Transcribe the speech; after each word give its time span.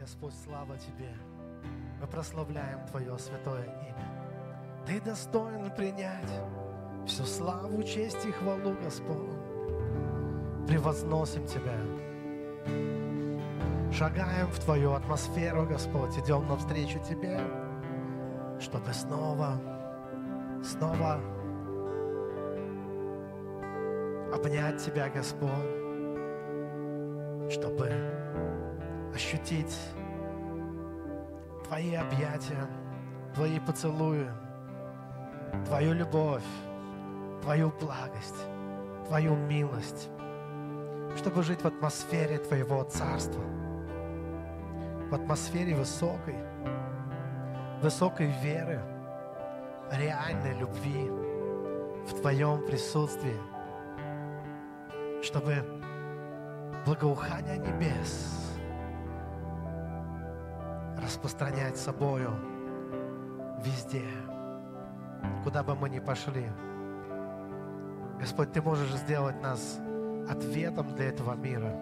Господь, 0.00 0.32
слава 0.46 0.78
Тебе. 0.78 1.10
Мы 2.00 2.06
прославляем 2.06 2.86
Твое 2.86 3.18
святое 3.18 3.64
имя. 3.64 4.08
Ты 4.86 4.98
достоин 4.98 5.70
принять 5.76 6.30
всю 7.06 7.24
славу, 7.24 7.82
честь 7.82 8.24
и 8.24 8.32
хвалу, 8.32 8.74
Господь. 8.82 9.36
Превозносим 10.66 11.44
Тебя. 11.44 11.76
Шагаем 13.92 14.46
в 14.46 14.58
Твою 14.60 14.94
атмосферу, 14.94 15.66
Господь. 15.66 16.16
Идем 16.16 16.48
навстречу 16.48 16.98
Тебе, 17.00 17.38
чтобы 18.58 18.94
снова, 18.94 19.60
снова 20.64 21.20
обнять 24.32 24.82
Тебя, 24.82 25.10
Господь, 25.10 25.50
чтобы 27.50 27.99
ощутить 29.20 29.76
Твои 31.66 31.94
объятия, 31.94 32.66
Твои 33.34 33.60
поцелуи, 33.60 34.26
Твою 35.66 35.92
любовь, 35.92 36.42
Твою 37.42 37.70
благость, 37.80 38.46
Твою 39.06 39.36
милость, 39.36 40.08
чтобы 41.16 41.42
жить 41.42 41.60
в 41.60 41.66
атмосфере 41.66 42.38
Твоего 42.38 42.82
Царства, 42.84 43.42
в 45.10 45.14
атмосфере 45.14 45.74
высокой, 45.74 46.36
высокой 47.82 48.32
веры, 48.42 48.80
реальной 49.92 50.58
любви 50.58 51.10
в 52.06 52.20
Твоем 52.20 52.64
присутствии, 52.66 53.36
чтобы 55.22 55.62
благоухание 56.86 57.58
небес 57.58 58.39
распространять 61.10 61.76
собою 61.76 62.30
везде, 63.64 64.04
куда 65.42 65.64
бы 65.64 65.74
мы 65.74 65.90
ни 65.90 65.98
пошли. 65.98 66.46
Господь, 68.20 68.52
Ты 68.52 68.62
можешь 68.62 68.94
сделать 68.94 69.42
нас 69.42 69.80
ответом 70.28 70.94
для 70.94 71.06
этого 71.06 71.34
мира, 71.34 71.74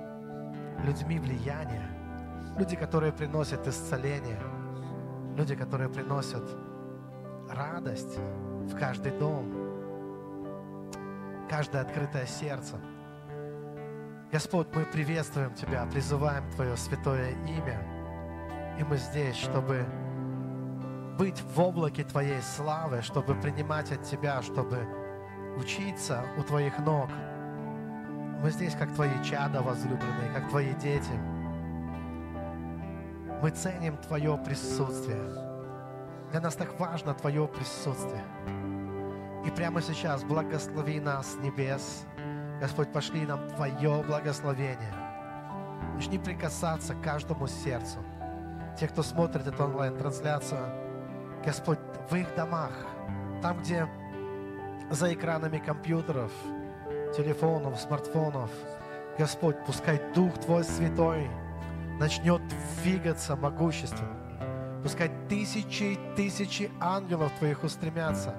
людьми 0.82 1.18
влияния, 1.18 1.90
люди, 2.56 2.74
которые 2.74 3.12
приносят 3.12 3.68
исцеление, 3.68 4.40
люди, 5.36 5.54
которые 5.54 5.90
приносят 5.90 6.44
радость 7.50 8.16
в 8.16 8.78
каждый 8.78 9.12
дом, 9.12 9.44
каждое 11.50 11.82
открытое 11.82 12.24
сердце. 12.24 12.76
Господь, 14.32 14.68
мы 14.74 14.86
приветствуем 14.86 15.52
Тебя, 15.52 15.84
призываем 15.92 16.50
Твое 16.52 16.78
святое 16.78 17.32
имя, 17.46 17.97
и 18.78 18.84
мы 18.84 18.96
здесь, 18.96 19.36
чтобы 19.36 19.84
быть 21.18 21.42
в 21.42 21.60
облаке 21.60 22.04
Твоей 22.04 22.40
славы, 22.40 23.02
чтобы 23.02 23.34
принимать 23.34 23.90
от 23.90 24.04
Тебя, 24.04 24.40
чтобы 24.40 24.86
учиться 25.56 26.24
у 26.38 26.42
Твоих 26.42 26.78
ног. 26.78 27.10
Мы 28.40 28.50
здесь, 28.50 28.74
как 28.76 28.94
Твои 28.94 29.10
чада 29.24 29.62
возлюбленные, 29.62 30.30
как 30.32 30.48
Твои 30.48 30.72
дети. 30.74 31.10
Мы 33.42 33.50
ценим 33.50 33.96
Твое 33.96 34.38
присутствие. 34.38 35.18
Для 36.30 36.40
нас 36.40 36.54
так 36.54 36.78
важно 36.78 37.14
Твое 37.14 37.48
присутствие. 37.48 38.22
И 39.44 39.50
прямо 39.50 39.82
сейчас 39.82 40.22
благослови 40.22 41.00
нас 41.00 41.36
небес. 41.42 42.04
Господь, 42.60 42.92
пошли 42.92 43.26
нам 43.26 43.48
Твое 43.48 44.04
благословение. 44.04 44.94
Начни 45.94 46.18
прикасаться 46.18 46.94
к 46.94 47.02
каждому 47.02 47.48
сердцу. 47.48 47.98
Те, 48.78 48.86
кто 48.86 49.02
смотрит 49.02 49.46
эту 49.46 49.64
онлайн-трансляцию, 49.64 50.60
Господь, 51.44 51.80
в 52.08 52.14
их 52.14 52.32
домах, 52.36 52.70
там, 53.42 53.58
где 53.58 53.88
за 54.90 55.12
экранами 55.12 55.58
компьютеров, 55.58 56.30
телефонов, 57.16 57.80
смартфонов, 57.80 58.50
Господь, 59.18 59.56
пускай 59.66 60.00
Дух 60.14 60.38
Твой 60.38 60.62
Святой 60.62 61.28
начнет 61.98 62.40
двигаться 62.80 63.34
могущественно. 63.34 64.80
Пускай 64.84 65.10
тысячи 65.28 65.82
и 65.82 65.98
тысячи 66.14 66.70
ангелов 66.78 67.32
Твоих 67.38 67.64
устремятся 67.64 68.36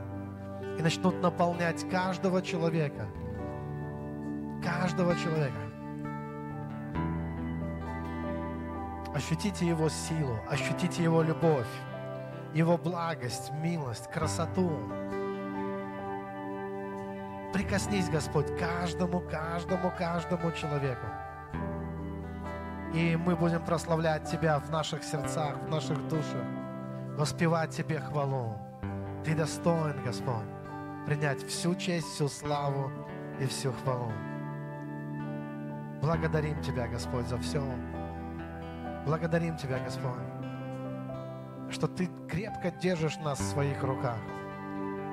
и 0.77 0.81
начнут 0.81 1.21
наполнять 1.21 1.87
каждого 1.89 2.41
человека. 2.41 3.07
Каждого 4.63 5.15
человека. 5.17 5.68
Ощутите 9.13 9.67
Его 9.67 9.89
силу, 9.89 10.37
ощутите 10.47 11.03
Его 11.03 11.23
любовь, 11.23 11.67
Его 12.53 12.77
благость, 12.77 13.51
милость, 13.53 14.09
красоту. 14.11 14.69
Прикоснись, 17.51 18.07
Господь, 18.09 18.55
каждому, 18.59 19.21
каждому, 19.21 19.91
каждому 19.97 20.51
человеку. 20.51 21.07
И 22.93 23.15
мы 23.15 23.35
будем 23.35 23.65
прославлять 23.65 24.29
Тебя 24.29 24.59
в 24.59 24.69
наших 24.69 25.03
сердцах, 25.03 25.57
в 25.57 25.69
наших 25.69 26.07
душах, 26.07 26.45
воспевать 27.17 27.71
Тебе 27.71 27.99
хвалу. 27.99 28.57
Ты 29.25 29.35
достоин, 29.35 30.03
Господь, 30.03 30.45
принять 31.07 31.43
всю 31.47 31.73
честь, 31.73 32.07
всю 32.07 32.27
славу 32.27 32.91
и 33.39 33.47
всю 33.47 33.73
хвалу. 33.73 34.11
Благодарим 35.99 36.61
Тебя, 36.61 36.87
Господь, 36.87 37.27
за 37.27 37.39
все. 37.39 37.63
Благодарим 39.05 39.57
Тебя, 39.57 39.79
Господь, 39.79 40.11
что 41.69 41.87
Ты 41.87 42.09
крепко 42.27 42.71
держишь 42.71 43.17
нас 43.17 43.39
в 43.39 43.49
своих 43.51 43.83
руках. 43.83 44.17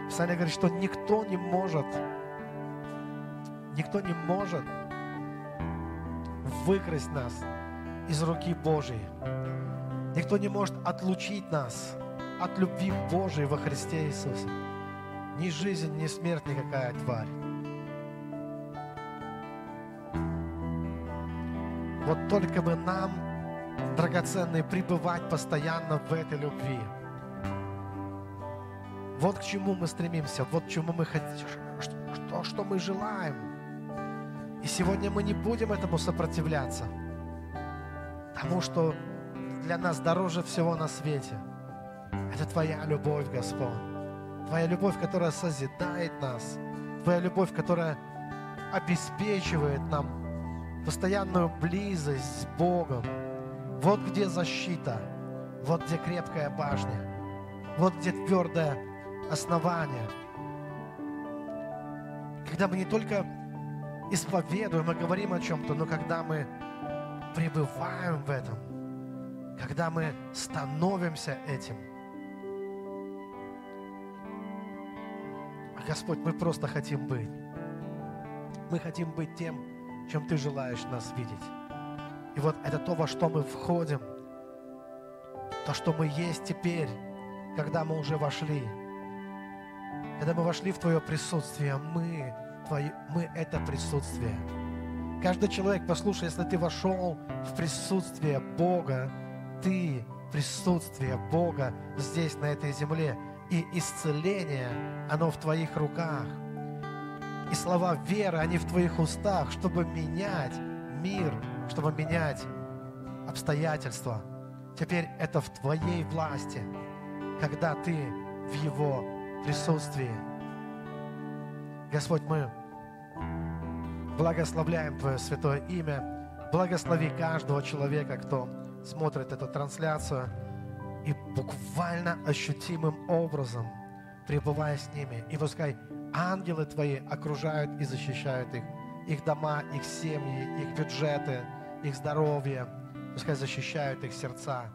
Писание 0.09 0.37
говорит, 0.37 0.55
что 0.55 0.69
никто 0.69 1.25
не 1.25 1.37
может, 1.37 1.87
никто 3.77 4.01
не 4.01 4.15
может 4.27 4.65
выкрасть 6.65 7.11
нас 7.13 7.33
из 8.09 8.23
руки 8.23 8.55
Божьей. 8.55 9.01
Никто 10.15 10.39
не 10.39 10.49
может 10.49 10.75
отлучить 10.87 11.51
нас 11.51 11.97
от 12.41 12.59
любви 12.59 12.93
Божией 13.11 13.47
во 13.47 13.59
Христе 13.59 14.07
Иисусе. 14.07 14.49
Ни 15.39 15.51
жизнь, 15.51 15.95
ни 15.97 16.07
смерть, 16.07 16.47
никакая 16.47 16.93
тварь. 16.95 17.29
Вот 22.07 22.29
только 22.29 22.63
бы 22.63 22.75
нам, 22.77 23.11
драгоценные, 23.97 24.65
пребывать 24.65 25.29
постоянно 25.29 25.99
в 25.99 26.13
этой 26.13 26.39
любви. 26.39 26.81
Вот 29.21 29.39
к 29.39 29.43
чему 29.43 29.75
мы 29.75 29.87
стремимся, 29.87 30.45
вот 30.53 30.65
к 30.65 30.69
чему 30.69 30.93
мы 30.93 31.05
хотим, 31.05 31.47
что, 32.13 32.45
что 32.45 32.65
мы 32.65 32.79
желаем. 32.79 33.35
И 34.63 34.67
сегодня 34.67 35.11
мы 35.11 35.23
не 35.23 35.33
будем 35.33 35.73
этому 35.73 35.97
сопротивляться, 35.97 36.85
тому, 38.41 38.61
что 38.61 38.95
для 39.63 39.79
нас 39.79 40.01
дороже 40.01 40.43
всего 40.43 40.77
на 40.77 40.89
свете. 40.89 41.39
Это 42.35 42.45
Твоя 42.47 42.85
любовь, 42.85 43.31
Господь. 43.31 43.79
Твоя 44.49 44.67
любовь, 44.67 44.95
которая 45.01 45.31
созидает 45.31 46.13
нас. 46.21 46.59
Твоя 47.05 47.21
любовь, 47.21 47.53
которая 47.53 47.97
обеспечивает 48.73 49.81
нам 49.91 50.07
постоянную 50.85 51.51
близость 51.61 52.43
с 52.43 52.47
Богом. 52.59 53.03
Вот 53.83 54.01
где 54.01 54.27
защита, 54.27 55.01
вот 55.65 55.85
где 55.85 55.99
крепкая 55.99 56.51
башня, 56.51 57.17
вот 57.79 57.95
где 57.97 58.13
твердое 58.13 58.77
основание. 59.31 60.09
Когда 62.49 62.69
мы 62.69 62.77
не 62.77 62.85
только 62.85 63.27
исповедуем 64.11 64.91
и 64.91 64.95
говорим 64.95 65.33
о 65.33 65.41
чем-то, 65.41 65.75
но 65.75 65.85
когда 65.85 66.23
мы 66.23 66.47
пребываем 67.35 68.23
в 68.23 68.31
этом, 68.31 68.57
когда 69.59 69.91
мы 69.91 70.15
становимся 70.33 71.39
этим. 71.47 71.77
Господь, 75.87 76.19
мы 76.19 76.33
просто 76.33 76.67
хотим 76.67 77.07
быть. 77.07 77.29
Мы 78.71 78.79
хотим 78.79 79.13
быть 79.13 79.35
тем, 79.37 79.65
чем 80.11 80.27
Ты 80.27 80.37
желаешь 80.37 80.83
нас 80.85 81.13
видеть. 81.17 81.56
И 82.37 82.41
вот 82.41 82.55
это 82.65 82.79
то, 82.79 82.95
во 82.95 83.07
что 83.07 83.29
мы 83.29 83.43
входим, 83.43 84.01
то, 85.65 85.73
что 85.73 85.93
мы 85.93 86.07
есть 86.07 86.45
теперь, 86.45 86.89
когда 87.57 87.85
мы 87.85 87.99
уже 87.99 88.19
вошли. 88.19 88.63
Когда 90.19 90.35
мы 90.35 90.45
вошли 90.45 90.71
в 90.71 90.79
Твое 90.79 91.01
присутствие, 91.01 91.77
мы, 91.77 92.35
твои, 92.67 92.91
мы 93.09 93.31
это 93.35 93.59
присутствие. 93.61 94.37
Каждый 95.23 95.49
человек, 95.49 95.87
послушай, 95.89 96.25
если 96.25 96.45
ты 96.45 96.59
вошел 96.59 97.19
в 97.45 97.57
присутствие 97.57 98.39
Бога, 98.39 99.11
ты 99.63 100.05
присутствие 100.31 101.17
Бога 101.33 101.73
здесь, 101.97 102.37
на 102.37 102.47
этой 102.47 102.73
земле, 102.73 103.17
и 103.51 103.65
исцеление, 103.73 104.69
оно 105.11 105.31
в 105.31 105.37
твоих 105.39 105.75
руках. 105.77 106.27
И 107.51 107.55
слова 107.55 107.95
веры, 108.07 108.39
они 108.39 108.59
в 108.59 108.67
твоих 108.67 108.99
устах, 108.99 109.51
чтобы 109.53 109.85
менять 109.85 110.57
мир, 111.03 111.33
чтобы 111.69 111.93
менять 111.93 112.45
обстоятельства. 113.29 114.23
Теперь 114.79 115.09
это 115.19 115.41
в 115.41 115.49
Твоей 115.51 116.05
власти, 116.05 116.63
когда 117.41 117.75
Ты 117.75 117.95
в 118.49 118.55
Его 118.65 119.05
присутствии. 119.45 120.11
Господь, 121.93 122.23
мы 122.23 122.51
благословляем 124.19 124.99
Твое 124.99 125.19
святое 125.19 125.59
имя. 125.69 126.49
Благослови 126.53 127.11
каждого 127.11 127.63
человека, 127.63 128.17
кто 128.17 128.49
смотрит 128.85 129.33
эту 129.33 129.47
трансляцию, 129.49 130.29
и 131.05 131.15
буквально 131.35 132.19
ощутимым 132.27 133.09
образом, 133.09 133.67
пребывая 134.27 134.77
с 134.77 134.93
ними, 134.95 135.25
и 135.31 135.37
пускай 135.37 135.77
ангелы 136.13 136.67
Твои 136.67 136.97
окружают 137.09 137.81
и 137.81 137.85
защищают 137.85 138.53
их, 138.55 138.65
их 139.07 139.25
дома, 139.25 139.63
их 139.73 139.85
семьи, 139.85 140.63
их 140.63 140.77
бюджеты, 140.77 141.41
их 141.83 141.95
здоровье, 141.95 142.67
пускай 143.15 143.35
защищают 143.35 144.03
их 144.05 144.13
сердца 144.13 144.71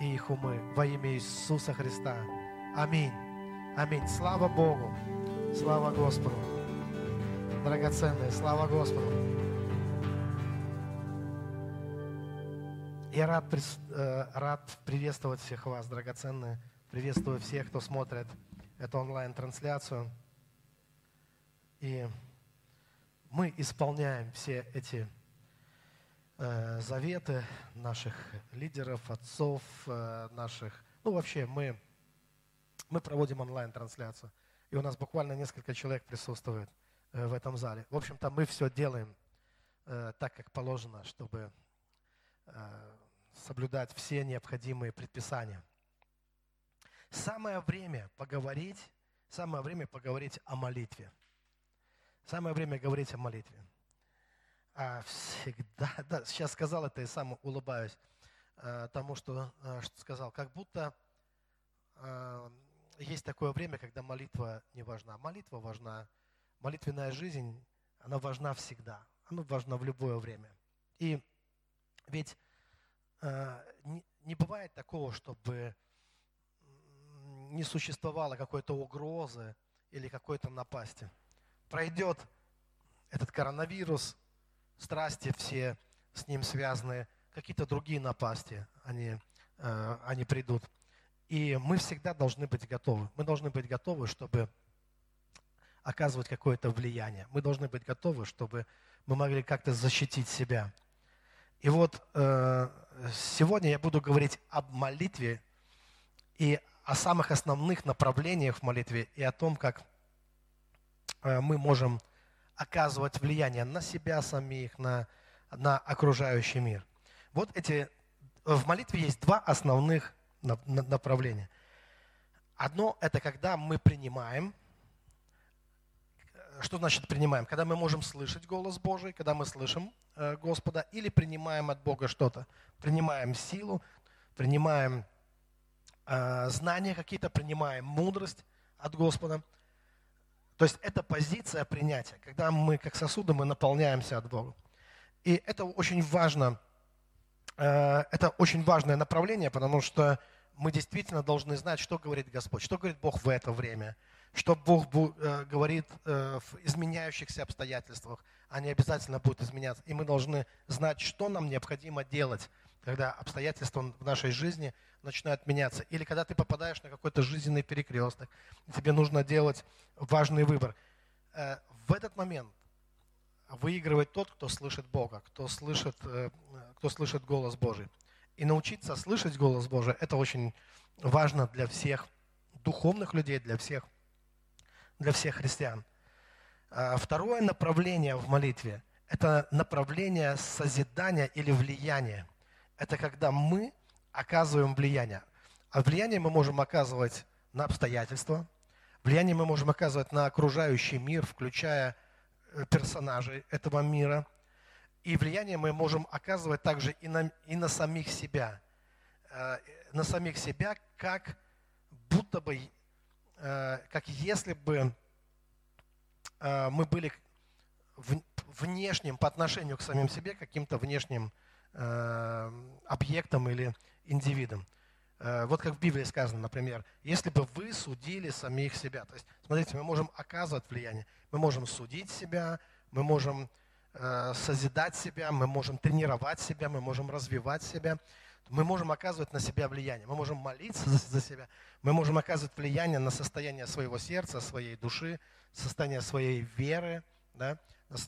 и 0.00 0.14
их 0.14 0.30
умы 0.30 0.60
во 0.74 0.86
имя 0.86 1.14
Иисуса 1.14 1.72
Христа. 1.72 2.16
Аминь. 2.76 3.12
Аминь. 3.76 4.06
Слава 4.08 4.48
Богу. 4.48 4.92
Слава 5.56 5.90
Господу. 5.90 6.36
Драгоценные, 7.64 8.30
слава 8.30 8.66
Господу. 8.66 9.06
Я 13.12 13.28
рад, 13.28 13.44
э, 13.54 14.26
рад 14.34 14.78
приветствовать 14.84 15.40
всех 15.40 15.66
вас, 15.66 15.86
драгоценные. 15.86 16.58
Приветствую 16.90 17.38
всех, 17.38 17.68
кто 17.68 17.80
смотрит 17.80 18.26
эту 18.78 18.98
онлайн-трансляцию. 18.98 20.10
И 21.80 22.08
мы 23.30 23.54
исполняем 23.56 24.32
все 24.32 24.66
эти 24.74 25.06
э, 26.38 26.80
заветы 26.80 27.44
наших 27.74 28.14
лидеров, 28.52 29.10
отцов, 29.10 29.62
э, 29.86 30.28
наших... 30.32 30.84
Ну, 31.04 31.12
вообще, 31.12 31.46
мы, 31.46 31.78
мы 32.90 33.00
проводим 33.00 33.40
онлайн-трансляцию. 33.40 34.30
И 34.70 34.76
у 34.76 34.82
нас 34.82 34.96
буквально 34.96 35.32
несколько 35.34 35.74
человек 35.74 36.04
присутствует 36.04 36.68
э, 37.12 37.26
в 37.26 37.32
этом 37.32 37.56
зале. 37.56 37.86
В 37.90 37.96
общем-то, 37.96 38.30
мы 38.30 38.46
все 38.46 38.70
делаем 38.70 39.14
так, 40.18 40.32
как 40.34 40.50
положено, 40.50 41.04
чтобы 41.04 41.52
соблюдать 43.34 43.92
все 43.92 44.24
необходимые 44.24 44.92
предписания. 44.92 45.62
Самое 47.10 47.60
время 47.60 48.10
поговорить, 48.16 48.78
самое 49.28 49.62
время 49.62 49.86
поговорить 49.86 50.40
о 50.46 50.56
молитве. 50.56 51.12
Самое 52.24 52.54
время 52.54 52.78
говорить 52.78 53.12
о 53.12 53.18
молитве. 53.18 53.58
А 54.74 55.02
всегда, 55.02 55.90
да, 56.08 56.24
сейчас 56.24 56.52
сказал 56.52 56.84
это 56.84 57.00
и 57.00 57.06
сам 57.06 57.38
улыбаюсь 57.42 57.96
а, 58.56 58.88
тому, 58.88 59.14
что, 59.14 59.52
а, 59.62 59.82
что 59.82 60.00
сказал. 60.00 60.30
Как 60.30 60.52
будто 60.52 60.94
а, 61.96 62.52
есть 62.98 63.24
такое 63.24 63.52
время, 63.52 63.78
когда 63.78 64.02
молитва 64.02 64.62
не 64.72 64.82
важна. 64.82 65.18
Молитва 65.18 65.58
важна. 65.58 66.08
Молитвенная 66.60 67.12
жизнь, 67.12 67.64
она 67.98 68.18
важна 68.18 68.54
всегда. 68.54 69.06
Она 69.26 69.42
важна 69.42 69.76
в 69.76 69.84
любое 69.84 70.16
время. 70.16 70.50
И 70.98 71.22
ведь 72.08 72.36
Э, 73.24 73.58
не 74.24 74.34
бывает 74.34 74.74
такого, 74.74 75.10
чтобы 75.10 75.74
не 77.50 77.62
существовало 77.62 78.36
какой-то 78.36 78.74
угрозы 78.74 79.56
или 79.90 80.08
какой-то 80.08 80.50
напасти. 80.50 81.10
Пройдет 81.70 82.18
этот 83.08 83.32
коронавирус, 83.32 84.14
страсти 84.78 85.32
все 85.36 85.76
с 86.12 86.28
ним 86.28 86.42
связаны, 86.42 87.06
какие-то 87.34 87.66
другие 87.66 88.00
напасти, 88.00 88.66
они, 88.84 89.18
э, 89.58 89.98
они 90.06 90.24
придут. 90.24 90.62
И 91.28 91.58
мы 91.60 91.78
всегда 91.78 92.14
должны 92.14 92.46
быть 92.46 92.68
готовы. 92.68 93.08
Мы 93.16 93.24
должны 93.24 93.50
быть 93.50 93.66
готовы, 93.66 94.06
чтобы 94.06 94.48
оказывать 95.82 96.28
какое-то 96.28 96.70
влияние. 96.70 97.26
Мы 97.30 97.42
должны 97.42 97.68
быть 97.68 97.84
готовы, 97.84 98.24
чтобы 98.24 98.66
мы 99.06 99.16
могли 99.16 99.42
как-то 99.42 99.74
защитить 99.74 100.28
себя. 100.28 100.72
И 101.60 101.68
вот 101.68 102.06
э, 102.14 102.68
сегодня 103.12 103.70
я 103.70 103.78
буду 103.78 104.00
говорить 104.00 104.38
об 104.50 104.70
молитве 104.70 105.42
и 106.38 106.60
о 106.84 106.94
самых 106.94 107.30
основных 107.30 107.84
направлениях 107.84 108.58
в 108.58 108.62
молитве 108.62 109.08
и 109.14 109.22
о 109.22 109.32
том, 109.32 109.56
как 109.56 109.82
э, 111.22 111.40
мы 111.40 111.58
можем 111.58 112.00
оказывать 112.56 113.20
влияние 113.20 113.64
на 113.64 113.80
себя 113.80 114.22
самих, 114.22 114.78
на, 114.78 115.06
на 115.50 115.78
окружающий 115.78 116.60
мир. 116.60 116.84
Вот 117.32 117.50
эти, 117.54 117.88
в 118.44 118.66
молитве 118.66 119.00
есть 119.00 119.20
два 119.20 119.38
основных 119.38 120.14
направления. 120.42 121.50
Одно– 122.56 122.96
это 123.00 123.20
когда 123.20 123.56
мы 123.56 123.78
принимаем 123.78 124.54
что 126.60 126.78
значит 126.78 127.08
принимаем? 127.08 127.46
Когда 127.46 127.64
мы 127.64 127.76
можем 127.76 128.02
слышать 128.02 128.46
голос 128.46 128.78
Божий, 128.78 129.12
когда 129.12 129.34
мы 129.34 129.44
слышим 129.44 129.92
э, 130.16 130.36
Господа, 130.36 130.86
или 130.92 131.08
принимаем 131.08 131.70
от 131.70 131.82
Бога 131.82 132.08
что-то. 132.08 132.46
Принимаем 132.78 133.34
силу, 133.34 133.82
принимаем 134.36 135.04
э, 136.06 136.48
знания 136.50 136.94
какие-то, 136.94 137.30
принимаем 137.30 137.84
мудрость 137.84 138.44
от 138.78 138.94
Господа. 138.94 139.42
То 140.56 140.64
есть 140.64 140.78
это 140.82 141.02
позиция 141.02 141.64
принятия, 141.64 142.16
когда 142.24 142.50
мы 142.50 142.78
как 142.78 142.94
сосуды, 142.94 143.34
мы 143.34 143.44
наполняемся 143.44 144.18
от 144.18 144.28
Бога. 144.28 144.54
И 145.24 145.42
это 145.46 145.64
очень 145.64 146.02
важно, 146.02 146.60
э, 147.56 148.04
это 148.10 148.28
очень 148.38 148.62
важное 148.62 148.96
направление, 148.96 149.50
потому 149.50 149.80
что 149.80 150.18
мы 150.56 150.70
действительно 150.70 151.22
должны 151.22 151.56
знать, 151.56 151.80
что 151.80 151.98
говорит 151.98 152.30
Господь, 152.30 152.62
что 152.62 152.78
говорит 152.78 152.98
Бог 153.00 153.22
в 153.22 153.28
это 153.28 153.52
время– 153.52 153.96
что 154.34 154.56
Бог 154.56 154.88
э, 154.92 155.44
говорит 155.44 155.86
э, 156.04 156.40
в 156.40 156.58
изменяющихся 156.66 157.42
обстоятельствах, 157.44 158.24
они 158.48 158.68
обязательно 158.70 159.20
будут 159.20 159.42
изменяться. 159.42 159.82
И 159.86 159.94
мы 159.94 160.04
должны 160.04 160.44
знать, 160.66 161.00
что 161.00 161.28
нам 161.28 161.48
необходимо 161.48 162.04
делать, 162.04 162.50
когда 162.84 163.12
обстоятельства 163.12 163.82
в 163.98 164.04
нашей 164.04 164.30
жизни 164.30 164.74
начинают 165.02 165.46
меняться. 165.46 165.84
Или 165.90 166.04
когда 166.04 166.24
ты 166.24 166.34
попадаешь 166.34 166.82
на 166.82 166.90
какой-то 166.90 167.22
жизненный 167.22 167.62
перекресток, 167.62 168.28
тебе 168.74 168.92
нужно 168.92 169.24
делать 169.24 169.64
важный 169.96 170.44
выбор. 170.44 170.74
Э, 171.32 171.56
в 171.86 171.92
этот 171.92 172.16
момент 172.16 172.50
выигрывает 173.48 174.12
тот, 174.12 174.30
кто 174.30 174.48
слышит 174.48 174.86
Бога, 174.86 175.22
кто 175.26 175.48
слышит, 175.48 175.96
кто 176.76 176.88
слышит 176.88 177.24
голос 177.24 177.56
Божий. 177.56 177.88
И 178.36 178.44
научиться 178.44 178.96
слышать 178.96 179.36
голос 179.36 179.68
Божий– 179.68 179.94
это 180.00 180.16
очень 180.16 180.54
важно 180.98 181.46
для 181.48 181.66
всех 181.66 182.06
духовных 182.64 183.14
людей, 183.14 183.38
для 183.38 183.56
всех 183.56 183.84
для 184.98 185.12
всех 185.12 185.36
христиан. 185.36 185.84
А, 186.70 186.96
второе 186.96 187.40
направление 187.42 188.16
в 188.16 188.28
молитве– 188.28 188.82
это 189.08 189.46
направление 189.50 190.36
созидания 190.36 191.26
или 191.26 191.50
влияния. 191.50 192.26
Это 192.76 192.96
когда 192.96 193.30
мы 193.30 193.72
оказываем 194.12 194.74
влияние. 194.74 195.22
А 195.70 195.82
влияние 195.82 196.20
мы 196.20 196.30
можем 196.30 196.60
оказывать 196.60 197.24
на 197.52 197.64
обстоятельства, 197.64 198.46
влияние 199.02 199.34
мы 199.34 199.46
можем 199.46 199.70
оказывать 199.70 200.12
на 200.12 200.26
окружающий 200.26 200.98
мир, 200.98 201.24
включая 201.26 201.96
э, 202.52 202.64
персонажей 202.70 203.44
этого 203.50 203.80
мира. 203.80 204.26
И 205.02 205.16
влияние 205.16 205.56
мы 205.56 205.72
можем 205.72 206.06
оказывать 206.10 206.62
также 206.62 206.92
и 207.00 207.08
на, 207.08 207.30
и 207.46 207.56
на 207.56 207.68
самих 207.68 208.08
себя. 208.08 208.60
Э, 209.30 209.58
на 209.92 210.04
самих 210.04 210.38
себя, 210.38 210.76
как 210.96 211.36
будто 212.08 212.40
бы 212.40 212.60
Э, 213.36 213.78
как 213.90 214.08
если 214.08 214.54
бы 214.54 214.92
мы 216.40 216.84
были 216.84 217.10
внешним 218.58 219.16
по 219.16 219.28
отношению 219.28 219.78
к 219.78 219.82
самим 219.82 220.10
себе, 220.10 220.34
каким-то 220.34 220.76
внешним 220.76 221.32
объектом 221.74 223.48
или 223.48 223.74
индивидом. 224.06 224.66
Вот 225.18 225.60
как 225.60 225.74
в 225.74 225.78
Библии 225.78 226.04
сказано, 226.04 226.40
например, 226.40 226.84
если 227.02 227.30
бы 227.30 227.48
вы 227.54 227.72
судили 227.72 228.30
самих 228.30 228.74
себя. 228.74 229.04
То 229.04 229.14
есть, 229.14 229.26
смотрите, 229.46 229.76
мы 229.76 229.82
можем 229.82 230.10
оказывать 230.16 230.64
влияние, 230.70 231.06
мы 231.32 231.38
можем 231.38 231.66
судить 231.66 232.10
себя, 232.10 232.58
мы 232.90 233.02
можем 233.02 233.48
созидать 234.34 234.96
себя, 234.96 235.32
мы 235.32 235.46
можем 235.46 235.78
тренировать 235.78 236.40
себя, 236.40 236.68
мы 236.68 236.80
можем 236.80 237.10
развивать 237.10 237.62
себя 237.62 237.98
мы 238.50 238.64
можем 238.64 238.92
оказывать 238.92 239.32
на 239.32 239.40
себя 239.40 239.68
влияние, 239.68 240.06
мы 240.06 240.16
можем 240.16 240.36
молиться 240.36 240.88
за, 240.88 241.20
себя, 241.20 241.48
мы 241.82 241.92
можем 241.92 242.18
оказывать 242.18 242.56
влияние 242.56 242.98
на 242.98 243.10
состояние 243.10 243.66
своего 243.66 243.98
сердца, 243.98 244.40
своей 244.40 244.76
души, 244.76 245.18
состояние 245.52 246.00
своей 246.00 246.46
веры, 246.56 247.02
да, 247.34 247.58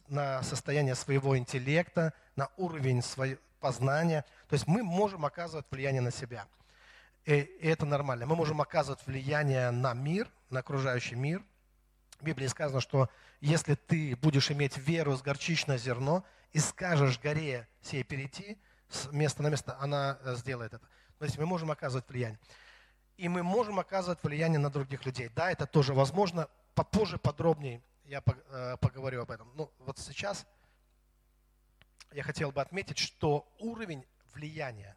на 0.09 0.43
состояние 0.43 0.95
своего 0.95 1.37
интеллекта, 1.39 2.13
на 2.35 2.49
уровень 2.57 3.03
своего 3.03 3.41
познания. 3.61 4.25
То 4.49 4.55
есть 4.55 4.67
мы 4.67 4.83
можем 4.83 5.25
оказывать 5.25 5.67
влияние 5.71 6.03
на 6.03 6.11
себя. 6.11 6.47
И, 7.25 7.35
и 7.35 7.69
это 7.69 7.87
нормально. 7.87 8.27
Мы 8.27 8.37
можем 8.37 8.61
оказывать 8.61 9.05
влияние 9.07 9.71
на 9.71 9.95
мир, 9.95 10.31
на 10.51 10.61
окружающий 10.61 11.17
мир. 11.17 11.43
В 12.21 12.25
Библии 12.25 12.47
сказано, 12.47 12.81
что 12.81 13.11
если 13.41 13.75
ты 13.75 14.17
будешь 14.17 14.51
иметь 14.51 14.77
веру 14.79 15.17
с 15.17 15.23
горчичное 15.23 15.79
зерно 15.79 16.25
и 16.53 16.59
скажешь 16.59 17.19
горе 17.21 17.69
сей 17.83 18.05
перейти, 18.05 18.59
с 18.89 19.11
места 19.11 19.43
на 19.43 19.49
место, 19.49 19.77
она 19.81 20.19
э, 20.23 20.37
сделает 20.37 20.73
это. 20.73 20.87
То 21.19 21.25
есть 21.25 21.39
мы 21.39 21.47
можем 21.47 21.71
оказывать 21.71 22.09
влияние. 22.09 22.39
И 23.17 23.29
мы 23.29 23.43
можем 23.43 23.79
оказывать 23.79 24.23
влияние 24.23 24.59
на 24.59 24.71
других 24.71 25.05
людей. 25.07 25.31
Да, 25.35 25.51
это 25.51 25.67
тоже 25.67 25.95
возможно. 25.95 26.49
Попозже 26.75 27.19
подробнее 27.19 27.83
я 28.05 28.23
э, 28.25 28.77
поговорю 28.81 29.23
об 29.23 29.31
этом. 29.31 29.51
Ну, 29.55 29.71
вот 29.81 29.99
сейчас 29.99 30.47
я 32.17 32.23
хотел 32.23 32.51
бы 32.51 32.61
отметить, 32.61 32.99
что 32.99 33.47
уровень 33.59 34.05
влияния, 34.35 34.97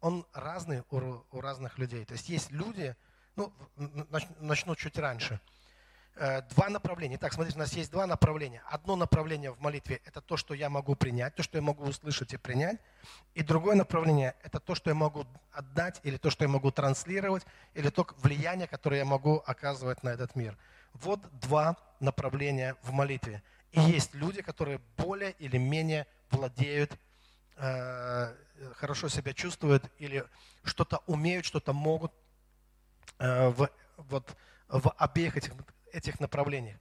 он 0.00 0.26
разный 0.32 0.82
у, 0.90 1.24
у 1.30 1.40
разных 1.40 1.78
людей. 1.78 2.04
То 2.04 2.14
есть 2.14 2.28
есть 2.28 2.50
люди, 2.50 2.96
ну, 3.36 3.52
начну 4.40 4.74
чуть 4.74 4.98
раньше– 4.98 5.40
Э, 6.20 6.42
два 6.50 6.68
направления. 6.68 7.16
Так, 7.16 7.32
смотрите, 7.32 7.56
у 7.56 7.60
нас 7.60 7.72
есть 7.74 7.92
два 7.92 8.04
направления. 8.06 8.60
Одно 8.66 8.96
направление 8.96 9.52
в 9.52 9.60
молитве– 9.60 10.00
это 10.04 10.20
то, 10.20 10.36
что 10.36 10.52
я 10.52 10.68
могу 10.68 10.96
принять, 10.96 11.36
то, 11.36 11.44
что 11.44 11.58
я 11.58 11.62
могу 11.62 11.84
услышать 11.84 12.32
и 12.34 12.36
принять. 12.36 12.78
И 13.34 13.44
другое 13.44 13.76
направление– 13.76 14.34
это 14.42 14.58
то, 14.58 14.74
что 14.74 14.90
я 14.90 14.96
могу 14.96 15.26
отдать, 15.52 16.00
или 16.02 16.16
то, 16.16 16.30
что 16.30 16.44
я 16.44 16.48
могу 16.48 16.72
транслировать, 16.72 17.46
или 17.74 17.88
то 17.90 18.04
влияние, 18.20 18.66
которое 18.66 18.98
я 18.98 19.04
могу 19.04 19.44
оказывать 19.46 20.02
на 20.02 20.08
этот 20.08 20.34
мир. 20.34 20.58
Вот 20.92 21.20
два 21.38 21.76
направления 22.00 22.74
в 22.82 22.90
молитве. 22.90 23.40
И 23.70 23.80
есть 23.80 24.12
люди, 24.14 24.42
которые 24.42 24.80
более 24.96 25.32
или 25.38 25.56
менее 25.56 26.08
владеют, 26.30 26.98
э, 27.56 28.34
хорошо 28.74 29.08
себя 29.08 29.32
чувствуют, 29.32 29.84
или 29.98 30.24
что-то 30.64 31.02
умеют, 31.06 31.44
что-то 31.44 31.72
могут 31.72 32.12
э, 33.18 33.48
в, 33.48 33.70
вот, 33.96 34.36
в 34.68 34.90
обеих 34.98 35.36
этих 35.36 35.52
этих 35.92 36.20
направлениях. 36.20 36.76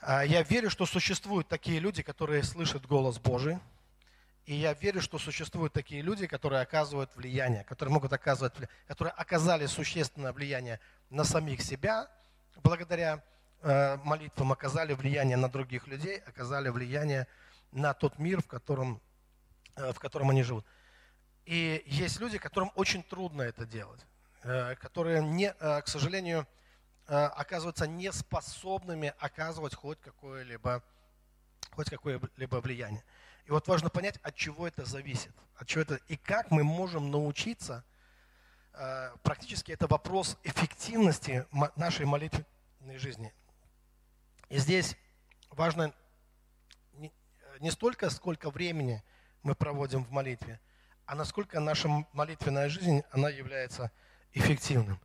А, 0.00 0.24
я 0.24 0.42
верю, 0.42 0.70
что 0.70 0.86
существуют 0.86 1.48
такие 1.48 1.80
люди, 1.80 2.02
которые 2.02 2.42
слышат 2.42 2.86
голос 2.86 3.18
Божий. 3.18 3.58
И 4.46 4.54
я 4.54 4.72
верю, 4.72 5.02
что 5.02 5.18
существуют 5.18 5.74
такие 5.74 6.00
люди, 6.00 6.26
которые 6.26 6.62
оказывают 6.62 7.14
влияние, 7.16 7.64
которые 7.64 7.92
могут 7.92 8.12
оказывать, 8.14 8.54
которые 8.86 9.12
оказали 9.12 9.66
существенное 9.66 10.32
влияние 10.32 10.80
на 11.10 11.24
самих 11.24 11.60
себя, 11.60 12.08
благодаря 12.62 13.22
э, 13.60 13.96
молитвам 14.04 14.52
оказали 14.52 14.94
влияние 14.94 15.36
на 15.36 15.50
других 15.50 15.86
людей, 15.86 16.18
оказали 16.26 16.70
влияние 16.70 17.20
на 17.20 17.26
тот 17.94 18.18
мир, 18.18 18.42
в 18.42 18.46
котором, 18.46 19.00
э, 19.76 19.92
в 19.92 19.98
котором 19.98 20.30
они 20.30 20.42
живут. 20.42 20.64
И 21.44 21.82
есть 21.86 22.20
люди, 22.20 22.38
которым 22.38 22.70
очень 22.74 23.02
трудно 23.02 23.42
это 23.42 23.66
делать, 23.66 24.04
э, 24.42 24.74
которые, 24.76 25.22
не, 25.22 25.52
к 25.52 25.84
сожалению, 25.86 26.46
Э, 27.10 27.24
оказываются 27.24 27.86
неспособными 27.86 29.14
оказывать 29.18 29.74
хоть 29.74 29.98
какое-либо 29.98 30.82
хоть 31.70 31.88
какое-либо 31.88 32.56
влияние. 32.56 33.02
И 33.46 33.50
вот 33.50 33.66
важно 33.66 33.88
понять, 33.88 34.18
от 34.18 34.34
чего 34.34 34.66
это 34.68 34.84
зависит, 34.84 35.32
от 35.56 35.66
чего 35.66 35.82
это 35.82 35.94
и 36.08 36.18
как 36.18 36.50
мы 36.50 36.64
можем 36.64 37.10
научиться. 37.10 37.82
Э, 38.74 39.12
практически 39.22 39.72
это 39.72 39.86
вопрос 39.86 40.36
эффективности 40.44 41.46
нашей 41.76 42.04
молитвенной 42.04 42.98
жизни. 42.98 43.32
И 44.50 44.58
здесь 44.58 44.94
важно 45.48 45.94
не 47.60 47.70
столько, 47.70 48.10
сколько 48.10 48.50
времени 48.50 49.02
мы 49.42 49.54
проводим 49.54 50.04
в 50.04 50.10
молитве, 50.10 50.60
а 51.06 51.14
насколько 51.14 51.60
наша 51.60 51.88
молитвенная 52.12 52.68
жизнь, 52.68 53.02
она 53.10 53.28
является 53.30 53.90
эффективным. 54.32 55.00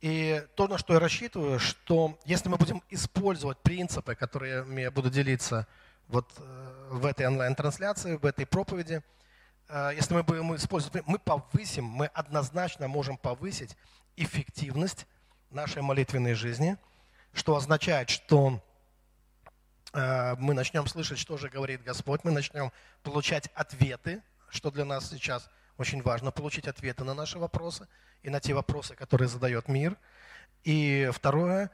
И 0.00 0.46
то, 0.54 0.68
на 0.68 0.76
что 0.76 0.94
я 0.94 1.00
рассчитываю, 1.00 1.58
что 1.58 2.18
если 2.24 2.48
мы 2.48 2.56
будем 2.56 2.82
использовать 2.90 3.58
принципы, 3.58 4.14
которые 4.14 4.64
я 4.82 4.90
буду 4.90 5.10
делиться 5.10 5.66
вот 6.08 6.30
э, 6.36 6.88
в 6.90 7.06
этой 7.06 7.26
онлайн-трансляции, 7.26 8.16
в 8.16 8.26
этой 8.26 8.44
проповеди, 8.44 9.02
э, 9.68 9.92
если 9.96 10.14
мы 10.14 10.22
будем 10.22 10.54
использовать, 10.56 11.06
мы 11.06 11.18
повысим, 11.18 11.84
мы 11.84 12.06
однозначно 12.06 12.86
можем 12.86 13.16
повысить 13.16 13.76
эффективность 14.16 15.06
нашей 15.50 15.82
молитвенной 15.82 16.34
жизни, 16.34 16.76
что 17.32 17.56
означает, 17.56 18.10
что 18.10 18.62
мы 19.94 20.54
начнем 20.54 20.86
слышать, 20.86 21.18
что 21.18 21.36
же 21.36 21.48
говорит 21.48 21.82
Господь, 21.84 22.24
мы 22.24 22.32
начнем 22.32 22.72
получать 23.02 23.48
ответы, 23.54 24.22
что 24.50 24.70
для 24.70 24.84
нас 24.84 25.08
сейчас– 25.10 25.48
очень 25.76 26.02
важно 26.02 26.30
получить 26.30 26.68
ответы 26.68 27.04
на 27.04 27.14
наши 27.14 27.38
вопросы 27.38 27.88
и 28.22 28.30
на 28.30 28.40
те 28.40 28.54
вопросы, 28.54 28.94
которые 28.94 29.28
задает 29.28 29.68
мир. 29.68 29.96
И 30.62 31.10
второе, 31.12 31.70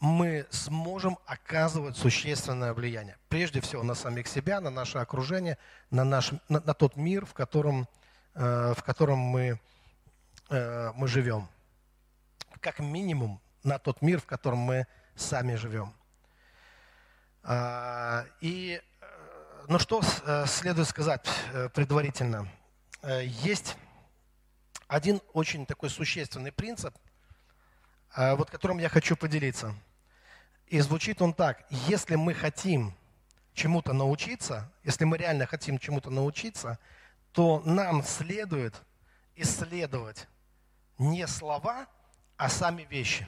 мы 0.00 0.46
сможем 0.50 1.18
оказывать 1.26 1.96
существенное 1.96 2.72
влияние. 2.72 3.16
Прежде 3.28 3.60
всего 3.60 3.82
на 3.82 3.94
самих 3.94 4.26
себя, 4.26 4.60
на 4.60 4.70
наше 4.70 4.98
окружение, 4.98 5.58
на, 5.90 6.04
наш, 6.04 6.32
на, 6.48 6.60
на 6.60 6.74
тот 6.74 6.96
мир, 6.96 7.24
в 7.24 7.34
котором, 7.34 7.86
э, 8.34 8.74
в 8.76 8.82
котором 8.82 9.18
мы, 9.18 9.60
э, 10.50 10.92
мы 10.94 11.06
живем. 11.06 11.48
Как 12.60 12.80
минимум 12.80 13.40
на 13.62 13.78
тот 13.78 14.02
мир, 14.02 14.20
в 14.20 14.26
котором 14.26 14.58
мы 14.58 14.86
сами 15.14 15.54
живем. 15.54 15.94
А, 17.44 18.24
и 18.40 18.80
э, 19.00 19.06
ну 19.68 19.78
что 19.78 20.00
э, 20.24 20.46
следует 20.46 20.88
сказать 20.88 21.26
э, 21.52 21.68
предварительно– 21.68 22.48
есть 23.42 23.76
один 24.86 25.20
очень 25.32 25.66
такой 25.66 25.90
существенный 25.90 26.52
принцип, 26.52 26.94
вот 28.16 28.48
которым 28.48 28.78
я 28.78 28.88
хочу 28.88 29.16
поделиться. 29.16 29.74
И 30.68 30.78
звучит 30.78 31.20
он 31.20 31.34
так. 31.34 31.64
Если 31.88 32.14
мы 32.14 32.32
хотим 32.32 32.94
чему-то 33.54 33.92
научиться, 33.92 34.70
если 34.84 35.04
мы 35.04 35.16
реально 35.18 35.46
хотим 35.46 35.78
чему-то 35.80 36.10
научиться, 36.10 36.78
то 37.32 37.60
нам 37.64 38.04
следует 38.04 38.80
исследовать 39.34 40.28
не 40.96 41.26
слова, 41.26 41.88
а 42.36 42.48
сами 42.48 42.82
вещи. 42.82 43.26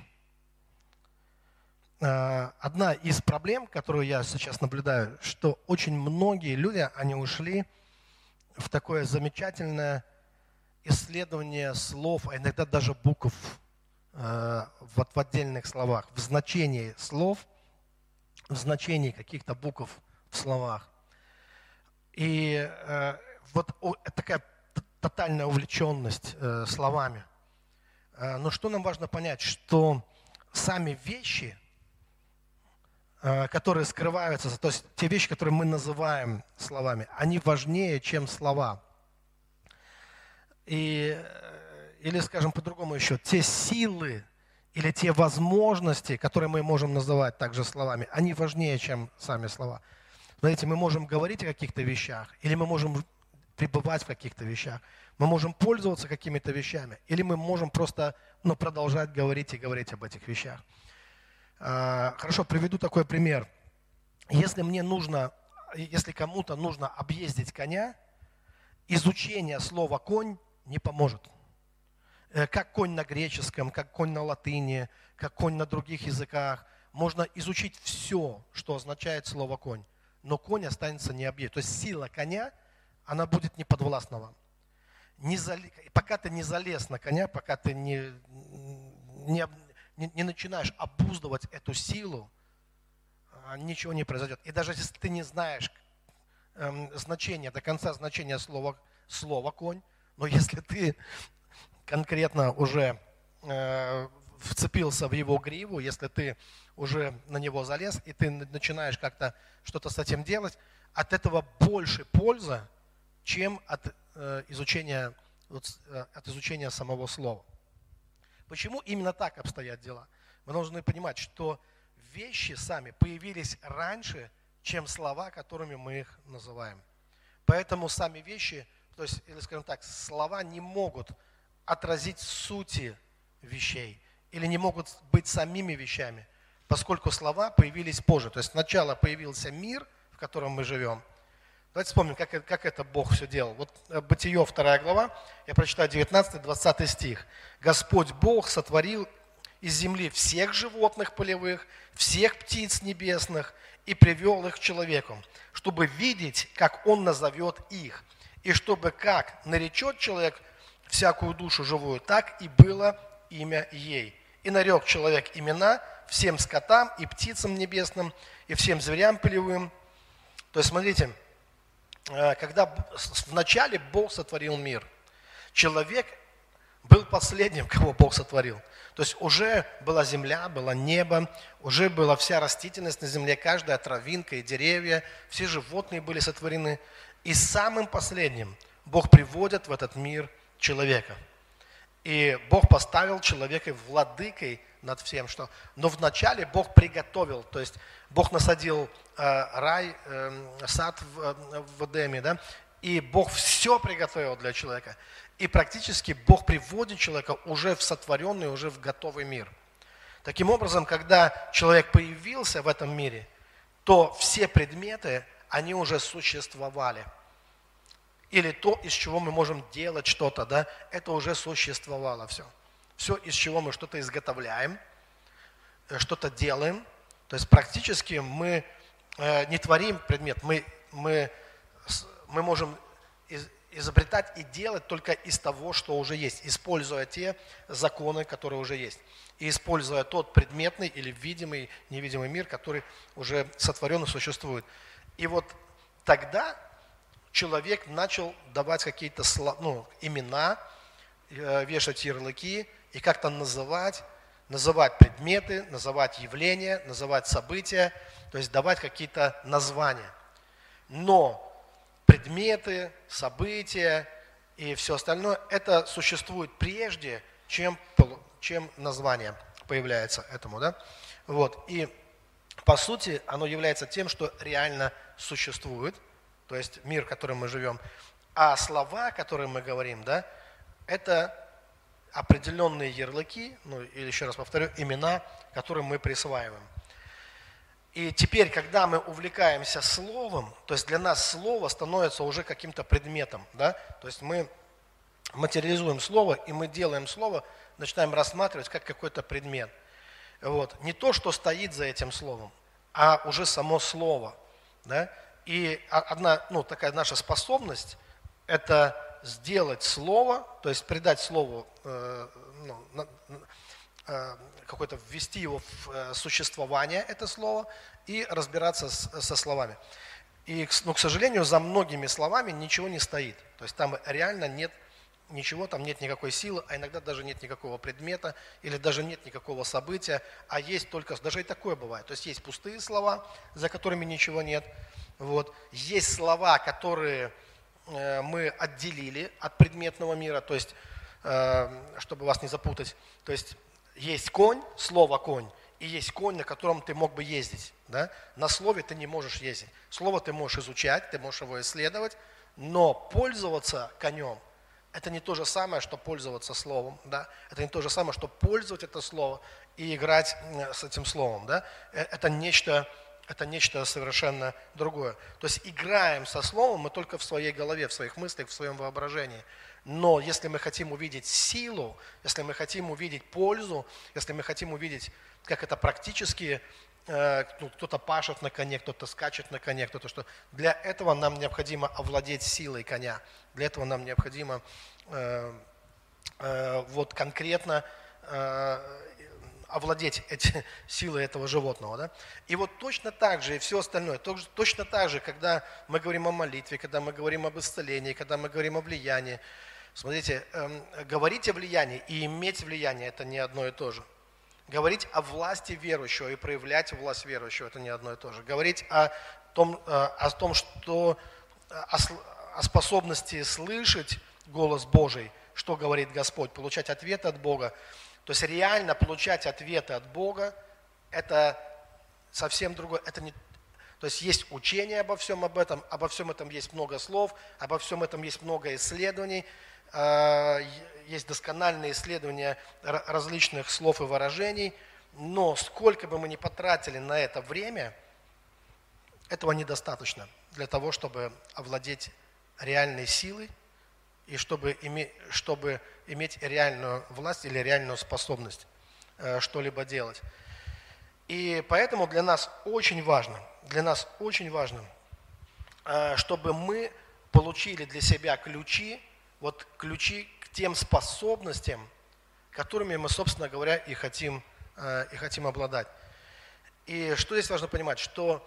Э, 2.04 2.50
одна 2.61 2.92
из 2.92 3.23
проблем, 3.23 3.66
которую 3.66 4.04
я 4.04 4.23
сейчас 4.25 4.61
наблюдаю, 4.61 5.18
что 5.23 5.58
очень 5.66 5.99
многие 5.99 6.54
люди, 6.54 6.87
они 6.96 7.14
ушли 7.14 7.64
в 8.58 8.68
такое 8.68 9.04
замечательное 9.04 10.04
исследование 10.84 11.75
слов, 11.75 12.28
а 12.28 12.37
иногда 12.37 12.66
даже 12.66 12.92
букв 12.92 13.32
э, 14.12 14.18
в 14.80 15.18
отдельных 15.18 15.64
словах, 15.64 16.06
в 16.14 16.20
значении 16.20 16.94
слов, 16.99 17.38
в 18.50 18.56
значении 18.56 19.11
каких-то 19.11 19.54
букв 19.54 19.88
в 20.28 20.37
словах. 20.37 20.87
И 22.12 22.70
э, 22.70 23.16
вот 23.54 23.70
такая 24.14 24.42
тотальная 25.00 25.46
увлеченность 25.46 26.37
словами. 26.66 27.25
Но 28.18 28.50
что 28.50 28.68
нам 28.68 28.82
важно 28.82 29.06
понять, 29.06 29.40
что 29.40 30.02
сами 30.52 30.99
вещи– 31.04 31.56
которые 33.50 33.87
скрываются, 33.87 34.59
то 34.61 34.69
есть 34.69 34.85
те 34.97 35.09
вещи, 35.09 35.31
которые 35.31 35.54
мы 35.54 35.64
называем 35.64 36.45
словами, 36.59 37.07
они 37.16 37.40
важнее, 37.43 37.99
чем 37.99 38.28
слова. 38.28 38.83
И, 40.66 41.16
э, 41.16 41.93
или, 42.00 42.21
скажем 42.21 42.52
по-другому 42.52 42.95
еще, 42.95 43.16
те 43.16 43.40
силы 43.40 44.25
или 44.75 44.90
те 44.90 45.12
возможности, 45.12 46.19
которые 46.19 46.50
мы 46.50 46.62
можем 46.62 46.93
называть 46.93 47.38
также 47.38 47.64
словами, 47.64 48.09
они 48.12 48.35
важнее, 48.35 48.78
чем 48.78 49.09
сами 49.16 49.47
слова. 49.47 49.81
Знаете, 50.40 50.66
мы 50.66 50.76
можем 50.76 51.07
говорить 51.07 51.43
о 51.45 51.47
каких-то 51.47 51.81
вещах, 51.81 52.28
или 52.43 52.54
мы 52.54 52.66
можем 52.66 53.04
пребывать 53.57 54.02
в 54.02 54.07
каких-то 54.07 54.45
вещах. 54.45 54.83
Мы 55.16 55.26
можем 55.26 55.54
пользоваться 55.54 56.09
какими-то 56.09 56.52
вещами, 56.52 56.99
или 57.07 57.23
мы 57.23 57.38
можем 57.38 57.71
просто 57.71 58.14
ну, 58.43 58.54
продолжать 58.54 59.14
говорить 59.14 59.54
и 59.54 59.57
говорить 59.57 59.95
об 59.95 60.04
этих 60.04 60.28
вещах. 60.28 60.61
А, 61.58 62.14
хорошо, 62.18 62.44
приведу 62.44 62.78
такой 62.78 63.04
пример. 63.04 63.49
Если 64.30 64.62
мне 64.62 64.82
нужно, 64.82 65.32
если 65.75 66.12
кому-то 66.12 66.56
нужно 66.56 66.88
объездить 66.88 67.52
коня, 67.52 67.94
изучение 68.88 69.61
слова 69.61 69.99
конь 69.99 70.38
не 70.66 70.78
поможет. 70.78 71.28
Э, 72.30 72.46
как 72.46 72.73
конь 72.73 72.90
на 72.90 73.04
греческом, 73.04 73.70
как 73.70 73.92
конь 73.92 74.11
на 74.11 74.23
латыни, 74.23 74.88
как 75.16 75.34
конь 75.34 75.54
на 75.54 75.66
других 75.66 76.02
языках. 76.02 76.66
Можно 76.92 77.23
изучить 77.34 77.78
все, 77.82 78.44
что 78.52 78.76
означает 78.76 79.26
слово 79.26 79.56
конь, 79.56 79.84
но 80.23 80.38
конь 80.38 80.66
останется 80.66 81.12
не 81.12 81.25
объект. 81.25 81.54
То 81.54 81.58
есть 81.58 81.80
сила 81.80 82.08
коня, 82.08 82.52
она 83.04 83.26
будет 83.26 83.56
не 83.56 83.64
подвластна 83.64 84.18
вам. 84.18 84.34
Не 85.18 85.37
зал... 85.37 85.58
Пока 85.92 86.18
ты 86.18 86.30
не 86.30 86.42
залез 86.42 86.90
на 86.90 86.99
коня, 86.99 87.28
пока 87.28 87.56
ты 87.56 87.73
не, 87.73 88.12
не, 89.26 89.46
не, 89.97 90.11
не 90.15 90.23
начинаешь 90.23 90.73
обуздывать 90.79 91.45
эту 91.51 91.75
силу, 91.75 92.31
а, 93.45 93.57
ничего 93.57 93.93
не 93.93 94.05
произойдет. 94.05 94.41
И 94.45 94.53
даже 94.53 94.73
если 94.73 94.99
ты 94.99 95.09
не 95.09 95.23
знаешь 95.23 95.71
эм, 96.55 96.91
значение, 96.97 97.51
до 97.51 97.61
конца 97.61 97.93
значения 97.93 98.39
слова, 98.39 98.79
слова 99.09 99.51
конь, 99.51 99.83
но 100.17 100.27
если 100.27 100.61
ты 100.61 100.97
конкретно 101.87 102.53
уже 102.53 102.99
э, 103.43 104.09
вцепился 104.39 105.09
в 105.09 105.13
его 105.13 105.39
гриву, 105.39 105.79
если 105.79 106.09
ты 106.09 106.37
уже 106.77 107.19
на 107.27 107.39
него 107.39 107.65
залез, 107.65 108.01
и 108.05 108.13
ты 108.13 108.31
начинаешь 108.31 108.99
как-то 108.99 109.35
что-то 109.65 109.91
с 109.91 109.99
этим 109.99 110.25
делать, 110.25 110.59
от 110.93 111.13
этого 111.13 111.45
больше 111.61 112.05
пользы, 112.07 112.61
чем 113.25 113.61
от 113.67 113.95
э, 114.15 114.45
изучения, 114.49 115.13
вот, 115.49 115.79
э, 115.89 116.05
от 116.15 116.29
изучения 116.29 116.71
самого 116.71 117.07
слова. 117.07 117.45
Почему 118.49 118.81
именно 118.81 119.13
так 119.13 119.39
обстоят 119.39 119.81
дела? 119.81 120.09
Мы 120.47 120.53
должны 120.53 120.83
понимать, 120.83 121.19
что 121.19 121.61
вещи 122.13 122.53
сами 122.53 122.93
появились 122.93 123.59
раньше, 123.63 124.31
чем 124.63 124.87
слова, 124.87 125.31
которыми 125.31 125.75
мы 125.75 126.01
их 126.01 126.21
называем. 126.27 126.81
Поэтому 127.47 127.89
сами 127.89 128.21
вещи, 128.21 128.67
то 128.97 129.03
есть, 129.03 129.23
или 129.27 129.41
скажем 129.41 129.65
так, 129.65 129.83
слова 129.83 130.43
не 130.43 130.61
могут 130.61 131.09
отразить 131.67 132.19
сути 132.19 132.97
вещей 133.43 134.01
или 134.31 134.47
не 134.47 134.59
могут 134.59 134.89
быть 135.13 135.27
самими 135.27 135.75
вещами, 135.75 136.27
поскольку 136.67 137.11
слова 137.11 137.51
появились 137.51 138.01
позже. 138.01 138.31
То 138.31 138.41
есть 138.41 138.51
сначала 138.51 138.95
появился 138.95 139.51
мир, 139.51 139.87
в 140.11 140.17
котором 140.17 140.53
мы 140.53 140.65
живем. 140.65 141.03
Давайте 141.75 141.88
вспомним, 141.88 142.14
как, 142.14 142.31
как 142.47 142.66
это 142.66 142.85
Бог 142.85 143.12
все 143.12 143.26
делал. 143.26 143.52
Вот 143.54 143.69
э, 143.88 144.00
Бытие, 144.00 144.47
2 144.47 144.78
глава, 144.78 145.11
я 145.49 145.54
прочитаю 145.54 145.88
19-20 145.88 146.87
стих. 146.87 147.26
«Господь 147.61 148.12
Бог 148.12 148.47
сотворил 148.47 149.09
из 149.61 149.75
земли 149.75 150.09
всех 150.09 150.54
животных 150.54 151.16
полевых, 151.16 151.66
всех 151.95 152.37
птиц 152.37 152.83
небесных 152.83 153.54
и 153.87 153.95
привел 153.95 154.47
их 154.47 154.54
к 154.54 154.61
человеку, 154.61 155.21
чтобы 155.52 155.87
видеть, 155.87 156.49
как 156.54 156.87
он 156.87 157.02
назовет 157.02 157.59
их, 157.71 158.04
и 158.45 158.52
чтобы 158.52 158.93
как 158.93 159.45
наречет 159.45 159.99
человек 159.99 160.40
всякую 160.87 161.35
душу 161.35 161.64
живую, 161.64 161.99
так 161.99 162.40
и 162.40 162.47
было 162.47 162.97
имя 163.31 163.66
ей. 163.73 164.16
И 164.45 164.50
нарек 164.50 164.85
человек 164.85 165.37
имена 165.37 165.83
всем 166.07 166.38
скотам 166.38 166.93
и 167.00 167.07
птицам 167.07 167.57
небесным, 167.57 168.14
и 168.47 168.54
всем 168.54 168.81
зверям 168.81 169.19
полевым. 169.19 169.73
То 170.52 170.61
есть, 170.61 170.71
смотрите, 170.71 171.11
когда 172.04 172.75
вначале 173.26 173.78
Бог 173.92 174.12
сотворил 174.12 174.56
мир, 174.56 174.87
человек 175.52 176.06
был 176.84 177.04
последним, 177.04 177.66
кого 177.68 177.92
Бог 177.92 178.14
сотворил. 178.14 178.61
То 178.94 179.02
есть 179.02 179.16
уже 179.20 179.66
была 179.80 180.04
земля, 180.04 180.49
было 180.49 180.70
небо, 180.70 181.28
уже 181.61 181.88
была 181.90 182.14
вся 182.14 182.38
растительность 182.38 183.02
на 183.02 183.08
земле, 183.08 183.34
каждая 183.34 183.76
травинка 183.76 184.37
и 184.37 184.42
деревья, 184.42 185.02
все 185.28 185.46
животные 185.46 186.00
были 186.00 186.20
сотворены. 186.20 186.78
И 187.25 187.34
самым 187.34 187.87
последним 187.87 188.54
Бог 188.84 189.11
приводит 189.11 189.66
в 189.66 189.73
этот 189.73 189.96
мир 189.96 190.30
человека. 190.58 191.16
И 192.04 192.38
Бог 192.50 192.68
поставил 192.68 193.18
человека 193.18 193.75
владыкой 193.88 194.61
над 194.85 195.00
всем, 195.00 195.29
что... 195.29 195.49
Но 195.76 195.88
вначале 195.88 196.47
Бог 196.47 196.75
приготовил, 196.75 197.43
то 197.43 197.61
есть 197.61 197.75
Бог 198.11 198.31
насадил 198.33 198.88
э, 199.17 199.59
рай, 199.59 199.97
э, 200.05 200.47
сад 200.67 201.00
в, 201.03 201.21
э, 201.21 201.61
в 201.79 201.87
Эдеме, 201.87 202.21
да, 202.21 202.38
и 202.83 203.00
Бог 203.00 203.31
все 203.31 203.79
приготовил 203.81 204.37
для 204.37 204.53
человека. 204.53 204.97
И 205.38 205.49
практически 205.49 206.12
Бог 206.12 206.47
приводит 206.47 206.99
человека 206.99 207.38
уже 207.47 207.75
в 207.75 207.83
сотворенный, 207.83 208.49
уже 208.49 208.71
в 208.71 208.81
готовый 208.81 209.25
мир. 209.25 209.50
Таким 210.23 210.50
образом, 210.50 210.85
когда 210.87 211.35
человек 211.53 211.91
появился 211.91 212.62
в 212.62 212.69
этом 212.69 212.97
мире, 212.97 213.26
то 213.85 214.14
все 214.14 214.49
предметы, 214.49 215.25
они 215.49 215.75
уже 215.75 215.99
существовали. 215.99 217.05
Или 218.31 218.53
то, 218.53 218.81
из 218.83 218.93
чего 218.93 219.21
мы 219.21 219.31
можем 219.31 219.64
делать 219.73 220.07
что-то, 220.07 220.45
да, 220.47 220.67
это 220.91 221.12
уже 221.12 221.35
существовало 221.35 222.26
все. 222.26 222.45
Все, 222.97 223.17
из 223.17 223.35
чего 223.35 223.61
мы 223.61 223.73
что-то 223.73 223.99
изготовляем, 224.01 224.79
э, 225.89 225.99
что-то 225.99 226.31
делаем. 226.31 226.85
То 227.29 227.37
есть 227.37 227.49
практически 227.49 228.15
мы 228.15 228.65
э, 229.19 229.47
не 229.47 229.59
творим 229.59 229.99
предмет, 230.07 230.43
мы, 230.43 230.65
мы 230.93 231.31
мы 232.35 232.43
можем 232.43 232.77
изобретать 233.71 234.37
и 234.37 234.43
делать 234.43 234.87
только 234.87 235.13
из 235.13 235.39
того, 235.39 235.73
что 235.73 235.99
уже 235.99 236.17
есть, 236.17 236.43
используя 236.45 237.07
те 237.07 237.37
законы, 237.69 238.25
которые 238.25 238.61
уже 238.61 238.76
есть. 238.76 238.99
И 239.39 239.49
используя 239.49 240.04
тот 240.04 240.33
предметный 240.33 240.89
или 240.89 241.11
видимый, 241.11 241.69
невидимый 241.91 242.28
мир, 242.28 242.47
который 242.47 242.83
уже 243.17 243.49
сотворен 243.57 244.02
и 244.04 244.07
существует. 244.07 244.65
И 245.17 245.26
вот 245.26 245.45
тогда 246.04 246.57
человек 247.33 247.87
начал 247.87 248.35
давать 248.52 248.85
какие-то 248.85 249.23
ну, 249.61 249.87
имена, 250.00 250.59
э, 251.30 251.65
вешать 251.65 252.04
ярлыки 252.04 252.69
и 252.95 253.00
как-то 253.00 253.28
называть, 253.28 254.04
называть 254.49 254.97
предметы, 254.99 255.65
называть 255.65 256.21
явления, 256.21 256.80
называть 256.87 257.26
события, 257.26 257.93
то 258.30 258.39
есть 258.39 258.52
давать 258.52 258.78
какие-то 258.78 259.39
названия. 259.45 260.11
Но 260.89 261.52
предметы, 262.07 262.93
события 263.09 264.09
и 264.57 264.76
все 264.76 264.95
остальное, 264.95 265.41
это 265.50 265.85
существует 265.87 266.57
прежде, 266.59 267.21
чем, 267.49 267.76
чем 268.41 268.71
название 268.76 269.35
появляется 269.67 270.25
этому. 270.30 270.61
Да? 270.61 270.76
Вот. 271.26 271.65
И 271.69 271.89
по 272.65 272.76
сути 272.76 273.21
оно 273.26 273.45
является 273.45 273.87
тем, 273.87 274.09
что 274.09 274.33
реально 274.41 274.93
существует, 275.17 275.97
то 276.47 276.54
есть 276.54 276.85
мир, 276.85 277.04
в 277.04 277.09
котором 277.09 277.39
мы 277.39 277.49
живем. 277.49 277.80
А 278.37 278.57
слова, 278.57 279.11
которые 279.11 279.49
мы 279.49 279.63
говорим, 279.63 280.04
да, 280.04 280.25
это 280.87 281.44
определенные 282.15 282.91
ярлыки, 282.91 283.57
ну 283.65 283.83
или 283.83 284.07
еще 284.07 284.27
раз 284.27 284.37
повторю, 284.37 284.71
имена, 284.77 285.23
которые 285.53 285.85
мы 285.85 285.99
присваиваем. 285.99 286.63
И 287.93 288.13
теперь, 288.13 288.50
когда 288.50 288.87
мы 288.87 288.99
увлекаемся 288.99 289.83
словом, 289.83 290.53
то 290.67 290.75
есть 290.75 290.87
для 290.87 290.99
нас 290.99 291.31
слово 291.31 291.69
становится 291.69 292.25
уже 292.25 292.43
каким-то 292.43 292.83
предметом, 292.83 293.45
да? 293.53 293.73
То 294.00 294.07
есть 294.07 294.23
мы 294.23 294.49
материализуем 295.33 296.00
слово, 296.00 296.35
и 296.35 296.53
мы 296.53 296.69
делаем 296.69 297.07
слово, 297.07 297.45
начинаем 297.79 298.15
рассматривать 298.15 298.69
как 298.69 298.85
какой-то 298.85 299.23
предмет. 299.23 299.71
Вот. 300.41 300.81
Не 300.83 300.93
то, 300.93 301.13
что 301.13 301.33
стоит 301.33 301.75
за 301.75 301.85
этим 301.85 302.13
словом, 302.13 302.53
а 302.93 303.21
уже 303.25 303.47
само 303.47 303.79
слово. 303.79 304.37
Да? 304.85 305.11
И 305.47 305.81
одна, 305.91 306.45
ну, 306.50 306.63
такая 306.63 306.93
наша 306.93 307.17
способность– 307.17 307.97
это 308.47 309.14
сделать 309.25 309.82
слово, 309.82 310.47
то 310.63 310.69
есть 310.69 310.84
придать 310.87 311.21
слову 311.21 311.67
э, 311.84 312.28
ну, 312.95 313.08
Э, 314.06 314.37
какой-то 314.67 314.99
ввести 315.10 315.41
его 315.41 315.60
в 315.60 315.91
э, 315.91 316.15
существование, 316.15 317.04
это 317.08 317.26
слово, 317.26 317.67
и 318.06 318.26
разбираться 318.28 318.89
с, 318.91 319.08
со 319.21 319.37
словами. 319.37 319.76
И, 320.47 320.69
ну, 320.84 320.93
к 320.93 320.99
сожалению, 320.99 321.45
за 321.45 321.58
многими 321.58 322.06
словами 322.06 322.50
ничего 322.50 322.89
не 322.89 322.99
стоит. 322.99 323.37
То 323.58 323.65
есть 323.65 323.76
там 323.76 323.97
реально 324.04 324.47
нет 324.47 324.73
ничего, 325.30 325.67
там 325.67 325.82
нет 325.82 326.02
никакой 326.02 326.32
силы, 326.32 326.65
а 326.69 326.76
иногда 326.76 327.00
даже 327.00 327.25
нет 327.25 327.43
никакого 327.43 327.78
предмета, 327.78 328.34
или 328.63 328.76
даже 328.76 329.02
нет 329.04 329.25
никакого 329.25 329.65
события, 329.65 330.23
а 330.49 330.60
есть 330.60 330.91
только, 330.91 331.17
даже 331.23 331.41
и 331.41 331.45
такое 331.45 331.76
бывает. 331.76 332.06
То 332.06 332.13
есть 332.13 332.26
есть 332.26 332.43
пустые 332.43 332.80
слова, 332.80 333.26
за 333.54 333.71
которыми 333.71 334.04
ничего 334.04 334.43
нет. 334.43 334.65
Вот. 335.19 335.54
Есть 335.73 336.15
слова, 336.15 336.58
которые 336.58 337.32
мы 337.86 338.49
отделили 338.49 339.30
от 339.40 339.58
предметного 339.58 340.14
мира, 340.14 340.40
то 340.40 340.54
есть, 340.54 340.75
чтобы 341.99 342.25
вас 342.25 342.40
не 342.42 342.49
запутать. 342.49 342.97
То 343.25 343.32
есть 343.32 343.56
есть 343.97 344.30
конь, 344.30 344.62
слово 344.76 345.18
конь, 345.18 345.49
и 345.80 345.86
есть 345.86 346.12
конь, 346.12 346.36
на 346.36 346.44
котором 346.44 346.80
ты 346.80 346.94
мог 346.94 347.14
бы 347.14 347.23
ездить. 347.23 347.75
Да? 347.88 348.10
На 348.36 348.49
слове 348.49 348.82
ты 348.82 348.94
не 348.94 349.06
можешь 349.06 349.36
ездить. 349.36 349.68
Слово 349.90 350.20
ты 350.20 350.32
можешь 350.32 350.58
изучать, 350.58 351.10
ты 351.10 351.18
можешь 351.18 351.42
его 351.42 351.60
исследовать, 351.60 352.16
но 352.56 352.94
пользоваться 352.94 353.92
конем– 353.99 354.38
это 354.94 355.10
не 355.10 355.18
то 355.18 355.34
же 355.34 355.44
самое, 355.44 355.80
что 355.82 355.97
пользоваться 355.97 356.54
словом. 356.54 357.00
Да? 357.04 357.28
Это 357.50 357.62
не 357.62 357.68
то 357.68 357.82
же 357.82 357.90
самое, 357.90 358.12
что 358.12 358.28
пользовать 358.28 358.84
это 358.84 359.00
слово 359.00 359.40
и 359.76 359.97
играть 359.97 360.36
с 360.73 360.84
этим 360.84 361.04
словом. 361.04 361.47
Да? 361.47 361.64
Э, 361.92 362.02
это 362.12 362.30
нечто 362.30 362.88
это 363.26 363.47
нечто 363.47 363.84
совершенно 363.84 364.54
другое. 364.75 365.15
То 365.39 365.47
есть 365.47 365.60
играем 365.65 366.26
со 366.26 366.43
словом 366.43 366.80
мы 366.80 366.91
только 366.91 367.19
в 367.19 367.25
своей 367.25 367.52
голове, 367.52 367.89
в 367.89 367.93
своих 367.93 368.17
мыслях, 368.17 368.49
в 368.49 368.52
своем 368.52 368.76
воображении. 368.76 369.43
Но 369.84 370.21
если 370.21 370.49
мы 370.49 370.58
хотим 370.58 370.93
увидеть 370.93 371.26
силу, 371.26 371.97
если 372.23 372.43
мы 372.43 372.54
хотим 372.54 372.91
увидеть 372.91 373.25
пользу, 373.25 373.87
если 374.15 374.32
мы 374.32 374.43
хотим 374.43 374.73
увидеть, 374.73 375.10
как 375.45 375.63
это 375.63 375.76
практически, 375.76 376.60
э, 377.06 377.45
ну, 377.60 377.69
кто-то 377.71 377.99
пашет 377.99 378.41
на 378.43 378.50
коне, 378.50 378.78
кто-то 378.78 379.06
скачет 379.06 379.50
на 379.50 379.58
коне, 379.58 379.87
кто-то 379.87 380.08
что, 380.08 380.25
для 380.52 380.73
этого 380.73 381.13
нам 381.15 381.34
необходимо 381.34 381.89
овладеть 381.89 382.43
силой 382.43 382.82
коня. 382.82 383.21
Для 383.54 383.67
этого 383.67 383.84
нам 383.84 384.04
необходимо 384.04 384.63
э, 385.08 385.52
э, 386.39 386.80
вот 386.89 387.15
конкретно 387.15 387.84
овладеть 389.75 390.23
эти, 390.28 390.65
силой 390.87 391.25
этого 391.25 391.47
животного. 391.49 391.97
Да? 391.97 392.10
И 392.47 392.56
вот 392.56 392.71
точно 392.78 393.10
так 393.10 393.43
же 393.43 393.56
и 393.56 393.58
все 393.58 393.80
остальное, 393.80 394.19
точно 394.19 394.84
так 394.84 395.10
же, 395.10 395.21
когда 395.21 395.65
мы 395.89 396.00
говорим 396.00 396.28
о 396.28 396.32
молитве, 396.32 396.78
когда 396.78 397.00
мы 397.00 397.13
говорим 397.13 397.47
об 397.47 397.58
исцелении, 397.58 398.13
когда 398.13 398.37
мы 398.37 398.49
говорим 398.49 398.76
о 398.76 398.80
влиянии, 398.80 399.41
Смотрите, 399.95 400.45
эм, 400.54 400.84
говорить 401.08 401.49
о 401.49 401.52
влиянии 401.52 402.02
и 402.08 402.25
иметь 402.25 402.65
влияние– 402.65 403.08
это 403.10 403.25
не 403.25 403.39
одно 403.39 403.65
и 403.69 403.71
то 403.71 403.93
же. 403.93 404.02
Говорить 404.67 405.06
о 405.13 405.23
власти 405.23 405.78
верующего 405.80 406.32
и 406.32 406.37
проявлять 406.37 406.93
власть 406.95 407.25
верующего– 407.25 407.67
это 407.69 407.78
не 407.78 407.91
одно 407.91 408.13
и 408.13 408.17
то 408.17 408.32
же. 408.32 408.43
Говорить 408.43 408.84
о 408.91 409.13
том, 409.54 409.80
э, 409.87 409.91
о 409.93 410.30
том 410.30 410.52
что 410.52 411.17
э, 411.71 411.75
о, 411.75 411.97
о 412.56 412.63
способности 412.65 413.41
слышать 413.45 414.19
голос 414.49 414.84
Божий, 414.84 415.30
что 415.54 415.76
говорит 415.76 416.10
Господь, 416.10 416.50
получать 416.50 416.91
ответы 416.91 417.28
от 417.28 417.41
Бога. 417.41 417.73
То 418.25 418.30
есть 418.30 418.43
реально 418.43 418.95
получать 418.95 419.47
ответы 419.47 419.93
от 419.93 420.06
Бога, 420.13 420.54
это 421.10 421.58
совсем 422.32 422.75
другое, 422.75 423.00
это 423.04 423.21
не, 423.21 423.32
то 424.00 424.06
есть 424.06 424.23
есть 424.23 424.47
учение 424.50 425.00
обо 425.00 425.17
всем 425.17 425.45
об 425.45 425.58
этом, 425.58 425.84
обо 425.91 426.08
всем 426.08 426.30
этом 426.30 426.49
есть 426.50 426.73
много 426.73 426.99
слов, 426.99 427.34
обо 427.58 427.78
всем 427.78 428.02
этом 428.02 428.23
есть 428.23 428.43
много 428.43 428.75
исследований, 428.75 429.45
а, 429.93 430.58
есть 431.06 431.28
доскональные 431.28 431.93
исследования 431.93 432.58
различных 432.82 433.71
слов 433.71 434.00
и 434.00 434.04
выражений, 434.04 434.73
но 435.15 435.54
сколько 435.54 436.08
бы 436.08 436.19
мы 436.19 436.28
ни 436.28 436.37
потратили 436.37 436.99
на 436.99 437.19
это 437.19 437.41
время, 437.41 437.95
этого 439.28 439.52
недостаточно 439.52 440.28
для 440.52 440.67
того, 440.67 440.93
чтобы 440.93 441.32
овладеть 441.54 442.10
реальной 442.58 443.06
силой 443.06 443.49
и 444.26 444.37
чтобы, 444.37 444.76
иметь, 444.82 445.10
чтобы 445.30 445.80
иметь 446.06 446.38
реальную 446.43 447.04
власть 447.10 447.45
или 447.45 447.58
реальную 447.58 447.97
способность 447.97 448.67
э, 449.19 449.40
что-либо 449.40 449.84
делать. 449.84 450.21
И 451.28 451.64
поэтому 451.69 452.06
для 452.06 452.23
нас 452.23 452.50
очень 452.64 453.02
важно, 453.02 453.38
для 453.64 453.82
нас 453.82 454.08
очень 454.19 454.50
важно, 454.50 454.84
э, 455.84 456.17
чтобы 456.17 456.52
мы 456.52 456.93
получили 457.32 457.84
для 457.84 458.00
себя 458.00 458.36
ключи, 458.36 459.00
вот 459.40 459.67
ключи 459.78 460.28
к 460.40 460.50
тем 460.50 460.75
способностям, 460.75 461.88
которыми 462.50 462.97
мы, 462.97 463.08
собственно 463.08 463.49
говоря, 463.49 463.76
и 463.76 463.95
хотим, 463.95 464.43
э, 464.76 465.06
и 465.12 465.17
хотим 465.17 465.47
обладать. 465.47 465.88
И 466.86 467.14
что 467.17 467.34
здесь 467.34 467.50
важно 467.50 467.69
понимать, 467.69 467.99
что 467.99 468.47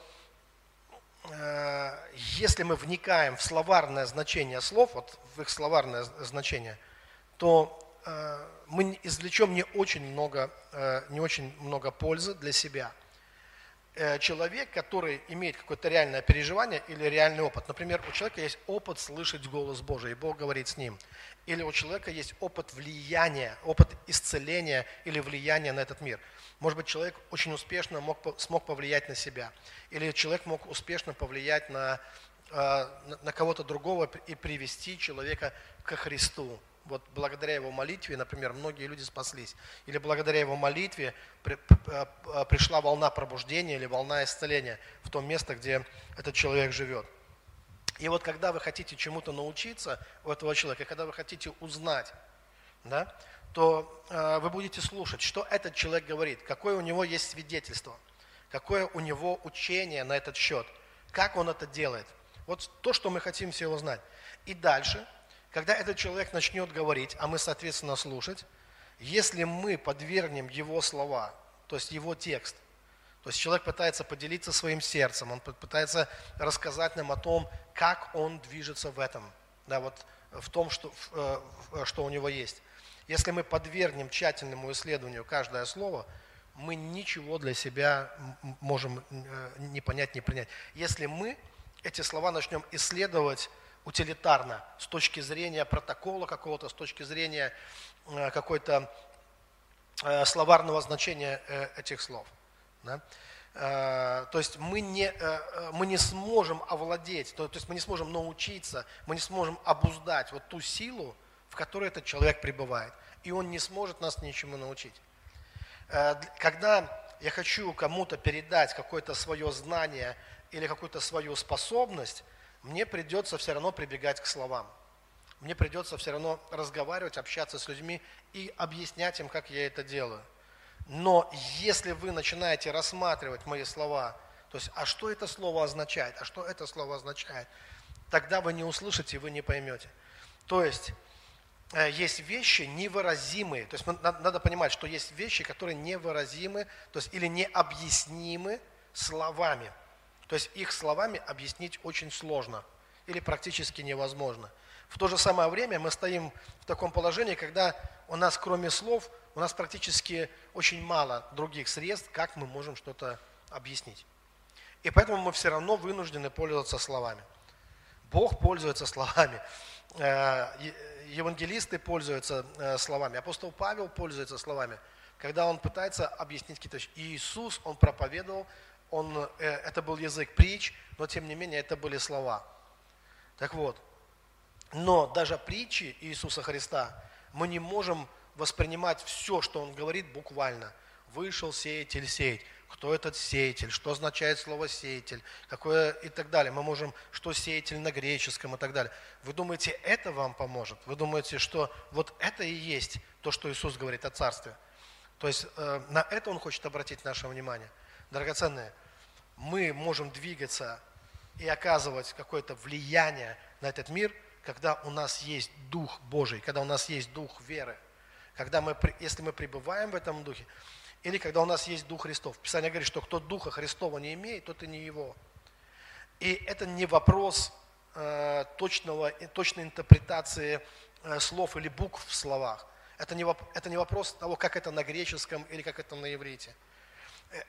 если 2.13 2.63
мы 2.63 2.77
вникаем 2.77 3.35
в 3.35 3.41
словарное 3.41 4.05
значение 4.05 4.61
слов, 4.61 4.91
вот 4.93 5.19
в 5.35 5.41
их 5.41 5.49
словарное 5.49 6.03
значение, 6.21 6.77
то 7.37 7.79
э, 8.05 8.47
мы 8.67 8.99
извлечем 9.03 9.53
не 9.53 9.63
очень 9.75 10.11
много, 10.11 10.51
э, 10.71 11.03
не 11.09 11.19
очень 11.19 11.53
много 11.59 11.91
пользы 11.91 12.33
для 12.35 12.51
себя. 12.51 12.91
Человек, 14.19 14.69
который 14.69 15.21
имеет 15.27 15.57
какое-то 15.57 15.87
реальное 15.87 16.21
переживание 16.21 16.83
или 16.87 17.05
реальный 17.05 17.41
опыт, 17.41 17.67
например, 17.67 17.99
у 18.07 18.11
человека 18.11 18.41
есть 18.41 18.59
опыт 18.67 18.99
слышать 18.99 19.49
голос 19.49 19.81
Божий, 19.81 20.11
и 20.11 20.13
Бог 20.13 20.37
говорит 20.37 20.67
с 20.67 20.77
ним, 20.77 20.99
или 21.47 21.63
у 21.63 21.71
человека 21.71 22.11
есть 22.11 22.35
опыт 22.39 22.75
влияния, 22.75 23.57
опыт 23.65 23.87
исцеления 24.05 24.85
или 25.03 25.19
влияния 25.19 25.73
на 25.73 25.79
этот 25.79 25.99
мир– 26.01 26.19
может 26.59 26.77
быть, 26.77 26.87
человек 26.87 27.15
очень 27.29 27.53
успешно 27.53 28.01
мог, 28.01 28.17
смог 28.39 28.65
повлиять 28.65 29.09
на 29.09 29.15
себя. 29.15 29.51
Или 29.91 30.11
человек 30.11 30.45
мог 30.45 30.65
успешно 30.67 31.13
повлиять 31.13 31.69
на, 31.69 31.99
на, 32.51 33.31
кого-то 33.31 33.63
другого 33.63 34.09
и 34.25 34.33
привести 34.33 34.97
человека 34.97 35.53
ко 35.83 35.95
Христу. 35.95 36.59
Вот 36.87 37.03
благодаря 37.13 37.55
его 37.55 37.71
молитве, 37.71 38.17
например, 38.17 38.53
многие 38.53 38.87
люди 38.87 39.03
спаслись. 39.03 39.55
Или 39.85 39.97
благодаря 39.97 40.39
его 40.39 40.55
молитве 40.55 41.13
а, 41.87 42.07
а, 42.33 42.45
пришла 42.45 42.81
волна 42.81 43.09
пробуждения 43.09 43.75
или 43.75 43.85
волна 43.85 44.23
исцеления 44.23 44.79
в 45.03 45.09
том 45.09 45.27
место, 45.27 45.55
где 45.55 45.85
этот 46.17 46.33
человек 46.33 46.71
живет. 46.71 47.05
И 47.99 48.07
вот 48.09 48.23
когда 48.23 48.51
вы 48.51 48.59
хотите 48.59 48.95
чему-то 48.95 49.31
научиться 49.31 49.99
у 50.23 50.31
этого 50.31 50.55
человека, 50.55 50.85
когда 50.85 51.05
вы 51.05 51.13
хотите 51.13 51.51
узнать, 51.59 52.13
да, 52.83 53.13
то 53.53 54.03
э, 54.09 54.39
вы 54.39 54.49
будете 54.49 54.81
слушать, 54.81 55.21
что 55.21 55.45
этот 55.49 55.73
человек 55.73 56.05
говорит, 56.05 56.41
какое 56.43 56.75
у 56.75 56.81
него 56.81 57.03
есть 57.03 57.31
свидетельство, 57.31 57.97
какое 58.51 58.87
у 58.93 58.99
него 58.99 59.39
учение 59.43 60.03
на 60.03 60.15
этот 60.15 60.35
счет, 60.35 60.65
как 61.11 61.35
он 61.37 61.49
это 61.49 61.65
делает. 61.65 62.05
Вот 62.45 62.69
то, 62.81 62.93
что 62.93 63.09
мы 63.09 63.19
хотим 63.19 63.51
все 63.51 63.67
узнать. 63.67 63.99
И 64.45 64.53
дальше, 64.53 65.05
когда 65.57 65.73
этот 65.73 65.97
человек 65.97 66.33
начнет 66.33 66.71
говорить, 66.71 67.17
а 67.19 67.25
мы, 67.25 67.39
соответственно, 67.39 67.95
слушать, 67.95 68.45
если 68.99 69.43
мы 69.43 69.79
подвергнем 69.79 70.49
его 70.49 70.81
слова, 70.81 71.33
то 71.65 71.77
есть 71.77 71.91
его 71.91 72.13
текст, 72.13 72.55
то 73.23 73.31
есть 73.31 73.39
человек 73.39 73.63
пытается 73.63 74.03
поделиться 74.03 74.53
своим 74.53 74.81
сердцем, 74.81 75.31
он 75.31 75.39
пытается 75.39 76.07
рассказать 76.35 76.95
нам 76.95 77.11
о 77.11 77.15
том, 77.15 77.49
как 77.73 78.13
он 78.13 78.37
движется 78.41 78.91
в 78.91 78.99
этом, 78.99 79.23
да, 79.65 79.79
вот 79.79 79.95
в 80.29 80.47
том, 80.51 80.69
что, 80.69 80.93
э, 81.13 81.85
что 81.85 82.05
у 82.05 82.09
него 82.09 82.29
есть. 82.29 82.61
Если 83.07 83.31
мы 83.31 83.43
подвергнем 83.43 84.11
тщательному 84.11 84.71
исследованию 84.71 85.25
каждое 85.25 85.65
слово, 85.65 86.05
мы 86.53 86.75
ничего 86.75 87.39
для 87.39 87.55
себя 87.55 88.11
можем 88.59 89.03
э, 89.09 89.49
не 89.57 89.81
понять, 89.81 90.13
не 90.13 90.21
принять. 90.21 90.49
Если 90.75 91.07
мы 91.07 91.35
эти 91.81 92.01
слова 92.01 92.31
начнем 92.31 92.63
исследовать 92.71 93.49
утилитарно, 93.87 94.63
с 94.77 94.87
точки 94.87 95.21
зрения 95.21 95.63
протокола 95.63 96.25
какого-то, 96.25 96.67
с 96.67 96.73
точки 96.73 97.03
зрения 97.03 97.53
э, 98.07 98.31
какой-то 98.31 98.91
э, 100.03 100.25
словарного 100.25 100.81
значения 100.81 101.41
этих 101.77 102.01
слов. 102.01 102.27
Да? 102.83 103.01
То 103.53 104.37
есть 104.37 104.59
мы 104.59 104.81
не, 104.81 105.11
мы 105.71 105.87
не 105.87 105.97
сможем 105.97 106.61
овладеть, 106.67 107.33
то, 107.35 107.47
то 107.47 107.57
есть 107.57 107.67
мы 107.67 107.73
не 107.73 107.81
сможем 107.81 108.13
научиться, 108.13 108.85
мы 109.07 109.15
не 109.15 109.21
сможем 109.21 109.57
обуздать 109.63 110.31
вот 110.31 110.47
ту 110.47 110.61
силу, 110.61 111.15
в 111.49 111.55
которой 111.55 111.87
этот 111.87 112.05
человек 112.05 112.39
пребывает. 112.39 112.93
И 113.23 113.31
он 113.31 113.49
не 113.49 113.57
сможет 113.57 113.99
нас 113.99 114.21
ничему 114.21 114.57
научить. 114.57 114.93
Э, 115.89 116.15
когда 116.37 116.87
я 117.21 117.31
хочу 117.31 117.73
кому-то 117.73 118.17
передать 118.17 118.75
какое-то 118.75 119.13
свое 119.13 119.51
знание 119.51 120.15
или 120.51 120.67
какую-то 120.67 120.99
свою 120.99 121.35
способность, 121.35 122.23
мне 122.63 122.85
придется 122.85 123.37
все 123.37 123.53
равно 123.53 123.71
прибегать 123.71 124.19
к 124.19 124.25
словам. 124.25 124.67
Мне 125.39 125.55
придется 125.55 125.97
все 125.97 126.11
равно 126.11 126.39
разговаривать, 126.51 127.17
общаться 127.17 127.59
с 127.59 127.67
людьми 127.67 128.01
и 128.33 128.53
объяснять 128.57 129.19
им, 129.19 129.29
как 129.29 129.49
я 129.49 129.67
это 129.67 129.83
делаю. 129.83 130.21
Но 130.87 131.29
если 131.59 131.91
вы 131.91 132.11
начинаете 132.11 132.71
рассматривать 132.71 133.45
мои 133.45 133.63
слова, 133.63 134.17
то 134.51 134.57
есть, 134.57 134.71
а 134.75 134.85
что 134.85 135.11
это 135.11 135.27
слово 135.27 135.63
означает, 135.63 136.15
а 136.19 136.25
что 136.25 136.45
это 136.45 136.65
слово 136.65 136.95
означает, 136.95 137.47
тогда 138.09 138.41
вы 138.41 138.53
не 138.53 138.63
услышите, 138.63 139.19
вы 139.19 139.29
не 139.29 139.41
поймете. 139.41 139.89
То 140.47 140.63
есть, 140.63 140.93
Э, 141.73 141.89
есть 141.91 142.19
вещи 142.21 142.61
невыразимые. 142.63 143.65
То 143.65 143.75
есть 143.75 143.85
надо 143.85 144.39
понимать, 144.39 144.71
что 144.71 144.87
есть 144.87 145.11
вещи, 145.11 145.43
которые 145.43 145.75
невыразимы, 145.75 146.65
то 146.91 146.99
есть 146.99 147.13
или 147.13 147.27
необъяснимы 147.27 148.61
словами. 148.93 149.71
То 150.27 150.35
есть 150.35 150.49
их 150.55 150.71
словами 150.71 151.21
объяснить 151.25 151.79
очень 151.83 152.11
сложно 152.11 152.63
или 153.05 153.19
практически 153.19 153.81
невозможно. 153.81 154.49
В 154.89 154.97
то 154.97 155.07
же 155.07 155.17
самое 155.17 155.49
время 155.49 155.79
мы 155.79 155.91
стоим 155.91 156.31
в 156.61 156.65
таком 156.65 156.91
положении, 156.91 157.35
когда 157.35 157.75
у 158.07 158.15
нас 158.15 158.37
кроме 158.37 158.69
слов, 158.69 159.09
у 159.35 159.39
нас 159.39 159.53
практически 159.53 160.29
очень 160.53 160.81
мало 160.81 161.25
других 161.33 161.67
средств, 161.67 162.09
как 162.11 162.35
мы 162.35 162.47
можем 162.47 162.75
что-то 162.75 163.19
объяснить. 163.49 164.05
И 164.83 164.91
поэтому 164.91 165.17
мы 165.17 165.31
все 165.31 165.49
равно 165.49 165.75
вынуждены 165.75 166.29
пользоваться 166.29 166.77
словами. 166.77 167.21
Бог 168.11 168.39
пользуется 168.39 168.85
словами. 168.85 169.41
Э, 169.97 170.47
евангелисты 171.07 171.79
пользуются 171.79 172.45
э, 172.57 172.77
словами, 172.77 173.17
апостол 173.17 173.51
Павел 173.51 173.89
пользуется 173.89 174.37
словами, 174.37 174.77
когда 175.17 175.45
он 175.47 175.57
пытается 175.57 176.07
объяснить 176.07 176.57
какие-то 176.59 176.77
вещи. 176.77 176.89
Иисус, 176.95 177.61
он 177.63 177.75
проповедовал, 177.77 178.45
он, 178.91 179.29
э, 179.39 179.45
это 179.45 179.81
был 179.81 179.97
язык 179.97 180.33
притч, 180.35 180.73
но 180.97 181.07
тем 181.07 181.27
не 181.27 181.35
менее 181.35 181.59
это 181.59 181.75
были 181.75 181.97
слова. 181.97 182.45
Так 183.37 183.53
вот, 183.53 183.79
но 184.73 185.07
даже 185.07 185.37
притчи 185.37 185.95
Иисуса 186.01 186.41
Христа 186.41 187.03
мы 187.33 187.47
не 187.47 187.59
можем 187.59 188.07
воспринимать 188.35 189.03
все, 189.03 189.41
что 189.41 189.61
он 189.61 189.73
говорит, 189.73 190.11
буквально. 190.13 190.73
Вышел 191.13 191.53
сеятель 191.53 192.07
сеять 192.07 192.41
кто 192.67 192.93
этот 192.93 193.15
сеятель, 193.15 193.71
что 193.71 193.91
означает 193.91 194.39
слово 194.39 194.67
сеятель, 194.67 195.23
какое 195.47 195.91
и 195.91 196.09
так 196.09 196.29
далее. 196.29 196.51
Мы 196.51 196.63
можем, 196.63 196.93
что 197.11 197.33
сеятель 197.33 197.79
на 197.79 197.91
греческом 197.91 198.55
и 198.55 198.57
так 198.57 198.73
далее. 198.73 198.91
Вы 199.23 199.33
думаете, 199.33 199.71
это 199.83 200.11
вам 200.11 200.33
поможет? 200.33 200.77
Вы 200.85 200.95
думаете, 200.95 201.37
что 201.37 201.73
вот 201.91 202.13
это 202.19 202.43
и 202.43 202.51
есть 202.51 202.97
то, 203.21 203.31
что 203.31 203.51
Иисус 203.51 203.77
говорит 203.77 204.05
о 204.05 204.09
Царстве? 204.09 204.55
То 205.19 205.27
есть 205.27 205.47
э, 205.55 205.81
на 205.89 206.05
это 206.11 206.29
Он 206.29 206.39
хочет 206.39 206.65
обратить 206.65 207.03
наше 207.03 207.27
внимание. 207.27 207.69
Драгоценные, 208.11 208.71
мы 209.35 209.73
можем 209.73 210.09
двигаться 210.11 210.79
и 211.39 211.47
оказывать 211.47 212.13
какое-то 212.13 212.55
влияние 212.55 213.37
на 213.61 213.67
этот 213.67 213.89
мир, 213.89 214.13
когда 214.43 214.75
у 214.85 214.89
нас 214.89 215.23
есть 215.23 215.51
Дух 215.69 215.99
Божий, 216.01 216.39
когда 216.39 216.61
у 216.61 216.65
нас 216.65 216.89
есть 216.89 217.11
Дух 217.13 217.41
веры. 217.41 217.77
Когда 218.35 218.61
мы, 218.61 218.77
если 218.99 219.21
мы 219.21 219.33
пребываем 219.33 219.91
в 219.91 219.95
этом 219.95 220.23
Духе, 220.23 220.45
или 221.03 221.17
когда 221.17 221.41
у 221.41 221.45
нас 221.45 221.67
есть 221.67 221.87
Дух 221.87 222.03
Христов. 222.03 222.37
Писание 222.37 222.69
говорит, 222.69 222.87
что 222.87 223.01
кто 223.01 223.19
Духа 223.19 223.51
Христова 223.51 223.97
не 223.97 224.13
имеет, 224.13 224.45
тот 224.45 224.63
и 224.63 224.67
не 224.67 224.79
его. 224.79 225.15
И 226.19 226.33
это 226.47 226.65
не 226.65 226.85
вопрос 226.85 227.53
э, 227.95 228.45
точного, 228.57 229.11
точной 229.33 229.63
интерпретации 229.63 230.61
э, 231.03 231.19
слов 231.19 231.55
или 231.57 231.67
букв 231.67 232.05
в 232.05 232.15
словах. 232.15 232.65
Это 232.97 233.15
не, 233.15 233.25
это 233.53 233.69
не 233.69 233.77
вопрос 233.77 234.13
того, 234.13 234.35
как 234.35 234.55
это 234.55 234.71
на 234.71 234.83
греческом 234.83 235.43
или 235.43 235.61
как 235.61 235.79
это 235.79 235.95
на 235.95 236.13
иврите. 236.13 236.55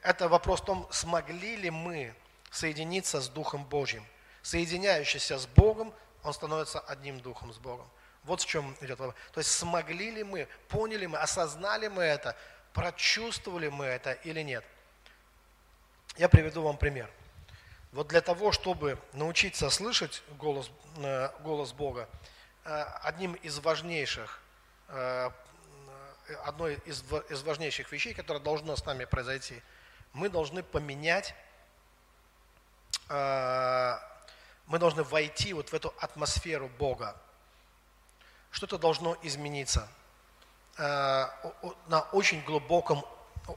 Это 0.03 0.29
вопрос 0.29 0.61
в 0.61 0.65
том, 0.65 0.89
смогли 0.91 1.57
ли 1.57 1.71
мы 1.71 2.15
соединиться 2.51 3.21
с 3.21 3.29
Духом 3.29 3.65
Божьим. 3.65 4.05
Соединяющийся 4.43 5.39
с 5.39 5.47
Богом 5.47 5.93
он 6.23 6.33
становится 6.33 6.81
одним 6.81 7.21
духом 7.21 7.53
с 7.53 7.59
Богом. 7.59 7.89
Вот 8.25 8.41
в 8.41 8.47
чем 8.47 8.77
идет 8.81 8.99
вопрос. 8.99 9.15
То 9.33 9.41
есть 9.41 9.51
смогли 9.51 10.11
ли 10.11 10.25
мы, 10.25 10.49
поняли 10.69 11.07
мы, 11.07 11.19
осознали 11.19 11.89
мы 11.89 12.03
это, 12.03 12.37
прочувствовали 12.73 13.69
мы 13.69 13.87
это 13.87 14.13
или 14.13 14.41
нет. 14.43 14.65
Я 16.17 16.29
приведу 16.29 16.63
вам 16.63 16.77
пример. 16.77 17.09
Вот 17.93 18.09
для 18.09 18.21
того, 18.21 18.53
чтобы 18.53 18.99
научиться 19.13 19.71
слышать 19.71 20.23
голос, 20.37 20.71
э, 20.97 21.31
голос 21.41 21.73
Бога, 21.73 22.09
э, 22.65 22.83
одним 23.03 23.35
из 23.35 23.59
важнейших, 23.61 24.41
э, 24.89 25.31
одной 26.45 26.75
из, 26.85 27.03
из 27.29 27.43
важнейших 27.43 27.91
вещей, 27.93 28.15
которая 28.15 28.43
должна 28.43 28.77
с 28.77 28.85
нами 28.85 29.05
произойти, 29.05 29.63
мы 30.13 30.29
должны 30.29 30.63
поменять, 30.63 31.35
мы 33.09 34.79
должны 34.79 35.03
войти 35.03 35.53
вот 35.53 35.71
в 35.71 35.75
эту 35.75 35.95
атмосферу 35.99 36.69
Бога. 36.79 37.17
Что-то 38.51 38.79
должно 38.79 39.17
измениться 39.23 39.89
на 40.79 42.09
очень 42.13 42.43
глубоком, 42.45 43.05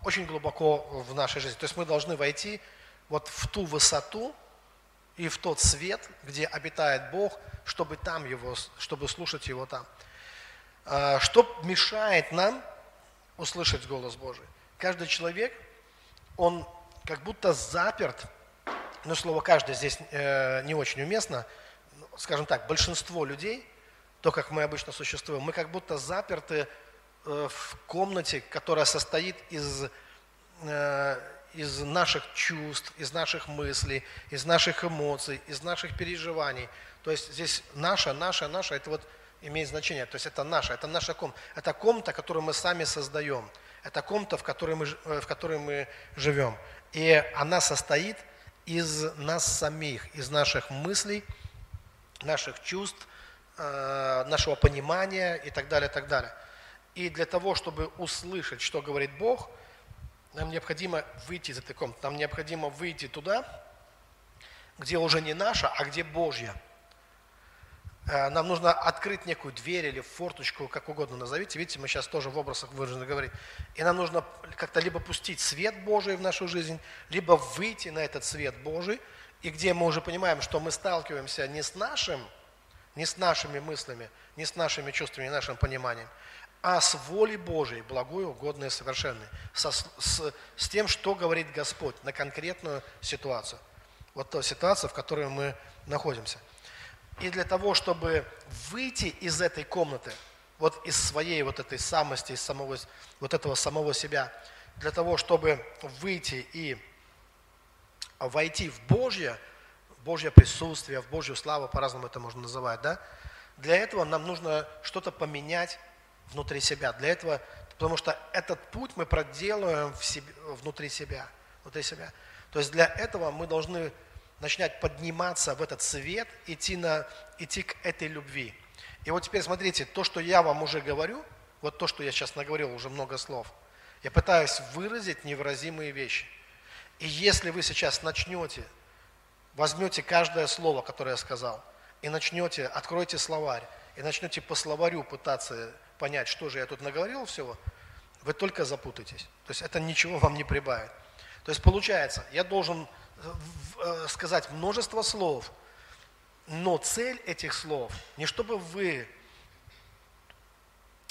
очень 0.03 0.25
глубоко 0.25 0.77
в 1.03 1.13
нашей 1.13 1.41
жизни. 1.41 1.57
То 1.57 1.65
есть 1.65 1.77
мы 1.77 1.86
должны 1.86 2.15
войти 2.15 2.62
вот 3.10 3.27
в 3.27 3.47
ту 3.47 3.65
высоту 3.65 4.36
и 5.17 5.27
в 5.27 5.38
тот 5.38 5.60
свет, 5.60 6.10
где 6.23 6.45
обитает 6.45 7.12
Бог, 7.12 7.38
чтобы 7.65 7.97
там 7.97 8.25
его, 8.25 8.55
чтобы 8.77 9.07
слушать 9.07 9.47
его 9.47 9.65
там. 9.65 9.86
А, 10.85 11.19
что 11.19 11.47
мешает 11.63 12.31
нам 12.31 12.61
услышать 13.37 13.87
голос 13.87 14.15
Божий? 14.15 14.45
Каждый 14.77 15.07
человек, 15.07 15.53
он 16.37 16.65
как 17.05 17.23
будто 17.23 17.53
заперт, 17.53 18.25
ну 19.05 19.15
слово 19.15 19.41
каждый 19.41 19.75
здесь 19.75 19.97
э, 20.11 20.63
не 20.63 20.73
очень 20.73 21.01
уместно, 21.01 21.45
скажем 22.17 22.45
так, 22.45 22.67
большинство 22.67 23.25
людей, 23.25 23.67
то, 24.21 24.31
как 24.31 24.51
мы 24.51 24.63
обычно 24.63 24.91
существуем, 24.91 25.41
мы 25.41 25.51
как 25.51 25.69
будто 25.69 25.97
заперты 25.97 26.67
э, 27.25 27.47
в 27.49 27.77
комнате, 27.87 28.41
которая 28.41 28.85
состоит 28.85 29.35
из 29.49 29.89
э, 30.63 31.19
из 31.53 31.79
наших 31.79 32.23
чувств, 32.33 32.93
из 32.97 33.11
наших 33.11 33.47
мыслей, 33.47 34.03
из 34.29 34.45
наших 34.45 34.83
эмоций, 34.83 35.41
из 35.47 35.61
наших 35.63 35.97
переживаний. 35.97 36.69
То 37.03 37.11
есть 37.11 37.33
здесь 37.33 37.63
наша, 37.73 38.13
наша, 38.13 38.47
наша, 38.47 38.75
это 38.75 38.89
вот 38.89 39.01
имеет 39.41 39.69
значение. 39.69 40.06
То 40.06 40.15
есть 40.15 40.25
это 40.25 40.43
наша, 40.43 40.73
это 40.73 40.88
наша 40.88 41.13
комната. 41.13 41.39
Это 41.56 41.73
комната, 41.73 42.13
которую 42.13 42.43
мы 42.43 42.54
сами 42.54 42.84
создаем. 42.84 43.49
Это 43.84 44.01
комната, 44.01 44.38
в 44.38 44.43
которой 44.43 44.75
мы, 44.75 44.86
э, 45.06 45.19
в 45.21 45.27
которой 45.27 45.58
мы 45.58 45.88
живем. 46.15 46.56
И 46.91 47.23
она 47.36 47.62
состоит 47.62 48.17
из 48.65 49.04
нас 49.17 49.45
самих, 49.45 50.13
из 50.15 50.30
наших 50.30 50.69
мыслей, 50.69 51.23
наших 52.21 52.62
чувств, 52.62 53.08
э, 53.58 54.23
нашего 54.27 54.56
понимания 54.56 55.36
и 55.36 55.49
так 55.49 55.67
далее, 55.67 55.89
и 55.89 55.93
так 55.93 56.08
далее. 56.08 56.34
И 56.93 57.10
для 57.10 57.25
того, 57.25 57.56
чтобы 57.56 57.88
услышать, 57.97 58.62
что 58.62 58.82
говорит 58.82 59.12
Бог– 59.17 59.49
нам 60.34 60.49
необходимо 60.49 61.04
выйти 61.27 61.51
из 61.51 61.58
этой 61.58 61.73
комнаты, 61.73 61.99
нам 62.04 62.15
необходимо 62.15 62.69
выйти 62.69 63.08
туда, 63.08 63.63
где 64.77 64.97
уже 64.97 65.21
не 65.21 65.34
наша, 65.34 65.67
а 65.67 65.84
где 65.84 66.04
Божья. 66.04 66.56
Э, 68.07 68.29
нам 68.29 68.47
нужно 68.47 68.71
открыть 68.71 69.25
некую 69.25 69.53
дверь 69.53 69.85
или 69.85 70.01
форточку, 70.01 70.67
как 70.67 70.89
угодно 70.89 71.17
назовите. 71.17 71.59
Видите, 71.59 71.79
мы 71.79 71.87
сейчас 71.87 72.07
тоже 72.07 72.29
в 72.29 72.37
образах 72.37 72.71
выражены 72.73 73.05
говорить. 73.05 73.31
И 73.75 73.83
нам 73.83 73.97
нужно 73.97 74.23
как-то 74.55 74.79
либо 74.79 74.99
пустить 74.99 75.39
свет 75.39 75.83
Божий 75.83 76.15
в 76.15 76.21
нашу 76.21 76.47
жизнь, 76.47 76.79
либо 77.09 77.33
выйти 77.33 77.89
на 77.89 77.99
этот 77.99 78.23
свет 78.23 78.55
Божий, 78.63 78.99
и 79.41 79.49
где 79.49 79.73
мы 79.73 79.85
уже 79.85 80.01
понимаем, 80.01 80.41
что 80.41 80.59
мы 80.59 80.71
сталкиваемся 80.71 81.47
не 81.47 81.63
с 81.63 81.75
нашим, 81.75 82.25
не 82.95 83.05
с 83.05 83.17
нашими 83.17 83.59
мыслями, 83.59 84.09
не 84.35 84.45
с 84.45 84.55
нашими 84.55 84.91
чувствами, 84.91 85.25
не 85.25 85.31
нашим 85.31 85.57
пониманием, 85.57 86.07
а 86.61 86.79
с 86.79 86.95
волей 87.07 87.37
Божией, 87.37 87.81
благой, 87.81 88.25
угодной 88.25 88.67
и 88.67 88.69
совершенной, 88.69 89.25
со, 89.53 89.71
с, 89.71 90.33
с 90.55 90.69
тем, 90.69 90.87
что 90.87 91.15
говорит 91.15 91.51
Господь 91.53 91.95
на 92.03 92.11
конкретную 92.11 92.83
ситуацию. 93.01 93.59
Вот 94.13 94.29
та 94.29 94.43
ситуация, 94.43 94.87
в 94.87 94.93
которой 94.93 95.27
мы 95.27 95.55
находимся. 95.87 96.37
И 97.21 97.29
для 97.29 97.43
того, 97.43 97.75
чтобы 97.75 98.25
выйти 98.71 99.05
из 99.21 99.41
этой 99.41 99.63
комнаты, 99.63 100.12
вот 100.57 100.86
из 100.86 100.95
своей 100.95 101.43
вот 101.43 101.60
этой 101.60 101.77
самости, 101.77 102.34
из 102.34 102.41
самого, 102.41 102.77
вот 103.19 103.34
этого 103.34 103.55
самого 103.55 103.93
себя, 103.93 104.34
для 104.77 104.91
того, 104.91 105.17
чтобы 105.17 105.63
выйти 105.99 106.47
и 106.53 106.77
войти 108.19 108.69
в 108.69 108.79
Божье, 108.88 109.38
в 109.97 110.03
Божье 110.03 110.31
присутствие, 110.31 111.01
в 111.01 111.10
Божью 111.10 111.36
славу, 111.36 111.67
по-разному 111.67 112.07
это 112.07 112.19
можно 112.19 112.41
называть, 112.41 112.81
да? 112.81 112.99
Для 113.57 113.75
этого 113.75 114.03
нам 114.03 114.25
нужно 114.25 114.67
что-то 114.81 115.12
поменять 115.12 115.77
внутри 116.31 116.60
себя. 116.60 116.93
Для 116.93 117.10
этого, 117.10 117.39
потому 117.69 117.97
что 117.97 118.17
этот 118.34 118.60
путь 118.71 118.91
мы 118.95 119.05
проделываем 119.05 119.93
в 119.93 120.03
себе, 120.03 120.34
внутри 120.62 120.89
себя, 120.89 121.27
внутри 121.63 121.84
себя. 121.84 122.12
То 122.51 122.60
есть 122.60 122.71
для 122.71 122.86
этого 122.86 123.29
мы 123.29 123.45
должны 123.45 123.91
начинать 124.41 124.80
подниматься 124.80 125.56
в 125.56 125.62
этот 125.62 125.82
свет, 125.82 126.27
идти, 126.47 126.75
на, 126.75 127.08
идти 127.38 127.63
к 127.63 127.77
этой 127.84 128.08
любви. 128.08 128.54
И 129.06 129.12
вот 129.12 129.23
теперь 129.23 129.41
смотрите, 129.41 129.86
то, 129.86 130.04
что 130.04 130.19
я 130.19 130.41
вам 130.41 130.63
уже 130.63 130.82
говорю, 130.82 131.23
вот 131.62 131.77
то, 131.77 131.88
что 131.88 132.04
я 132.04 132.12
сейчас 132.12 132.36
наговорил, 132.36 132.73
уже 132.73 132.89
много 132.89 133.17
слов, 133.17 133.47
я 134.04 134.12
пытаюсь 134.12 134.62
выразить 134.73 135.23
невыразимые 135.23 135.91
вещи. 135.91 136.25
И 136.99 137.08
если 137.08 137.51
вы 137.51 137.62
сейчас 137.62 138.04
начнете, 138.04 138.63
возьмете 139.54 140.01
каждое 140.01 140.47
слово, 140.47 140.82
которое 140.82 141.12
я 141.12 141.17
сказал, 141.17 141.63
и 142.01 142.10
начнете, 142.10 142.65
откройте 142.65 143.17
словарь, 143.17 143.63
и 143.95 144.01
начнете 144.01 144.41
по 144.41 144.56
словарю 144.56 145.04
пытаться 145.04 145.71
понять, 145.99 146.27
что 146.27 146.49
же 146.49 146.58
я 146.58 146.65
тут 146.65 146.82
наговорил 146.82 147.25
всего, 147.25 147.58
вы 148.23 148.34
только 148.34 148.65
запутаетесь. 148.65 149.23
То 149.45 149.51
есть 149.51 149.62
это 149.62 149.80
ничего 149.80 150.17
вам 150.17 150.34
не 150.34 150.43
прибавит. 150.43 150.91
То 151.43 151.51
есть 151.51 151.62
получается, 151.62 152.25
я 152.32 152.43
должен 152.43 152.88
сказать 154.07 154.49
множество 154.51 155.01
слов, 155.01 155.51
но 156.47 156.77
цель 156.77 157.17
этих 157.25 157.53
слов 157.53 157.91
не 158.17 158.25
чтобы 158.25 158.57
вы 158.57 159.07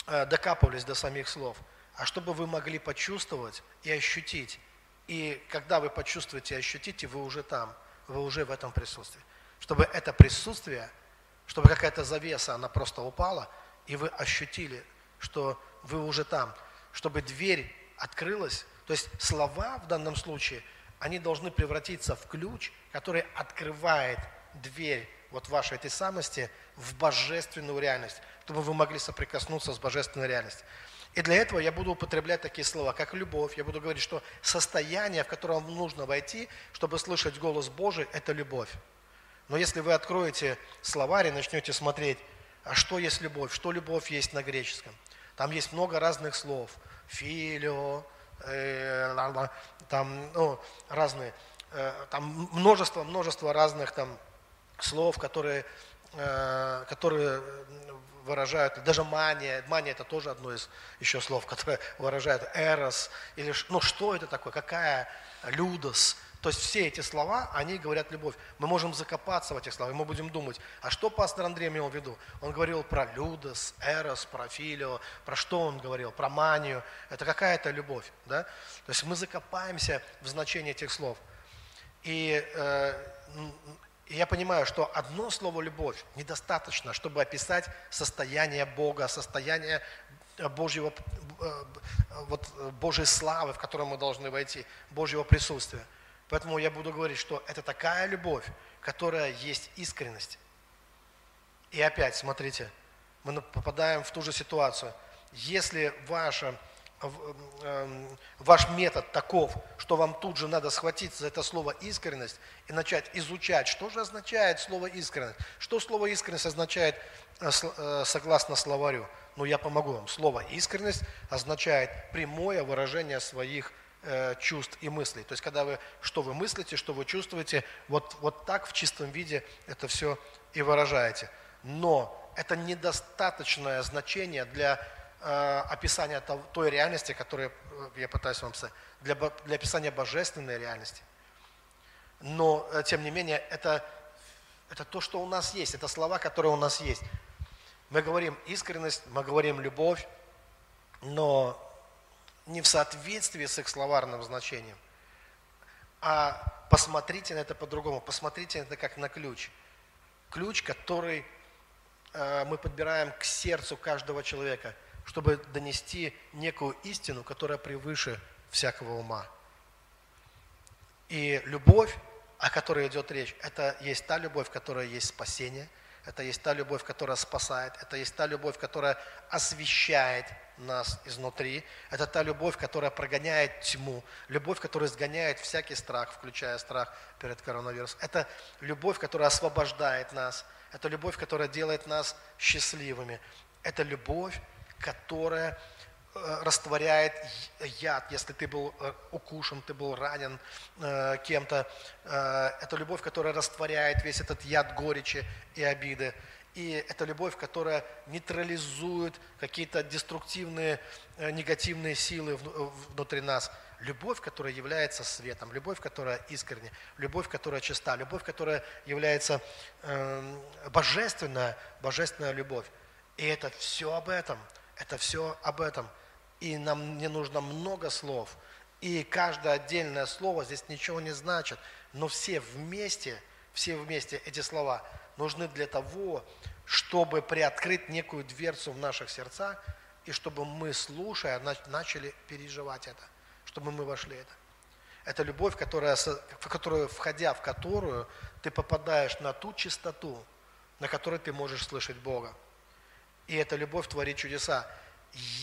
э, 0.06 0.26
докапывались 0.26 0.84
до 0.84 0.94
самих 0.94 1.28
слов, 1.28 1.56
а 1.94 2.04
чтобы 2.04 2.32
вы 2.32 2.46
могли 2.46 2.78
почувствовать 2.78 3.62
и 3.82 3.90
ощутить. 3.90 4.60
И 5.06 5.42
когда 5.48 5.80
вы 5.80 5.90
почувствуете 5.90 6.54
и 6.54 6.58
ощутите, 6.58 7.06
вы 7.06 7.24
уже 7.24 7.42
там, 7.42 7.74
вы 8.06 8.20
уже 8.22 8.44
в 8.44 8.50
этом 8.50 8.72
присутствии. 8.72 9.22
Чтобы 9.58 9.84
это 9.84 10.12
присутствие, 10.12 10.90
чтобы 11.46 11.68
какая-то 11.68 12.04
завеса, 12.04 12.54
она 12.54 12.68
просто 12.68 13.02
упала– 13.02 13.48
и 13.90 13.96
вы 13.96 14.06
ощутили, 14.06 14.84
что 15.18 15.60
вы 15.82 16.04
уже 16.04 16.24
там, 16.24 16.54
чтобы 16.92 17.22
дверь 17.22 17.74
открылась. 17.96 18.64
То 18.86 18.92
есть 18.92 19.08
слова 19.20 19.78
в 19.78 19.88
данном 19.88 20.14
случае, 20.14 20.62
они 21.00 21.18
должны 21.18 21.50
превратиться 21.50 22.14
в 22.14 22.26
ключ, 22.28 22.72
который 22.92 23.24
открывает 23.34 24.18
дверь 24.54 25.08
вот 25.30 25.48
вашей 25.48 25.76
этой 25.76 25.90
самости 25.90 26.48
в 26.76 26.96
божественную 26.96 27.78
реальность, 27.80 28.22
чтобы 28.44 28.62
вы 28.62 28.74
могли 28.74 28.98
соприкоснуться 28.98 29.72
с 29.72 29.78
божественной 29.78 30.28
реальностью. 30.28 30.64
И 31.14 31.22
для 31.22 31.34
этого 31.34 31.58
я 31.58 31.72
буду 31.72 31.90
употреблять 31.90 32.40
такие 32.40 32.64
слова, 32.64 32.92
как 32.92 33.14
любовь. 33.14 33.56
Я 33.56 33.64
буду 33.64 33.80
говорить, 33.80 34.02
что 34.02 34.22
состояние, 34.42 35.24
в 35.24 35.26
которое 35.26 35.54
вам 35.54 35.74
нужно 35.74 36.06
войти, 36.06 36.48
чтобы 36.72 37.00
слышать 37.00 37.38
голос 37.38 37.68
Божий, 37.68 38.06
это 38.12 38.32
любовь. 38.32 38.70
Но 39.48 39.56
если 39.56 39.80
вы 39.80 39.92
откроете 39.92 40.56
словарь 40.82 41.26
и 41.26 41.30
начнете 41.32 41.72
смотреть 41.72 42.18
а 42.64 42.74
что 42.74 42.98
есть 42.98 43.20
любовь? 43.20 43.52
Что 43.52 43.72
любовь 43.72 44.10
есть 44.10 44.32
на 44.32 44.42
греческом? 44.42 44.94
Там 45.36 45.50
есть 45.50 45.72
много 45.72 45.98
разных 45.98 46.34
слов. 46.34 46.70
Филио, 47.08 48.04
э, 48.44 49.48
там 49.88 50.32
ну, 50.32 50.60
разные, 50.88 51.34
э, 51.72 51.92
там 52.10 52.48
множество, 52.52 53.02
множество 53.04 53.52
разных 53.52 53.92
там 53.92 54.16
слов, 54.78 55.18
которые, 55.18 55.64
э, 56.14 56.84
которые 56.88 57.42
выражают, 58.24 58.82
даже 58.84 59.04
мания, 59.04 59.64
мания 59.68 59.92
это 59.92 60.04
тоже 60.04 60.30
одно 60.30 60.52
из 60.52 60.68
еще 61.00 61.20
слов, 61.20 61.46
которое 61.46 61.78
выражает 61.98 62.48
эрос, 62.54 63.10
или 63.36 63.52
ну 63.68 63.80
что 63.80 64.14
это 64.14 64.26
такое, 64.26 64.52
какая, 64.52 65.08
людос, 65.44 66.16
то 66.40 66.48
есть 66.48 66.60
все 66.60 66.86
эти 66.86 67.00
слова, 67.02 67.50
они 67.52 67.76
говорят 67.76 68.10
любовь. 68.10 68.34
Мы 68.58 68.66
можем 68.66 68.94
закопаться 68.94 69.52
в 69.52 69.58
этих 69.58 69.74
словах, 69.74 69.94
мы 69.94 70.06
будем 70.06 70.30
думать, 70.30 70.58
а 70.80 70.90
что 70.90 71.10
пастор 71.10 71.44
Андрей 71.44 71.68
имел 71.68 71.88
в 71.88 71.94
виду? 71.94 72.16
Он 72.40 72.52
говорил 72.52 72.82
про 72.82 73.04
людос, 73.12 73.74
эрос, 73.80 74.24
про 74.24 74.48
филио, 74.48 75.00
про 75.26 75.36
что 75.36 75.60
он 75.60 75.78
говорил? 75.78 76.12
Про 76.12 76.30
манию. 76.30 76.82
Это 77.10 77.26
какая-то 77.26 77.70
любовь. 77.70 78.10
Да? 78.24 78.44
То 78.44 78.88
есть 78.88 79.04
мы 79.04 79.16
закопаемся 79.16 80.02
в 80.22 80.28
значении 80.28 80.70
этих 80.70 80.90
слов. 80.90 81.18
И 82.04 82.42
э, 82.54 83.04
я 84.08 84.26
понимаю, 84.26 84.64
что 84.64 84.90
одно 84.94 85.28
слово 85.28 85.60
«любовь» 85.60 86.02
недостаточно, 86.16 86.94
чтобы 86.94 87.20
описать 87.20 87.66
состояние 87.90 88.64
Бога, 88.64 89.08
состояние 89.08 89.82
Божьего, 90.56 90.90
э, 91.40 91.64
вот, 92.28 92.48
Божьей 92.80 93.04
славы, 93.04 93.52
в 93.52 93.58
котором 93.58 93.88
мы 93.88 93.98
должны 93.98 94.30
войти, 94.30 94.64
Божьего 94.90 95.22
присутствия. 95.22 95.84
Поэтому 96.30 96.58
я 96.58 96.70
буду 96.70 96.92
говорить, 96.92 97.18
что 97.18 97.42
это 97.46 97.60
такая 97.60 98.06
любовь, 98.06 98.46
которая 98.80 99.32
есть 99.32 99.70
искренность. 99.76 100.38
И 101.70 101.82
опять, 101.82 102.16
смотрите, 102.16 102.70
мы 103.24 103.42
попадаем 103.42 104.02
в 104.02 104.10
ту 104.10 104.22
же 104.22 104.32
ситуацию. 104.32 104.94
Если 105.32 105.94
ваша 106.06 106.54
Эм, 107.62 108.18
ваш 108.38 108.68
метод 108.70 109.10
таков, 109.10 109.54
что 109.78 109.96
вам 109.96 110.12
тут 110.20 110.36
же 110.36 110.48
надо 110.48 110.68
схватиться 110.68 111.20
за 111.20 111.28
это 111.28 111.42
слово 111.42 111.70
искренность 111.80 112.38
и 112.66 112.74
начать 112.74 113.10
изучать, 113.14 113.68
что 113.68 113.88
же 113.88 114.02
означает 114.02 114.60
слово 114.60 114.86
искренность. 114.86 115.38
Что 115.58 115.80
слово 115.80 116.06
искренность 116.06 116.44
означает 116.44 116.96
э, 117.40 117.48
э, 117.78 118.02
согласно 118.04 118.54
словарю? 118.54 119.06
Ну, 119.36 119.46
я 119.46 119.56
помогу 119.56 119.92
вам. 119.92 120.08
Слово 120.08 120.44
искренность 120.50 121.02
означает 121.30 121.90
прямое 122.12 122.62
выражение 122.62 123.20
своих 123.20 123.72
э, 124.02 124.34
чувств 124.40 124.78
и 124.80 124.88
мыслей. 124.88 125.24
То 125.24 125.32
есть, 125.32 125.42
когда 125.42 125.64
вы, 125.64 125.78
что 126.00 126.22
вы 126.22 126.34
мыслите, 126.34 126.76
что 126.76 126.92
вы 126.92 127.04
чувствуете, 127.04 127.64
вот, 127.88 128.16
вот 128.20 128.46
так 128.46 128.66
в 128.66 128.72
чистом 128.72 129.10
виде 129.10 129.44
это 129.66 129.88
все 129.88 130.18
и 130.52 130.62
выражаете. 130.62 131.30
Но 131.62 132.16
это 132.36 132.56
недостаточное 132.56 133.82
значение 133.82 134.44
для 134.44 134.80
Э, 135.22 135.64
описания 135.68 136.22
той 136.52 136.70
реальности, 136.70 137.12
которую 137.12 137.50
э, 137.50 137.90
я 137.96 138.08
пытаюсь 138.08 138.40
вам 138.40 138.54
сказать, 138.54 138.74
для, 139.02 139.14
для 139.14 139.56
описания 139.56 139.90
божественной 139.90 140.58
реальности. 140.58 141.02
Но, 142.20 142.66
э, 142.72 142.82
тем 142.86 143.04
не 143.04 143.10
менее, 143.10 143.36
это, 143.50 143.84
это 144.70 144.86
то, 144.86 145.02
что 145.02 145.20
у 145.20 145.26
нас 145.26 145.52
есть, 145.52 145.74
это 145.74 145.88
слова, 145.88 146.18
которые 146.18 146.52
у 146.52 146.56
нас 146.56 146.80
есть. 146.80 147.02
Мы 147.90 148.00
говорим 148.00 148.38
искренность, 148.46 149.02
мы 149.08 149.22
говорим 149.22 149.60
любовь, 149.60 150.08
но 151.02 151.69
не 152.46 152.62
в 152.62 152.66
соответствии 152.66 153.46
с 153.46 153.58
их 153.58 153.68
словарным 153.68 154.22
значением. 154.22 154.76
А 156.00 156.66
посмотрите 156.70 157.34
на 157.34 157.40
это 157.40 157.54
по-другому, 157.54 158.00
посмотрите 158.00 158.60
на 158.60 158.66
это 158.66 158.76
как 158.76 158.96
на 158.96 159.08
ключ. 159.08 159.50
Ключ, 160.30 160.62
который 160.62 161.24
мы 162.14 162.58
подбираем 162.58 163.12
к 163.12 163.24
сердцу 163.24 163.76
каждого 163.76 164.22
человека– 164.22 164.74
чтобы 165.10 165.38
донести 165.52 166.16
некую 166.32 166.76
истину, 166.84 167.24
которая 167.24 167.58
превыше 167.58 168.20
всякого 168.50 168.92
ума. 168.94 169.26
И 171.08 171.42
любовь, 171.46 171.92
о 172.38 172.48
которой 172.50 172.86
идет 172.86 173.10
речь, 173.10 173.34
это 173.40 173.76
есть 173.80 174.06
та 174.06 174.18
любовь, 174.18 174.50
которая 174.50 174.86
есть 174.86 175.08
спасение, 175.08 175.68
это 176.04 176.22
есть 176.22 176.40
та 176.42 176.52
любовь, 176.52 176.84
которая 176.84 177.16
спасает, 177.16 177.74
это 177.82 177.96
есть 177.96 178.14
та 178.14 178.26
любовь, 178.26 178.56
которая 178.56 178.96
освещает 179.30 180.26
нас 180.60 181.00
изнутри, 181.04 181.64
это 181.90 182.06
та 182.06 182.22
любовь, 182.22 182.56
которая 182.56 182.90
прогоняет 182.90 183.60
тьму, 183.60 184.02
любовь, 184.28 184.60
которая 184.60 184.88
сгоняет 184.88 185.38
всякий 185.38 185.74
страх, 185.74 186.12
включая 186.12 186.58
страх 186.58 186.92
перед 187.18 187.40
коронавирусом. 187.42 187.98
Это 188.02 188.26
любовь, 188.60 188.98
которая 188.98 189.28
освобождает 189.28 190.12
нас, 190.12 190.44
это 190.72 190.88
любовь, 190.88 191.16
которая 191.16 191.48
делает 191.48 191.86
нас 191.86 192.16
счастливыми. 192.38 193.20
Это 193.62 193.82
любовь, 193.82 194.40
которая 194.78 195.58
э, 196.14 196.42
растворяет 196.42 197.12
яд, 197.80 198.10
если 198.10 198.32
ты 198.32 198.46
был 198.46 198.74
э, 198.80 198.92
укушен, 199.10 199.62
ты 199.62 199.74
был 199.74 199.94
ранен 199.94 200.38
э, 200.80 201.16
кем-то. 201.24 201.66
Это 202.04 202.76
любовь, 202.76 203.02
которая 203.02 203.34
растворяет 203.34 204.02
весь 204.04 204.20
этот 204.20 204.42
яд 204.42 204.74
горечи 204.74 205.24
и 205.54 205.62
обиды. 205.62 206.14
И 206.54 206.72
это 206.88 207.04
любовь, 207.04 207.36
которая 207.36 207.84
нейтрализует 208.08 209.14
какие-то 209.38 209.82
деструктивные, 209.82 210.80
негативные 211.18 211.94
силы 211.94 212.36
внутри 212.94 213.20
нас. 213.20 213.52
Любовь, 213.80 214.20
которая 214.20 214.52
является 214.52 215.04
светом, 215.04 215.52
любовь, 215.52 215.80
которая 215.80 216.18
искренняя, 216.28 216.72
любовь, 216.98 217.28
которая 217.28 217.60
чиста, 217.60 217.96
любовь, 217.96 218.22
которая 218.24 218.62
является 218.84 219.40
эм, 219.84 220.42
божественная, 220.70 221.56
божественная 221.80 222.32
любовь. 222.32 222.66
И 223.16 223.24
это 223.24 223.48
все 223.50 223.94
об 223.94 224.08
этом– 224.08 224.38
это 224.80 224.96
все 224.96 225.36
об 225.42 225.60
этом. 225.60 225.88
И 226.40 226.56
нам 226.56 226.96
не 226.98 227.08
нужно 227.08 227.40
много 227.40 227.90
слов. 227.90 228.36
И 228.80 229.04
каждое 229.04 229.52
отдельное 229.52 230.06
слово 230.06 230.44
здесь 230.44 230.64
ничего 230.68 231.00
не 231.00 231.10
значит. 231.10 231.58
Но 231.92 232.08
все 232.08 232.40
вместе, 232.40 233.22
все 233.52 233.76
вместе 233.76 234.22
эти 234.24 234.40
слова 234.40 234.82
нужны 235.20 235.46
для 235.48 235.66
того, 235.66 236.24
чтобы 236.64 237.22
приоткрыть 237.22 237.88
некую 237.88 238.24
дверцу 238.24 238.72
в 238.72 238.78
наших 238.78 239.10
сердцах, 239.10 239.62
и 240.06 240.12
чтобы 240.12 240.44
мы, 240.44 240.72
слушая, 240.72 241.40
начали 241.66 242.14
переживать 242.26 242.88
это, 242.88 243.02
чтобы 243.44 243.70
мы 243.70 243.84
вошли 243.84 244.16
это. 244.16 244.32
Это 245.04 245.22
любовь, 245.22 245.56
которая, 245.56 245.96
в 245.96 246.48
которую, 246.48 246.88
входя 246.88 247.34
в 247.34 247.40
которую, 247.42 248.08
ты 248.42 248.50
попадаешь 248.50 249.18
на 249.20 249.32
ту 249.32 249.52
чистоту, 249.52 250.24
на 250.78 250.88
которой 250.88 251.18
ты 251.18 251.32
можешь 251.32 251.66
слышать 251.66 251.96
Бога 251.96 252.34
и 253.30 253.36
эта 253.36 253.54
любовь 253.54 253.86
творит 253.86 254.16
чудеса. 254.16 254.68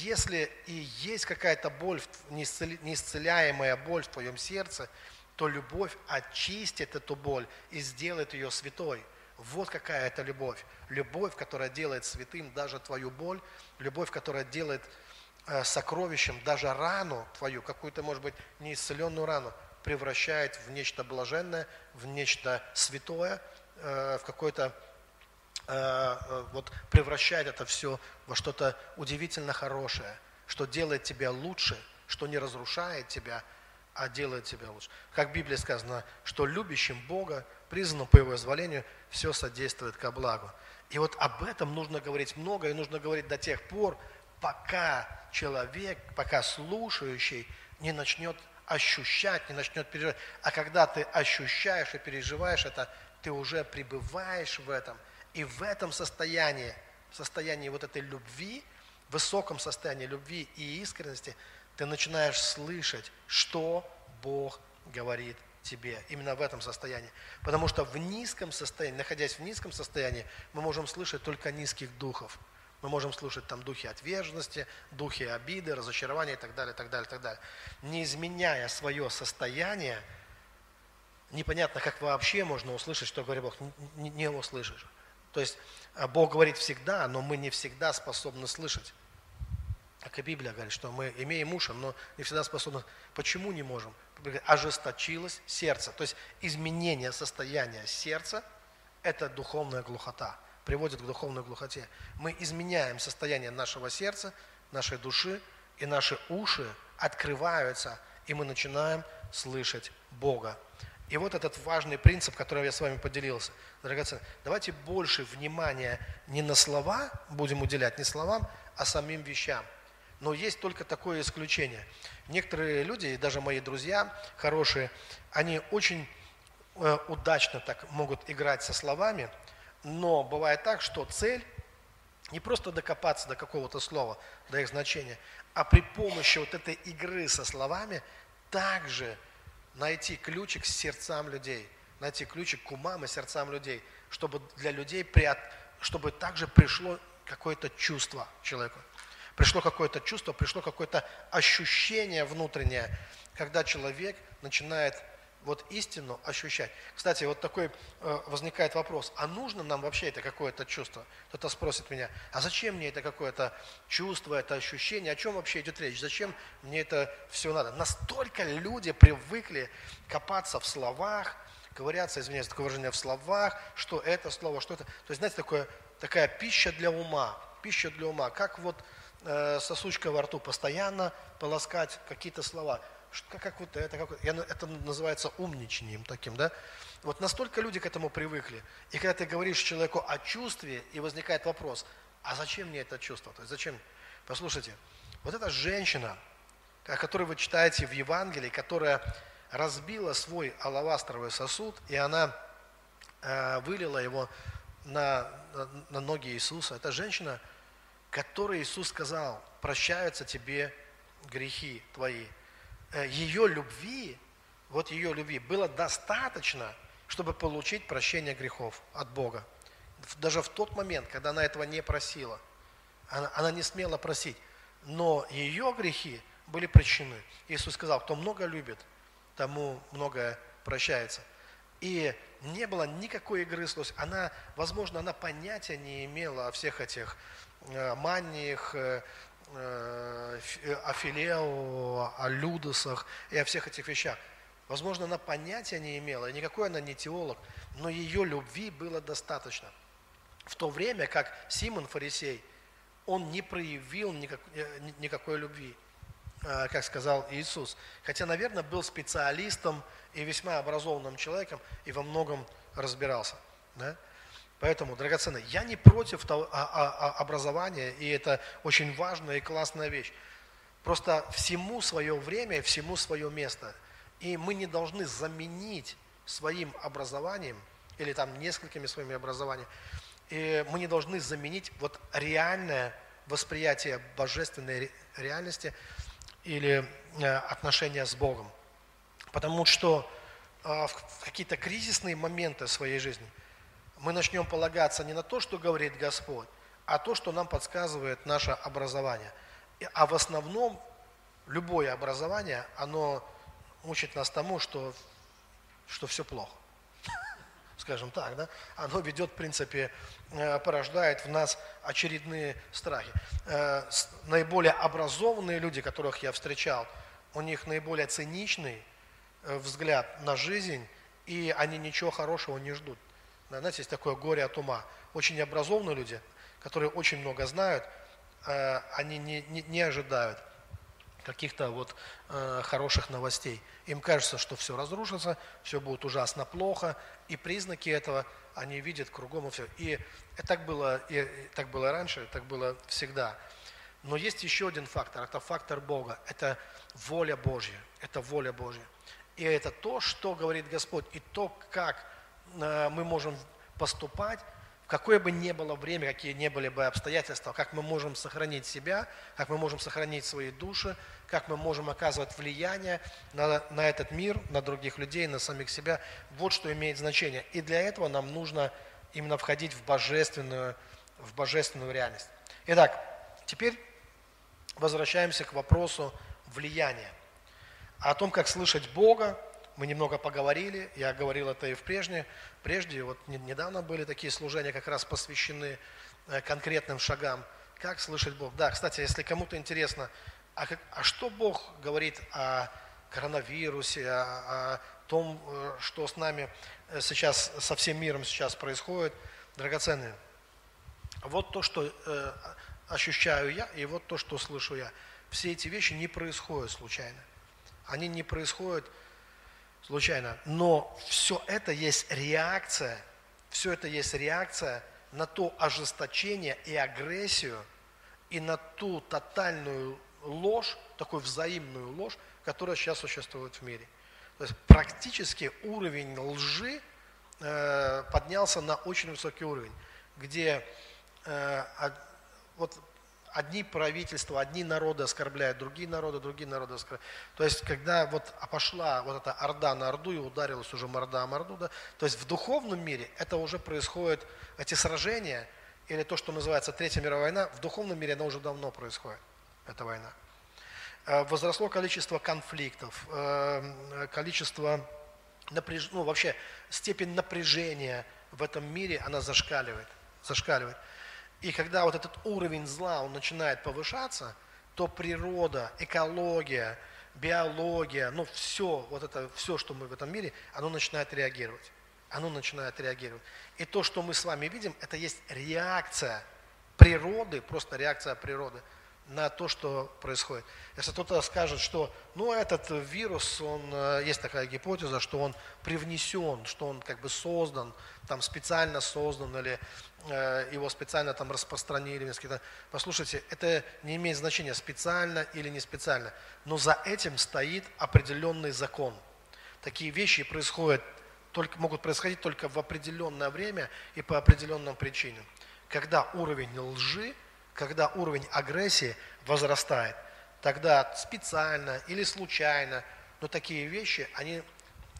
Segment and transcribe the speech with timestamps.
[0.02, 4.90] Если и есть какая-то боль, неисцеляемая боль в твоем сердце,
[5.38, 9.02] то любовь очистит эту боль и сделает ее святой.
[9.38, 10.64] Вот какая это любовь.
[10.90, 13.42] Любовь, которая делает святым даже твою боль,
[13.80, 14.82] любовь, которая делает
[15.48, 22.06] э, сокровищем даже рану твою, какую-то, может быть, неисцеленную рану, превращает в нечто блаженное, в
[22.08, 23.42] нечто святое,
[23.78, 24.74] э, в какой-то
[25.68, 32.26] Э, э, вот превращает это все во что-то удивительно хорошее, что делает тебя лучше, что
[32.26, 33.44] не разрушает тебя,
[33.98, 34.90] а делает тебя лучше.
[35.14, 40.52] Как в Библии сказано, что любящим Бога, признанным по Его изволению, все содействует ко благу.
[40.90, 43.98] И вот об этом нужно говорить много, и нужно говорить до тех пор,
[44.40, 47.48] пока человек, пока слушающий
[47.80, 50.18] не начнет ощущать, не начнет переживать.
[50.42, 52.90] А когда ты ощущаешь и переживаешь это,
[53.22, 54.98] ты уже пребываешь в этом–
[55.38, 56.74] и в этом состоянии,
[57.12, 58.64] в состоянии вот этой любви,
[59.10, 61.36] в высоком состоянии любви и искренности,
[61.78, 63.88] ты начинаешь слышать, что
[64.24, 66.04] Бог говорит тебе.
[66.10, 67.10] Именно в этом состоянии.
[67.44, 72.40] Потому что в низком состоянии, находясь в низком состоянии, мы можем слышать только низких духов.
[72.82, 77.22] Мы можем слушать там духи отверженности, духи обиды, разочарования и так далее, так далее, так
[77.22, 77.40] далее.
[77.82, 80.02] Не изменяя свое состояние,
[81.32, 83.56] непонятно, как вообще можно услышать, что говорит Бог.
[83.96, 84.86] Не, не услышишь.
[85.34, 85.58] То есть
[85.96, 88.94] а, Бог говорит всегда, но мы не всегда способны слышать.
[90.08, 92.82] Как и Библия говорит, что мы имеем уши, но не всегда способны.
[93.14, 93.94] Почему не можем?
[94.46, 95.92] Ожесточилось сердце.
[95.92, 98.42] То есть изменение состояния сердца–
[99.04, 101.90] это духовная глухота, приводит к духовной глухоте.
[102.16, 104.34] Мы изменяем состояние нашего сердца,
[104.72, 105.42] нашей души,
[105.78, 106.66] и наши уши
[106.98, 109.04] открываются, и мы начинаем
[109.34, 110.58] слышать Бога.
[111.10, 113.52] И вот этот важный принцип, которым я с вами поделился.
[113.84, 118.48] Драгоценные, давайте больше внимания не на слова будем уделять, не словам,
[118.78, 119.66] а самим вещам.
[120.20, 121.86] Но есть только такое исключение.
[122.28, 124.90] Некоторые люди, и даже мои друзья хорошие,
[125.32, 126.08] они очень
[126.76, 129.30] э, удачно так могут играть со словами,
[129.84, 131.46] но бывает так, что цель
[132.32, 134.18] не просто докопаться до какого-то слова,
[134.50, 135.18] до их значения,
[135.54, 138.02] а при помощи вот этой игры со словами
[138.50, 139.18] также
[139.76, 145.04] найти ключик к сердцам людей, найти ключик к умам и сердцам людей, чтобы для людей
[145.04, 145.38] приот,
[145.80, 148.80] чтобы также пришло какое-то чувство человеку.
[149.38, 152.90] Пришло какое-то чувство, пришло какое-то ощущение внутреннее,
[153.36, 154.96] когда человек начинает
[155.46, 156.72] вот истину ощущать.
[156.96, 157.70] Кстати, вот такой
[158.02, 161.06] э, возникает вопрос, а нужно нам вообще это какое-то чувство?
[161.30, 163.56] Кто-то спросит меня, а зачем мне это какое-то
[163.88, 166.34] чувство, это ощущение, о чем вообще идет речь, зачем
[166.64, 167.72] мне это все надо?
[167.74, 169.70] Настолько люди привыкли
[170.08, 171.36] копаться в словах,
[171.76, 174.84] ковыряться, извиняюсь, такое выражение, в словах, что это слово, что это.
[174.84, 175.68] То есть, знаете, такое,
[176.00, 178.76] такая пища для ума, пища для ума, как вот
[179.28, 182.82] э, сосучка во рту, постоянно полоскать какие-то слова–
[183.30, 186.52] как, как вот это, как, это называется умничанием таким, да?
[187.04, 188.64] Вот настолько люди к этому привыкли.
[188.92, 191.86] И когда ты говоришь человеку о чувстве, и возникает вопрос,
[192.24, 193.32] а зачем мне это чувство?
[193.34, 193.78] То есть зачем?
[194.26, 194.74] Послушайте,
[195.24, 196.18] вот эта женщина,
[196.86, 199.02] о которой вы читаете в Евангелии, которая
[199.52, 202.36] разбила свой алавастровый сосуд, и она
[203.22, 204.30] э, вылила его
[204.86, 206.76] на, на, на ноги Иисуса.
[206.76, 207.40] Это женщина,
[208.10, 210.74] которой Иисус сказал, прощаются тебе
[211.30, 212.26] грехи твои.
[212.92, 214.18] Э, ее любви,
[214.70, 216.74] вот ее любви было достаточно,
[217.08, 219.46] чтобы получить прощение грехов от Бога.
[220.18, 222.40] Даже в тот момент, когда она этого не просила,
[223.10, 224.38] она, она не смела просить,
[224.84, 227.22] но ее грехи были прощены.
[227.48, 228.80] Иисус сказал, кто много любит,
[229.36, 231.22] тому многое прощается.
[231.82, 237.18] И не было никакой игры с Она, возможно, она понятия не имела о всех этих
[237.96, 239.02] маниях, э,
[239.54, 240.40] Э,
[240.84, 244.18] о Филео, о Людосах и о всех этих вещах.
[244.68, 247.38] Возможно, она понятия не имела, и никакой она не теолог,
[247.78, 249.72] но ее любви было достаточно.
[250.46, 252.44] В то время как Симон Фарисей,
[253.06, 255.74] он не проявил никак, э, никакой любви,
[256.44, 257.78] э, как сказал Иисус.
[258.04, 259.82] Хотя, наверное, был специалистом
[260.14, 262.46] и весьма образованным человеком, и во многом
[262.76, 263.36] разбирался.
[263.76, 263.96] Да?
[264.60, 269.90] Поэтому, драгоценные, я не против а, а, а, образования, и это очень важная и классная
[269.90, 270.12] вещь.
[270.84, 273.76] Просто всему свое время, всему свое место.
[274.20, 275.96] И мы не должны заменить
[276.26, 277.56] своим образованием,
[278.00, 279.70] или там несколькими своими образованиями,
[280.30, 282.94] и мы не должны заменить вот реальное
[283.28, 285.74] восприятие божественной реальности
[286.44, 286.84] или
[287.20, 288.52] э, отношения с Богом.
[289.32, 290.10] Потому что
[290.64, 293.30] в какие-то кризисные моменты своей жизни–
[294.00, 296.48] мы начнем полагаться не на то, что говорит Господь,
[296.86, 299.32] а то, что нам подсказывает наше образование.
[299.94, 300.82] А в основном
[301.48, 303.24] любое образование, оно
[303.84, 304.94] учит нас тому, что,
[305.88, 306.52] что все плохо.
[307.78, 308.50] Скажем так, да?
[308.76, 309.92] Оно ведет, в принципе,
[310.32, 313.12] э, порождает в нас очередные страхи.
[313.46, 313.84] Э,
[314.26, 316.88] наиболее образованные люди, которых я встречал,
[317.34, 318.84] у них наиболее циничный
[319.44, 320.88] э, взгляд на жизнь,
[321.26, 322.98] и они ничего хорошего не ждут.
[323.50, 324.84] Знаете, есть такое горе от ума.
[325.14, 326.22] Очень образованные люди,
[326.60, 327.84] которые очень много знают,
[328.46, 330.38] э, они не, не, не ожидают
[331.24, 331.96] каких-то вот
[332.30, 333.62] э, хороших новостей.
[333.86, 336.96] Им кажется, что все разрушится, все будет ужасно плохо,
[337.28, 338.26] и признаки этого
[338.56, 339.68] они видят кругом и все.
[339.78, 340.00] И
[340.48, 341.24] так было, и
[341.54, 343.38] так было раньше, так было всегда.
[344.04, 346.58] Но есть еще один фактор, это фактор Бога, это
[346.96, 348.84] воля Божья, это воля Божья.
[349.36, 352.06] И это то, что говорит Господь, и то, как
[352.56, 353.38] мы можем
[353.78, 354.40] поступать,
[354.88, 358.66] в какое бы ни было время, какие ни были бы обстоятельства, как мы можем сохранить
[358.66, 360.96] себя, как мы можем сохранить свои души,
[361.28, 363.02] как мы можем оказывать влияние
[363.34, 366.00] на, на этот мир, на других людей, на самих себя.
[366.38, 367.44] Вот что имеет значение.
[367.52, 368.72] И для этого нам нужно
[369.12, 370.74] именно входить в божественную,
[371.20, 372.30] в божественную реальность.
[372.68, 372.98] Итак,
[373.46, 373.78] теперь
[374.76, 376.14] возвращаемся к вопросу
[376.46, 377.12] влияния.
[378.00, 379.38] О том, как слышать Бога,
[379.78, 382.26] мы немного поговорили, я говорил это и в прежнее,
[382.64, 385.78] прежде, вот недавно были такие служения, как раз посвящены
[386.28, 387.46] э, конкретным шагам,
[387.80, 388.56] как слышать Бог.
[388.56, 390.10] Да, кстати, если кому-то интересно,
[390.56, 392.68] а, как, а что Бог говорит о
[393.12, 396.50] коронавирусе, о, о том, э, что с нами
[396.90, 399.14] э, сейчас, со всем миром сейчас происходит,
[399.58, 400.16] драгоценные.
[401.22, 402.34] Вот то, что э,
[402.88, 404.92] ощущаю я, и вот то, что слышу я.
[405.30, 407.20] Все эти вещи не происходят случайно.
[407.86, 408.86] Они не происходят
[409.88, 410.38] случайно.
[410.46, 413.02] Но все это есть реакция,
[413.50, 414.84] все это есть реакция
[415.14, 417.64] на то ожесточение и агрессию,
[418.30, 423.88] и на ту тотальную ложь, такую взаимную ложь, которая сейчас существует в мире.
[424.38, 426.82] То есть практически уровень лжи
[427.40, 429.72] э, поднялся на очень высокий уровень,
[430.18, 430.64] где
[431.26, 431.64] э,
[432.58, 432.78] вот
[433.38, 437.06] одни правительства, одни народы оскорбляют другие народы, другие народы оскорбляют.
[437.36, 441.28] То есть, когда вот пошла вот эта орда на орду и ударилась уже морда о
[441.28, 441.70] морду, да,
[442.00, 444.26] то есть в духовном мире это уже происходит,
[444.58, 445.48] эти сражения,
[445.88, 449.20] или то, что называется Третья мировая война, в духовном мире она уже давно происходит,
[449.68, 450.12] эта война.
[451.06, 454.84] Э, возросло количество конфликтов, э, количество
[455.52, 455.90] напряж...
[455.92, 456.36] ну, вообще
[456.72, 459.88] степень напряжения в этом мире, она зашкаливает,
[460.24, 460.78] зашкаливает.
[461.42, 464.36] И когда вот этот уровень зла, он начинает повышаться,
[464.76, 466.78] то природа, экология,
[467.16, 471.72] биология, ну все, вот это все, что мы в этом мире, оно начинает реагировать.
[472.10, 473.22] Оно начинает реагировать.
[473.58, 476.24] И то, что мы с вами видим, это есть реакция
[476.78, 478.62] природы, просто реакция природы–
[479.10, 480.44] на то, что происходит.
[480.76, 486.46] Если кто-то скажет, что ну, этот вирус, он, э, есть такая гипотеза, что он привнесен,
[486.46, 487.74] что он как бы создан,
[488.08, 489.60] там специально создан, или
[490.10, 492.12] э, его специально там распространили.
[492.70, 498.94] Послушайте, это не имеет значения, специально или не специально, но за этим стоит определенный закон.
[499.62, 500.84] Такие вещи происходят,
[501.32, 505.26] только, могут происходить только в определенное время и по определенным причинам.
[505.70, 507.16] Когда уровень лжи–
[507.58, 508.96] когда уровень агрессии
[509.26, 509.96] возрастает,
[510.42, 512.84] тогда специально или случайно,
[513.20, 514.44] но такие вещи, они,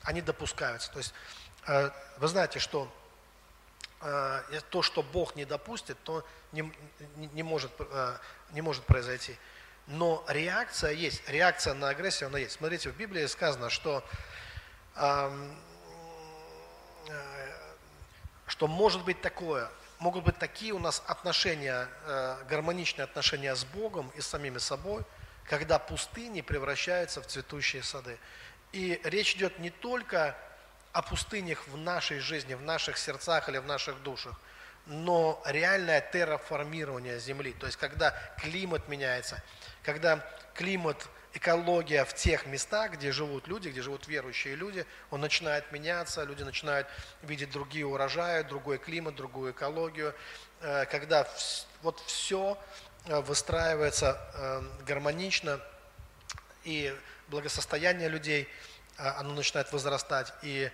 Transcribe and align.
они 0.02 0.22
допускаются. 0.22 0.92
То 0.92 0.98
есть 0.98 1.14
э, 1.68 1.92
вы 2.18 2.28
знаете, 2.28 2.58
что 2.58 2.92
э, 4.02 4.42
то, 4.72 4.82
что 4.82 5.04
Бог 5.04 5.36
не 5.36 5.46
допустит, 5.46 6.02
то 6.04 6.26
не, 6.52 6.74
не, 7.16 7.44
может, 7.44 7.72
э, 7.78 8.18
не 8.52 8.62
может 8.62 8.84
произойти. 8.86 9.38
Но 9.86 10.26
реакция 10.28 10.92
есть, 10.92 11.22
реакция 11.30 11.76
на 11.76 11.90
агрессию, 11.90 12.28
она 12.28 12.40
есть. 12.40 12.56
Смотрите, 12.56 12.90
в 12.90 12.98
Библии 12.98 13.26
сказано, 13.28 13.70
что, 13.70 14.04
что 18.48 18.68
может 18.68 19.06
быть 19.06 19.22
такое, 19.22 19.70
могут 20.00 20.24
быть 20.24 20.38
такие 20.38 20.74
у 20.74 20.80
нас 20.80 21.04
отношения, 21.08 21.88
э, 22.06 22.44
гармоничные 22.50 23.04
отношения 23.04 23.56
с 23.56 23.64
Богом 23.66 24.12
и 24.16 24.22
с 24.22 24.28
самими 24.28 24.58
собой, 24.58 25.04
когда 25.46 25.80
пустыни 25.80 26.42
превращаются 26.42 27.22
в 27.22 27.28
цветущие 27.28 27.84
сады. 27.84 28.18
И 28.74 29.00
речь 29.04 29.36
идет 29.36 29.60
не 29.60 29.70
только 29.70 30.36
о 30.92 31.02
пустынях 31.02 31.68
в 31.68 31.78
нашей 31.78 32.20
жизни, 32.20 32.54
в 32.54 32.62
наших 32.62 32.98
сердцах 32.98 33.50
или 33.50 33.58
в 33.58 33.66
наших 33.66 34.02
душах, 34.04 34.40
но 34.86 35.42
реальное 35.46 36.02
терраформирование 36.02 37.20
Земли. 37.20 37.54
То 37.54 37.66
есть, 37.66 37.78
когда 37.78 38.12
климат 38.38 38.88
меняется, 38.88 39.42
когда 39.84 40.26
климат 40.54 41.08
экология 41.38 42.04
в 42.04 42.14
тех 42.14 42.46
местах, 42.46 42.94
где 42.94 43.12
живут 43.12 43.48
люди, 43.48 43.70
где 43.70 43.82
живут 43.82 44.08
верующие 44.08 44.56
люди, 44.56 44.86
он 45.12 45.22
начинает 45.22 45.72
меняться, 45.72 46.24
люди 46.24 46.44
начинают 46.44 46.88
видеть 47.22 47.52
другие 47.52 47.86
урожаи, 47.86 48.44
другой 48.44 48.78
климат, 48.78 49.16
другую 49.16 49.52
экологию, 49.52 50.14
э, 50.62 50.86
когда 50.86 51.28
вот 51.82 52.00
все 52.06 52.58
э, 53.06 53.20
выстраивается 53.22 54.20
э, 54.34 54.62
гармонично, 54.86 55.62
и 56.64 56.94
благосостояние 57.30 58.10
людей, 58.10 58.50
оно 58.98 59.34
начинает 59.34 59.72
возрастать, 59.72 60.34
и 60.42 60.70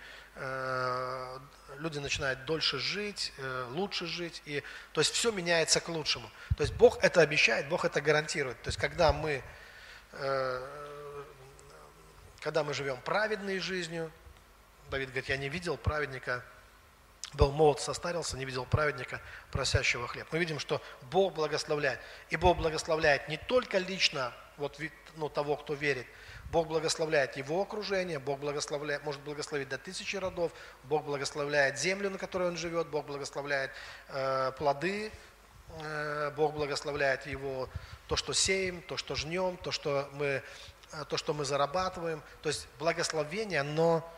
люди 1.78 2.00
начинают 2.00 2.46
дольше 2.46 2.80
жить, 2.80 3.32
лучше 3.68 4.06
жить, 4.06 4.42
и, 4.44 4.64
то 4.92 5.00
есть 5.00 5.14
все 5.14 5.30
меняется 5.30 5.78
к 5.78 5.88
лучшему. 5.88 6.28
То 6.56 6.64
есть 6.64 6.74
Бог 6.74 6.98
это 7.04 7.20
обещает, 7.20 7.68
Бог 7.68 7.84
это 7.84 8.00
гарантирует. 8.00 8.60
То 8.62 8.70
есть 8.70 8.80
когда 8.80 9.12
мы 9.12 9.44
когда 12.40 12.62
мы 12.62 12.74
живем 12.74 13.00
праведной 13.02 13.58
жизнью, 13.58 14.12
Давид 14.90 15.08
говорит, 15.08 15.28
я 15.28 15.36
не 15.36 15.48
видел 15.48 15.76
праведника, 15.76 16.44
был 17.32 17.50
молод, 17.50 17.80
состарился, 17.80 18.36
не 18.36 18.44
видел 18.44 18.64
праведника, 18.64 19.20
просящего 19.50 20.06
хлеб. 20.06 20.26
Мы 20.30 20.38
видим, 20.38 20.58
что 20.58 20.80
Бог 21.10 21.34
благословляет. 21.34 22.00
И 22.30 22.36
Бог 22.36 22.58
благословляет 22.58 23.28
не 23.28 23.36
только 23.36 23.78
лично 23.78 24.32
вот, 24.56 24.78
ну, 25.16 25.28
того, 25.28 25.56
кто 25.56 25.74
верит, 25.74 26.06
Бог 26.50 26.68
благословляет 26.68 27.36
его 27.36 27.62
окружение, 27.62 28.18
Бог 28.18 28.38
благословляет, 28.38 29.02
может 29.04 29.20
благословить 29.22 29.68
до 29.68 29.78
тысячи 29.78 30.16
родов, 30.16 30.52
Бог 30.84 31.04
благословляет 31.04 31.78
землю, 31.78 32.10
на 32.10 32.18
которой 32.18 32.48
он 32.48 32.56
живет, 32.56 32.86
Бог 32.88 33.06
благословляет 33.06 33.72
э, 34.08 34.52
плоды, 34.56 35.10
э, 35.82 36.30
Бог 36.36 36.54
благословляет 36.54 37.26
его 37.26 37.68
то, 38.06 38.16
что 38.16 38.32
сеем, 38.32 38.82
то, 38.82 38.96
что 38.96 39.14
жнем, 39.14 39.56
то, 39.56 39.72
что 39.72 40.08
мы, 40.12 40.42
э, 40.92 41.04
то, 41.08 41.16
что 41.16 41.32
мы 41.34 41.44
зарабатываем. 41.44 42.22
То 42.42 42.48
есть 42.48 42.68
благословение, 42.78 43.60
оно 43.60 44.08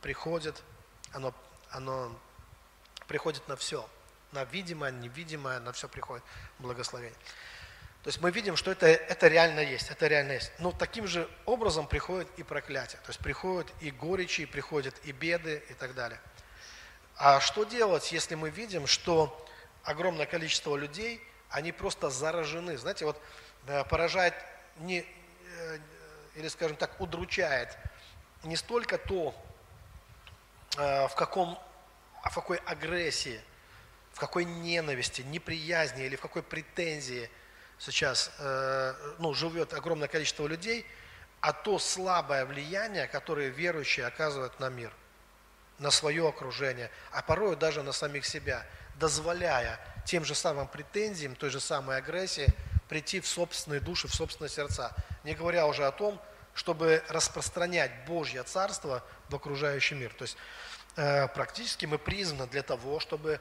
приходит, 0.00 0.62
оно, 1.12 1.34
оно 1.70 2.14
приходит 3.06 3.46
на 3.48 3.56
все. 3.56 3.88
На 4.32 4.44
видимое, 4.44 4.90
невидимое, 4.90 5.60
на 5.60 5.72
все 5.72 5.88
приходит 5.88 6.24
благословение. 6.58 7.18
То 8.02 8.08
есть 8.08 8.20
мы 8.20 8.30
видим, 8.30 8.56
что 8.56 8.70
это, 8.72 8.86
это 8.86 9.28
реально 9.28 9.60
есть, 9.60 9.90
это 9.90 10.08
реально 10.08 10.32
есть. 10.32 10.50
Но 10.58 10.72
таким 10.72 11.06
же 11.06 11.28
образом 11.44 11.86
приходит 11.86 12.28
и 12.36 12.42
проклятие. 12.42 13.00
То 13.02 13.10
есть 13.10 13.20
приходят 13.20 13.72
и 13.80 13.90
горечи, 13.90 14.44
приходят 14.44 14.94
и 15.04 15.12
беды 15.12 15.62
и 15.68 15.74
так 15.74 15.94
далее. 15.94 16.20
А 17.16 17.40
что 17.40 17.64
делать, 17.64 18.10
если 18.10 18.34
мы 18.34 18.50
видим, 18.50 18.86
что 18.86 19.46
огромное 19.84 20.26
количество 20.26 20.76
людей– 20.76 21.26
они 21.52 21.70
просто 21.70 22.10
заражены. 22.10 22.76
Знаете, 22.76 23.04
вот 23.04 23.20
э, 23.66 23.84
поражает 23.84 24.34
не, 24.78 25.00
э, 25.00 25.78
или, 26.34 26.48
скажем 26.48 26.76
так, 26.76 27.00
удручает 27.00 27.76
не 28.42 28.56
столько 28.56 28.98
то, 28.98 29.34
э, 30.78 31.06
в 31.08 31.14
каком, 31.14 31.58
а 32.22 32.30
в 32.30 32.34
какой 32.34 32.56
агрессии, 32.56 33.40
в 34.12 34.18
какой 34.18 34.44
ненависти, 34.44 35.22
неприязни 35.22 36.04
или 36.04 36.16
в 36.16 36.20
какой 36.20 36.42
претензии 36.42 37.30
сейчас 37.78 38.30
ну, 39.18 39.34
живет 39.34 39.72
огромное 39.72 40.06
количество 40.06 40.46
людей, 40.46 40.86
а 41.40 41.52
то 41.52 41.78
слабое 41.80 42.44
влияние, 42.44 43.08
которое 43.08 43.48
верующие 43.48 44.06
оказывают 44.06 44.60
на 44.60 44.68
мир, 44.68 44.92
на 45.78 45.90
свое 45.90 46.28
окружение, 46.28 46.90
а 47.10 47.22
порой 47.22 47.56
даже 47.56 47.82
на 47.82 47.90
самих 47.92 48.26
себя, 48.26 48.64
дозволяя 49.02 49.80
тем 50.06 50.24
же 50.24 50.36
самым 50.36 50.68
претензиям, 50.68 51.34
той 51.34 51.50
же 51.50 51.58
самой 51.58 51.96
агрессии 51.96 52.46
прийти 52.88 53.18
в 53.18 53.26
собственные 53.26 53.80
души, 53.80 54.06
в 54.06 54.14
собственные 54.14 54.48
сердца. 54.48 54.92
Не 55.24 55.34
говоря 55.34 55.66
уже 55.66 55.84
о 55.84 55.90
том, 55.90 56.20
чтобы 56.54 57.02
распространять 57.08 57.90
Божье 58.06 58.44
Царство 58.44 59.02
в 59.28 59.34
окружающий 59.34 59.96
мир. 59.96 60.14
То 60.14 60.22
есть 60.22 60.36
э, 60.94 61.26
практически 61.28 61.84
мы 61.84 61.98
призваны 61.98 62.46
для 62.46 62.62
того, 62.62 63.00
чтобы 63.00 63.40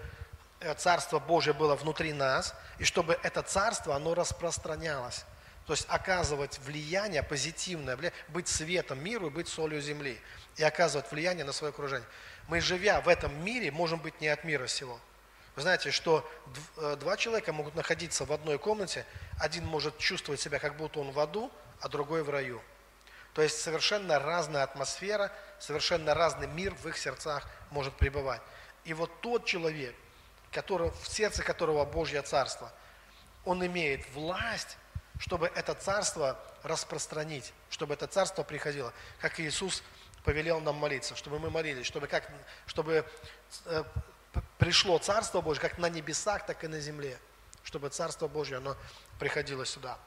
э, 0.62 0.74
Царство 0.74 1.20
Божье 1.20 1.54
было 1.54 1.76
внутри 1.76 2.12
нас, 2.12 2.56
и 2.80 2.84
чтобы 2.84 3.20
это 3.22 3.44
Царство, 3.44 3.96
оно 3.96 4.16
распространялось. 4.16 5.26
То 5.68 5.74
есть 5.74 5.86
оказывать 5.90 6.58
влияние 6.66 7.22
позитивное, 7.22 8.00
быть 8.30 8.48
светом 8.48 9.04
миру 9.04 9.28
и 9.28 9.30
быть 9.30 9.48
солью 9.48 9.80
земли. 9.80 10.20
И 10.58 10.64
оказывать 10.64 11.12
влияние 11.12 11.46
на 11.46 11.52
свое 11.52 11.70
окружение. 11.70 12.08
Мы, 12.48 12.62
живя 12.62 13.00
в 13.02 13.08
этом 13.08 13.46
мире, 13.46 13.70
можем 13.72 14.00
быть 14.00 14.20
не 14.22 14.28
от 14.28 14.44
мира 14.44 14.66
сего. 14.66 15.00
Вы 15.56 15.64
знаете, 15.64 15.92
что 15.92 16.30
э, 16.78 16.96
два 17.00 17.18
человека 17.18 17.52
могут 17.52 17.76
находиться 17.76 18.26
в 18.26 18.32
одной 18.32 18.58
комнате, 18.58 19.06
один 19.40 19.66
может 19.66 19.98
чувствовать 19.98 20.40
себя, 20.40 20.60
как 20.60 20.78
будто 20.78 21.00
он 21.00 21.12
в 21.12 21.20
аду, 21.20 21.52
а 21.82 21.90
другой 21.90 22.24
в 22.24 22.30
раю. 22.30 22.62
То 23.34 23.42
есть 23.42 23.62
совершенно 23.62 24.20
разная 24.20 24.64
атмосфера, 24.64 25.32
совершенно 25.60 26.14
разный 26.14 26.48
мир 26.48 26.74
в 26.76 26.88
их 26.88 26.98
сердцах 26.98 27.48
может 27.70 27.96
пребывать. 27.96 28.42
И 28.86 28.94
вот 28.94 29.12
тот 29.22 29.46
человек, 29.46 29.96
который, 30.52 30.92
в 30.92 31.08
сердце 31.08 31.44
которого 31.44 31.84
Божье 31.86 32.22
Царство, 32.22 32.72
он 33.46 33.66
имеет 33.66 34.10
власть, 34.14 34.78
чтобы 35.20 35.52
это 35.56 35.74
Царство 35.74 36.40
распространить, 36.64 37.54
чтобы 37.70 37.94
это 37.94 38.08
Царство 38.08 38.44
приходило, 38.44 38.94
как 39.20 39.40
Иисус 39.40 39.84
повелел 40.24 40.60
нам 40.62 40.76
молиться, 40.76 41.16
чтобы 41.16 41.40
мы 41.40 41.50
молились, 41.50 41.86
чтобы, 41.86 42.08
как, 42.08 42.30
чтобы 42.68 43.06
э, 43.66 43.84
пришло 44.58 44.98
Царство 44.98 45.42
Божье, 45.42 45.62
как 45.62 45.78
на 45.78 45.90
небесах, 45.90 46.46
так 46.46 46.64
и 46.64 46.68
на 46.68 46.80
земле, 46.80 47.18
чтобы 47.64 47.90
Царство 47.90 48.28
Божье, 48.28 48.58
оно 48.58 48.78
приходило 49.20 49.66
сюда. 49.66 49.98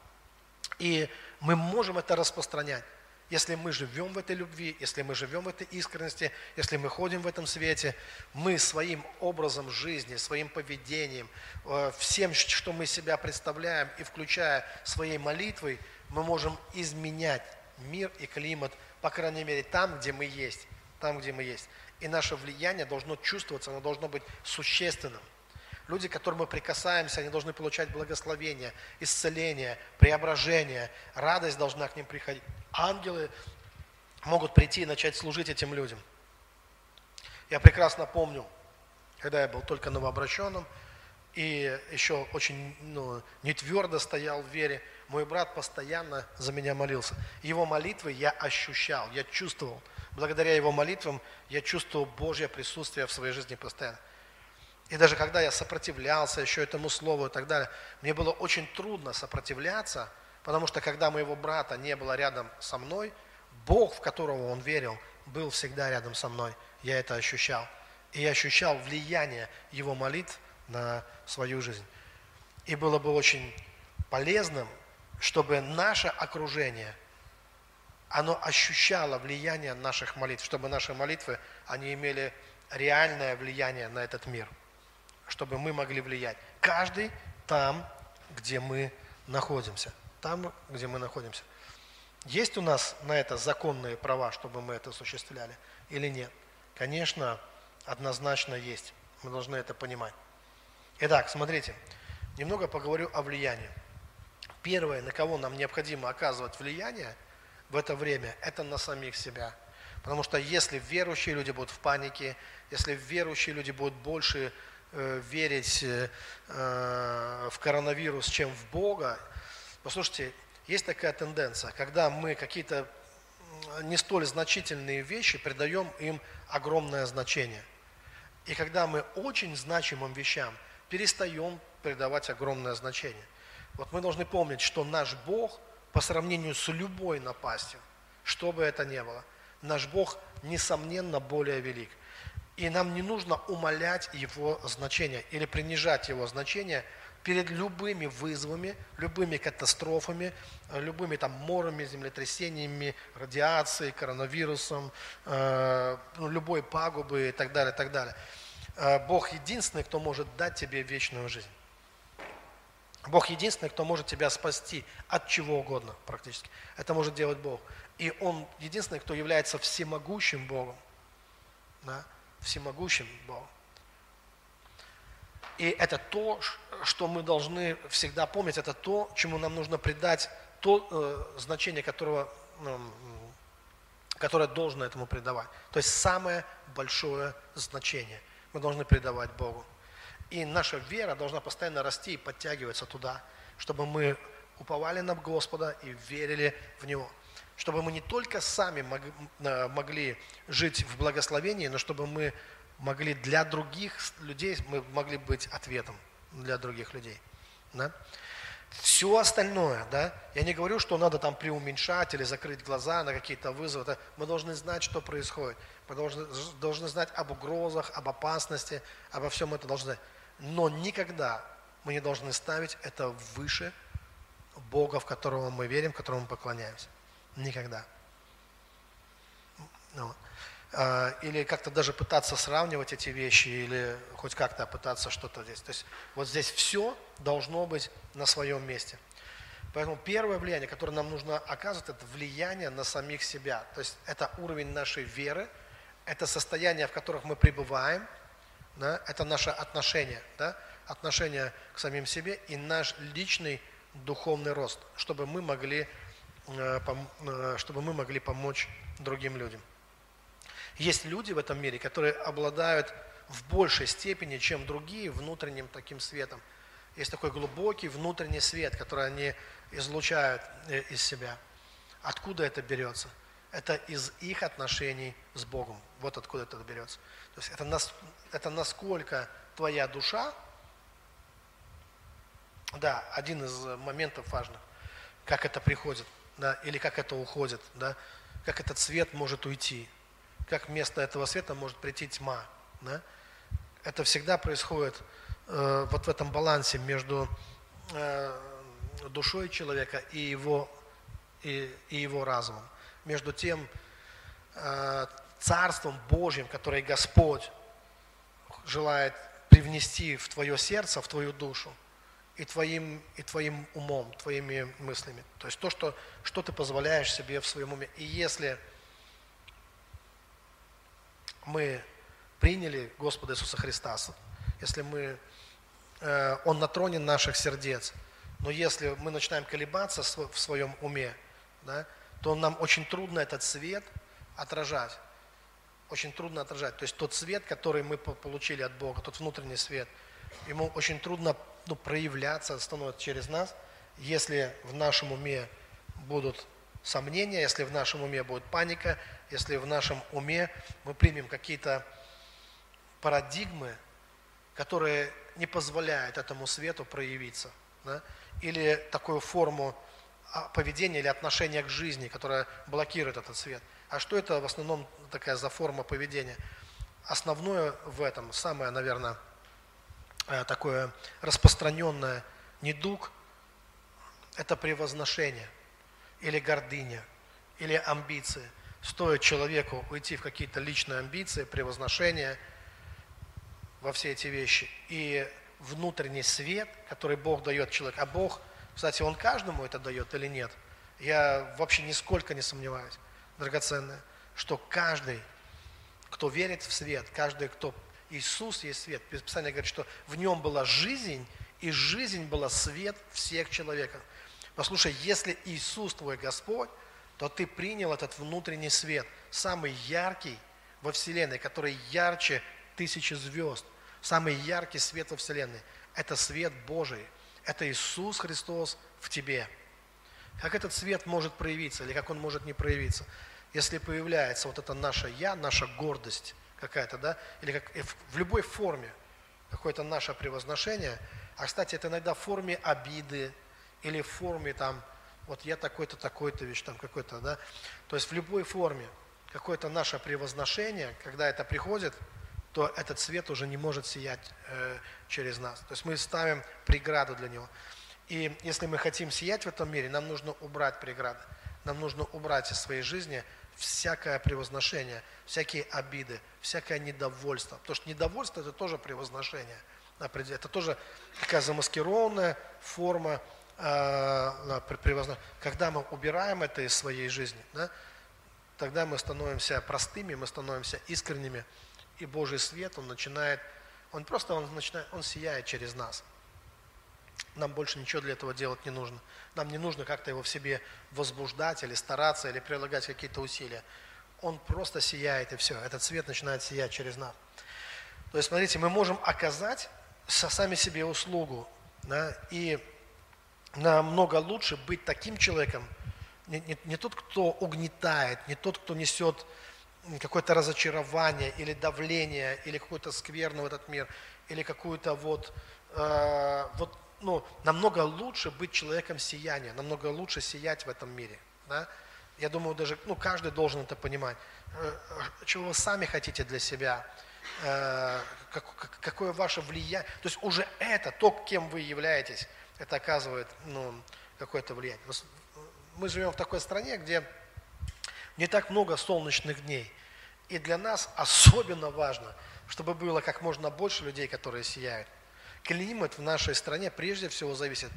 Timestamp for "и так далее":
57.27-57.69, 157.29-157.73, 157.73-158.15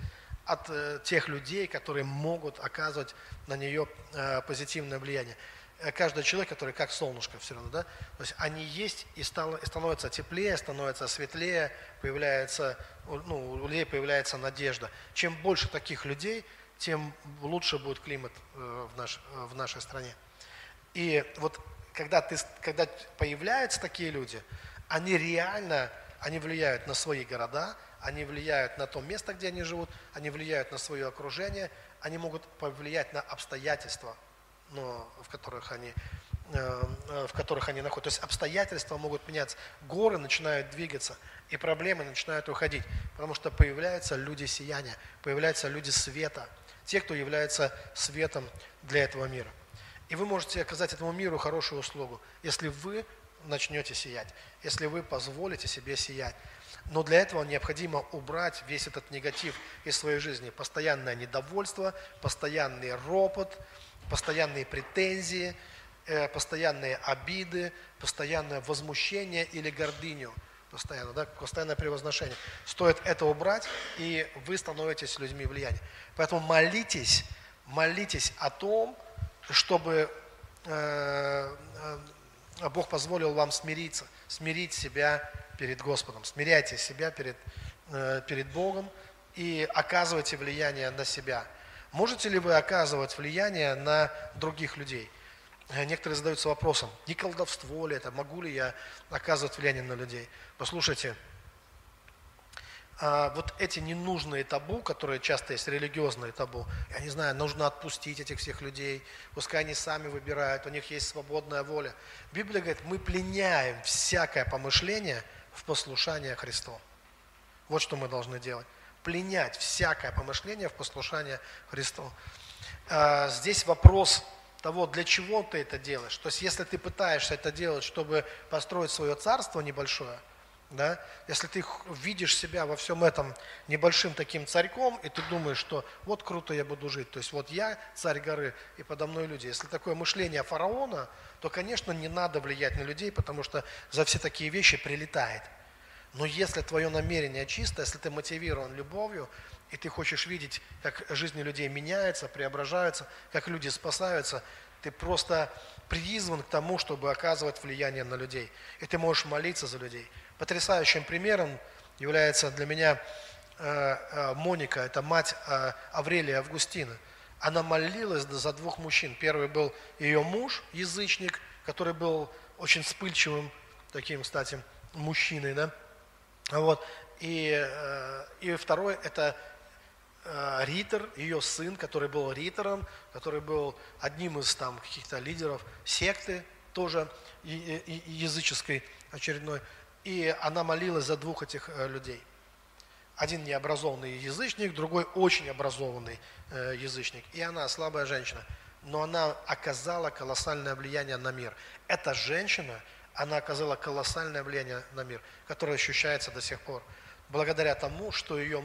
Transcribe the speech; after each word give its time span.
от 0.46 0.70
э, 0.70 1.00
тех 1.04 1.28
людей, 1.28 1.66
которые 1.66 2.04
могут 2.04 2.58
оказывать 2.60 3.14
на 3.46 3.54
нее 3.54 3.86
э, 4.14 4.40
позитивное 4.42 4.98
влияние. 4.98 5.36
Э, 5.80 5.92
каждый 5.92 6.24
человек, 6.24 6.48
который 6.48 6.72
как 6.72 6.90
солнышко 6.90 7.38
все 7.38 7.54
равно, 7.54 7.68
да, 7.70 7.82
то 7.82 8.20
есть 8.20 8.34
они 8.38 8.64
есть 8.64 9.06
и, 9.14 9.22
стало, 9.22 9.56
и 9.58 9.66
становится 9.66 10.08
теплее, 10.08 10.56
становится 10.56 11.06
светлее, 11.06 11.70
появляется, 12.00 12.78
ну, 13.06 13.52
у 13.52 13.68
людей 13.68 13.84
появляется 13.84 14.38
надежда. 14.38 14.90
Чем 15.12 15.36
больше 15.42 15.68
таких 15.68 16.06
людей, 16.06 16.46
тем 16.78 17.12
лучше 17.42 17.78
будет 17.78 18.00
климат 18.00 18.32
э, 18.54 18.88
в, 18.92 18.96
наш, 18.96 19.20
э, 19.34 19.44
в 19.50 19.54
нашей 19.54 19.80
стране. 19.80 20.14
И 20.98 21.24
вот 21.36 21.60
когда, 21.92 22.20
ты, 22.20 22.36
когда 22.60 22.88
появляются 23.18 23.80
такие 23.80 24.10
люди, 24.10 24.42
они 24.88 25.16
реально, 25.16 25.92
они 26.18 26.40
влияют 26.40 26.88
на 26.88 26.94
свои 26.94 27.24
города, 27.24 27.76
они 28.00 28.24
влияют 28.24 28.78
на 28.78 28.88
то 28.88 29.00
место, 29.00 29.32
где 29.32 29.46
они 29.46 29.62
живут, 29.62 29.88
они 30.12 30.30
влияют 30.30 30.72
на 30.72 30.78
свое 30.78 31.06
окружение, 31.06 31.70
они 32.00 32.18
могут 32.18 32.42
повлиять 32.58 33.12
на 33.12 33.20
обстоятельства, 33.20 34.16
но, 34.72 35.08
в, 35.22 35.28
которых 35.28 35.70
они, 35.70 35.94
э, 36.52 36.82
э, 37.10 37.26
в 37.28 37.32
которых 37.32 37.68
они 37.68 37.80
находятся. 37.80 38.18
То 38.18 38.24
есть 38.24 38.24
обстоятельства 38.24 38.98
могут 38.98 39.28
меняться, 39.28 39.56
горы 39.82 40.18
начинают 40.18 40.68
двигаться, 40.70 41.16
и 41.48 41.56
проблемы 41.56 42.02
начинают 42.02 42.48
уходить, 42.48 42.82
потому 43.12 43.34
что 43.34 43.52
появляются 43.52 44.16
люди 44.16 44.46
сияния, 44.46 44.96
появляются 45.22 45.68
люди 45.68 45.90
света, 45.90 46.48
те, 46.86 47.00
кто 47.00 47.14
является 47.14 47.72
светом 47.94 48.50
для 48.82 49.04
этого 49.04 49.26
мира. 49.26 49.48
И 50.08 50.14
вы 50.14 50.26
можете 50.26 50.62
оказать 50.62 50.92
этому 50.92 51.12
миру 51.12 51.38
хорошую 51.38 51.80
услугу, 51.80 52.20
если 52.42 52.68
вы 52.68 53.04
начнете 53.44 53.94
сиять, 53.94 54.28
если 54.62 54.86
вы 54.86 55.02
позволите 55.02 55.68
себе 55.68 55.96
сиять. 55.96 56.34
Но 56.90 57.02
для 57.02 57.20
этого 57.20 57.44
необходимо 57.44 58.04
убрать 58.12 58.64
весь 58.66 58.86
этот 58.86 59.10
негатив 59.10 59.54
из 59.84 59.96
своей 59.96 60.18
жизни. 60.18 60.50
Постоянное 60.50 61.14
недовольство, 61.14 61.94
постоянный 62.22 62.94
ропот, 62.94 63.58
постоянные 64.08 64.64
претензии, 64.64 65.54
э, 66.06 66.28
постоянные 66.28 66.96
обиды, 66.96 67.72
постоянное 68.00 68.62
возмущение 68.62 69.44
или 69.44 69.70
гордыню. 69.70 70.32
Постоянно, 70.70 71.12
да, 71.12 71.24
постоянное 71.24 71.76
превозношение. 71.76 72.36
Стоит 72.64 72.98
это 73.04 73.24
убрать, 73.24 73.66
и 73.98 74.26
вы 74.46 74.56
становитесь 74.58 75.18
людьми 75.18 75.46
влияния. 75.46 75.80
Поэтому 76.16 76.40
молитесь, 76.40 77.24
молитесь 77.66 78.32
о 78.38 78.50
том, 78.50 78.96
чтобы 79.50 80.10
э, 80.64 81.56
э, 82.60 82.68
Бог 82.70 82.88
позволил 82.88 83.34
вам 83.34 83.52
смириться, 83.52 84.06
смирить 84.26 84.72
себя 84.72 85.28
перед 85.58 85.80
Господом. 85.80 86.24
Смиряйте 86.24 86.76
себя 86.76 87.10
перед, 87.10 87.36
э, 87.90 88.22
перед 88.26 88.48
Богом 88.48 88.88
и 89.34 89.68
оказывайте 89.74 90.36
влияние 90.36 90.90
на 90.90 91.04
себя. 91.04 91.44
Можете 91.92 92.28
ли 92.28 92.38
вы 92.38 92.54
оказывать 92.54 93.16
влияние 93.16 93.74
на 93.74 94.10
других 94.34 94.76
людей? 94.76 95.10
Некоторые 95.86 96.16
задаются 96.16 96.48
вопросом, 96.48 96.90
не 97.06 97.14
колдовство 97.14 97.86
ли 97.86 97.96
это, 97.96 98.10
могу 98.10 98.40
ли 98.40 98.54
я 98.54 98.74
оказывать 99.10 99.58
влияние 99.58 99.82
на 99.82 99.92
людей? 99.92 100.26
Послушайте, 100.56 101.14
вот 103.00 103.54
эти 103.58 103.78
ненужные 103.78 104.42
табу, 104.42 104.82
которые 104.82 105.20
часто 105.20 105.52
есть, 105.52 105.68
религиозные 105.68 106.32
табу, 106.32 106.66
я 106.90 107.00
не 107.00 107.10
знаю, 107.10 107.34
нужно 107.36 107.66
отпустить 107.66 108.18
этих 108.18 108.38
всех 108.38 108.60
людей, 108.60 109.04
пускай 109.34 109.60
они 109.60 109.74
сами 109.74 110.08
выбирают, 110.08 110.66
у 110.66 110.70
них 110.70 110.90
есть 110.90 111.08
свободная 111.08 111.62
воля. 111.62 111.94
Библия 112.32 112.60
говорит, 112.60 112.82
мы 112.84 112.98
пленяем 112.98 113.80
всякое 113.84 114.44
помышление 114.44 115.22
в 115.52 115.62
послушание 115.64 116.34
Христу. 116.34 116.72
Вот 117.68 117.82
что 117.82 117.96
мы 117.96 118.08
должны 118.08 118.40
делать. 118.40 118.66
Пленять 119.04 119.56
всякое 119.56 120.10
помышление 120.10 120.68
в 120.68 120.72
послушание 120.72 121.40
Христу. 121.70 122.10
А, 122.88 123.28
здесь 123.28 123.64
вопрос 123.66 124.24
того, 124.60 124.86
для 124.86 125.04
чего 125.04 125.42
ты 125.42 125.58
это 125.58 125.78
делаешь. 125.78 126.16
То 126.18 126.28
есть, 126.28 126.42
если 126.42 126.64
ты 126.64 126.78
пытаешься 126.78 127.34
это 127.34 127.52
делать, 127.52 127.84
чтобы 127.84 128.24
построить 128.50 128.90
свое 128.90 129.14
царство 129.14 129.60
небольшое, 129.60 130.18
да, 130.70 131.00
если 131.28 131.46
ты 131.46 131.64
видишь 132.02 132.36
себя 132.36 132.66
во 132.66 132.76
всем 132.76 133.02
этом 133.02 133.34
небольшим 133.68 134.12
таким 134.12 134.46
царьком, 134.46 134.98
и 135.02 135.08
ты 135.08 135.22
думаешь, 135.30 135.56
что 135.56 135.84
вот 136.04 136.22
круто 136.22 136.52
я 136.52 136.64
буду 136.64 136.90
жить, 136.90 137.10
то 137.10 137.18
есть 137.18 137.32
вот 137.32 137.48
я 137.50 137.78
царь 137.94 138.20
горы, 138.20 138.54
и 138.76 138.82
подо 138.82 139.06
мной 139.06 139.26
люди. 139.26 139.46
Если 139.46 139.66
такое 139.66 139.94
мышление 139.94 140.42
фараона, 140.42 141.08
то, 141.40 141.48
конечно, 141.48 141.92
не 141.92 142.08
надо 142.08 142.40
влиять 142.40 142.76
на 142.76 142.82
людей, 142.82 143.10
потому 143.10 143.42
что 143.42 143.64
за 143.90 144.04
все 144.04 144.18
такие 144.18 144.50
вещи 144.50 144.76
прилетает. 144.76 145.42
Но 146.14 146.26
если 146.26 146.60
твое 146.60 146.88
намерение 146.90 147.46
чисто, 147.46 147.82
если 147.82 147.98
ты 147.98 148.10
мотивирован 148.10 148.74
любовью, 148.74 149.28
и 149.70 149.76
ты 149.76 149.88
хочешь 149.88 150.26
видеть, 150.26 150.60
как 150.82 151.04
жизни 151.10 151.42
людей 151.42 151.68
меняются, 151.68 152.28
преображаются, 152.28 153.06
как 153.32 153.48
люди 153.48 153.68
спасаются, 153.68 154.42
ты 154.82 154.90
просто 154.90 155.52
призван 155.88 156.42
к 156.42 156.48
тому, 156.48 156.78
чтобы 156.78 157.10
оказывать 157.10 157.62
влияние 157.62 158.04
на 158.04 158.14
людей. 158.14 158.50
И 158.80 158.86
ты 158.86 158.98
можешь 158.98 159.24
молиться 159.24 159.66
за 159.66 159.78
людей. 159.78 160.08
Потрясающим 160.38 161.02
примером 161.02 161.58
является 161.98 162.52
для 162.52 162.64
меня 162.64 163.00
э, 163.58 163.96
э, 164.12 164.34
Моника, 164.34 164.80
это 164.80 165.02
мать 165.02 165.34
э, 165.48 165.72
Аврелия 165.92 166.38
Августина. 166.38 166.96
Она 167.40 167.64
молилась 167.64 168.22
за 168.22 168.52
двух 168.52 168.78
мужчин. 168.78 169.16
Первый 169.18 169.48
был 169.48 169.74
ее 169.98 170.22
муж, 170.22 170.62
язычник, 170.72 171.40
который 171.66 171.92
был 171.92 172.30
очень 172.58 172.82
вспыльчивым, 172.82 173.50
таким, 173.92 174.22
кстати, 174.22 174.62
мужчиной, 174.94 175.54
да? 175.54 175.70
Вот. 176.50 176.84
И, 177.20 177.68
и 178.40 178.54
второй– 178.56 178.94
это 179.04 179.36
Ритер, 180.64 181.08
ее 181.16 181.40
сын, 181.40 181.76
который 181.76 182.08
был 182.08 182.32
ритором, 182.32 182.86
который 183.12 183.40
был 183.40 183.78
одним 184.00 184.38
из 184.40 184.54
там 184.56 184.78
каких-то 184.78 185.18
лидеров 185.18 185.64
секты, 185.84 186.44
тоже 186.72 187.08
языческой 187.44 188.82
очередной. 189.10 189.60
И 190.08 190.34
она 190.40 190.64
молилась 190.64 191.04
за 191.04 191.18
двух 191.18 191.42
этих 191.42 191.68
э, 191.68 191.86
людей. 191.86 192.24
Один 193.16 193.44
необразованный 193.44 194.16
язычник, 194.16 194.74
другой 194.74 195.04
очень 195.14 195.50
образованный 195.50 196.18
э, 196.50 196.76
язычник. 196.78 197.22
И 197.34 197.42
она 197.42 197.68
слабая 197.68 198.06
женщина. 198.06 198.42
Но 198.84 199.02
она 199.02 199.32
оказала 199.46 200.08
колоссальное 200.08 200.74
влияние 200.74 201.18
на 201.18 201.30
мир. 201.30 201.54
Эта 201.88 202.14
женщина, 202.14 202.80
она 203.12 203.36
оказала 203.36 203.76
колоссальное 203.76 204.42
влияние 204.42 204.82
на 204.94 205.04
мир, 205.04 205.20
которое 205.46 205.74
ощущается 205.74 206.30
до 206.30 206.40
сих 206.40 206.58
пор. 206.62 206.82
Благодаря 207.28 207.74
тому, 207.74 208.10
что 208.10 208.38
ее 208.38 208.64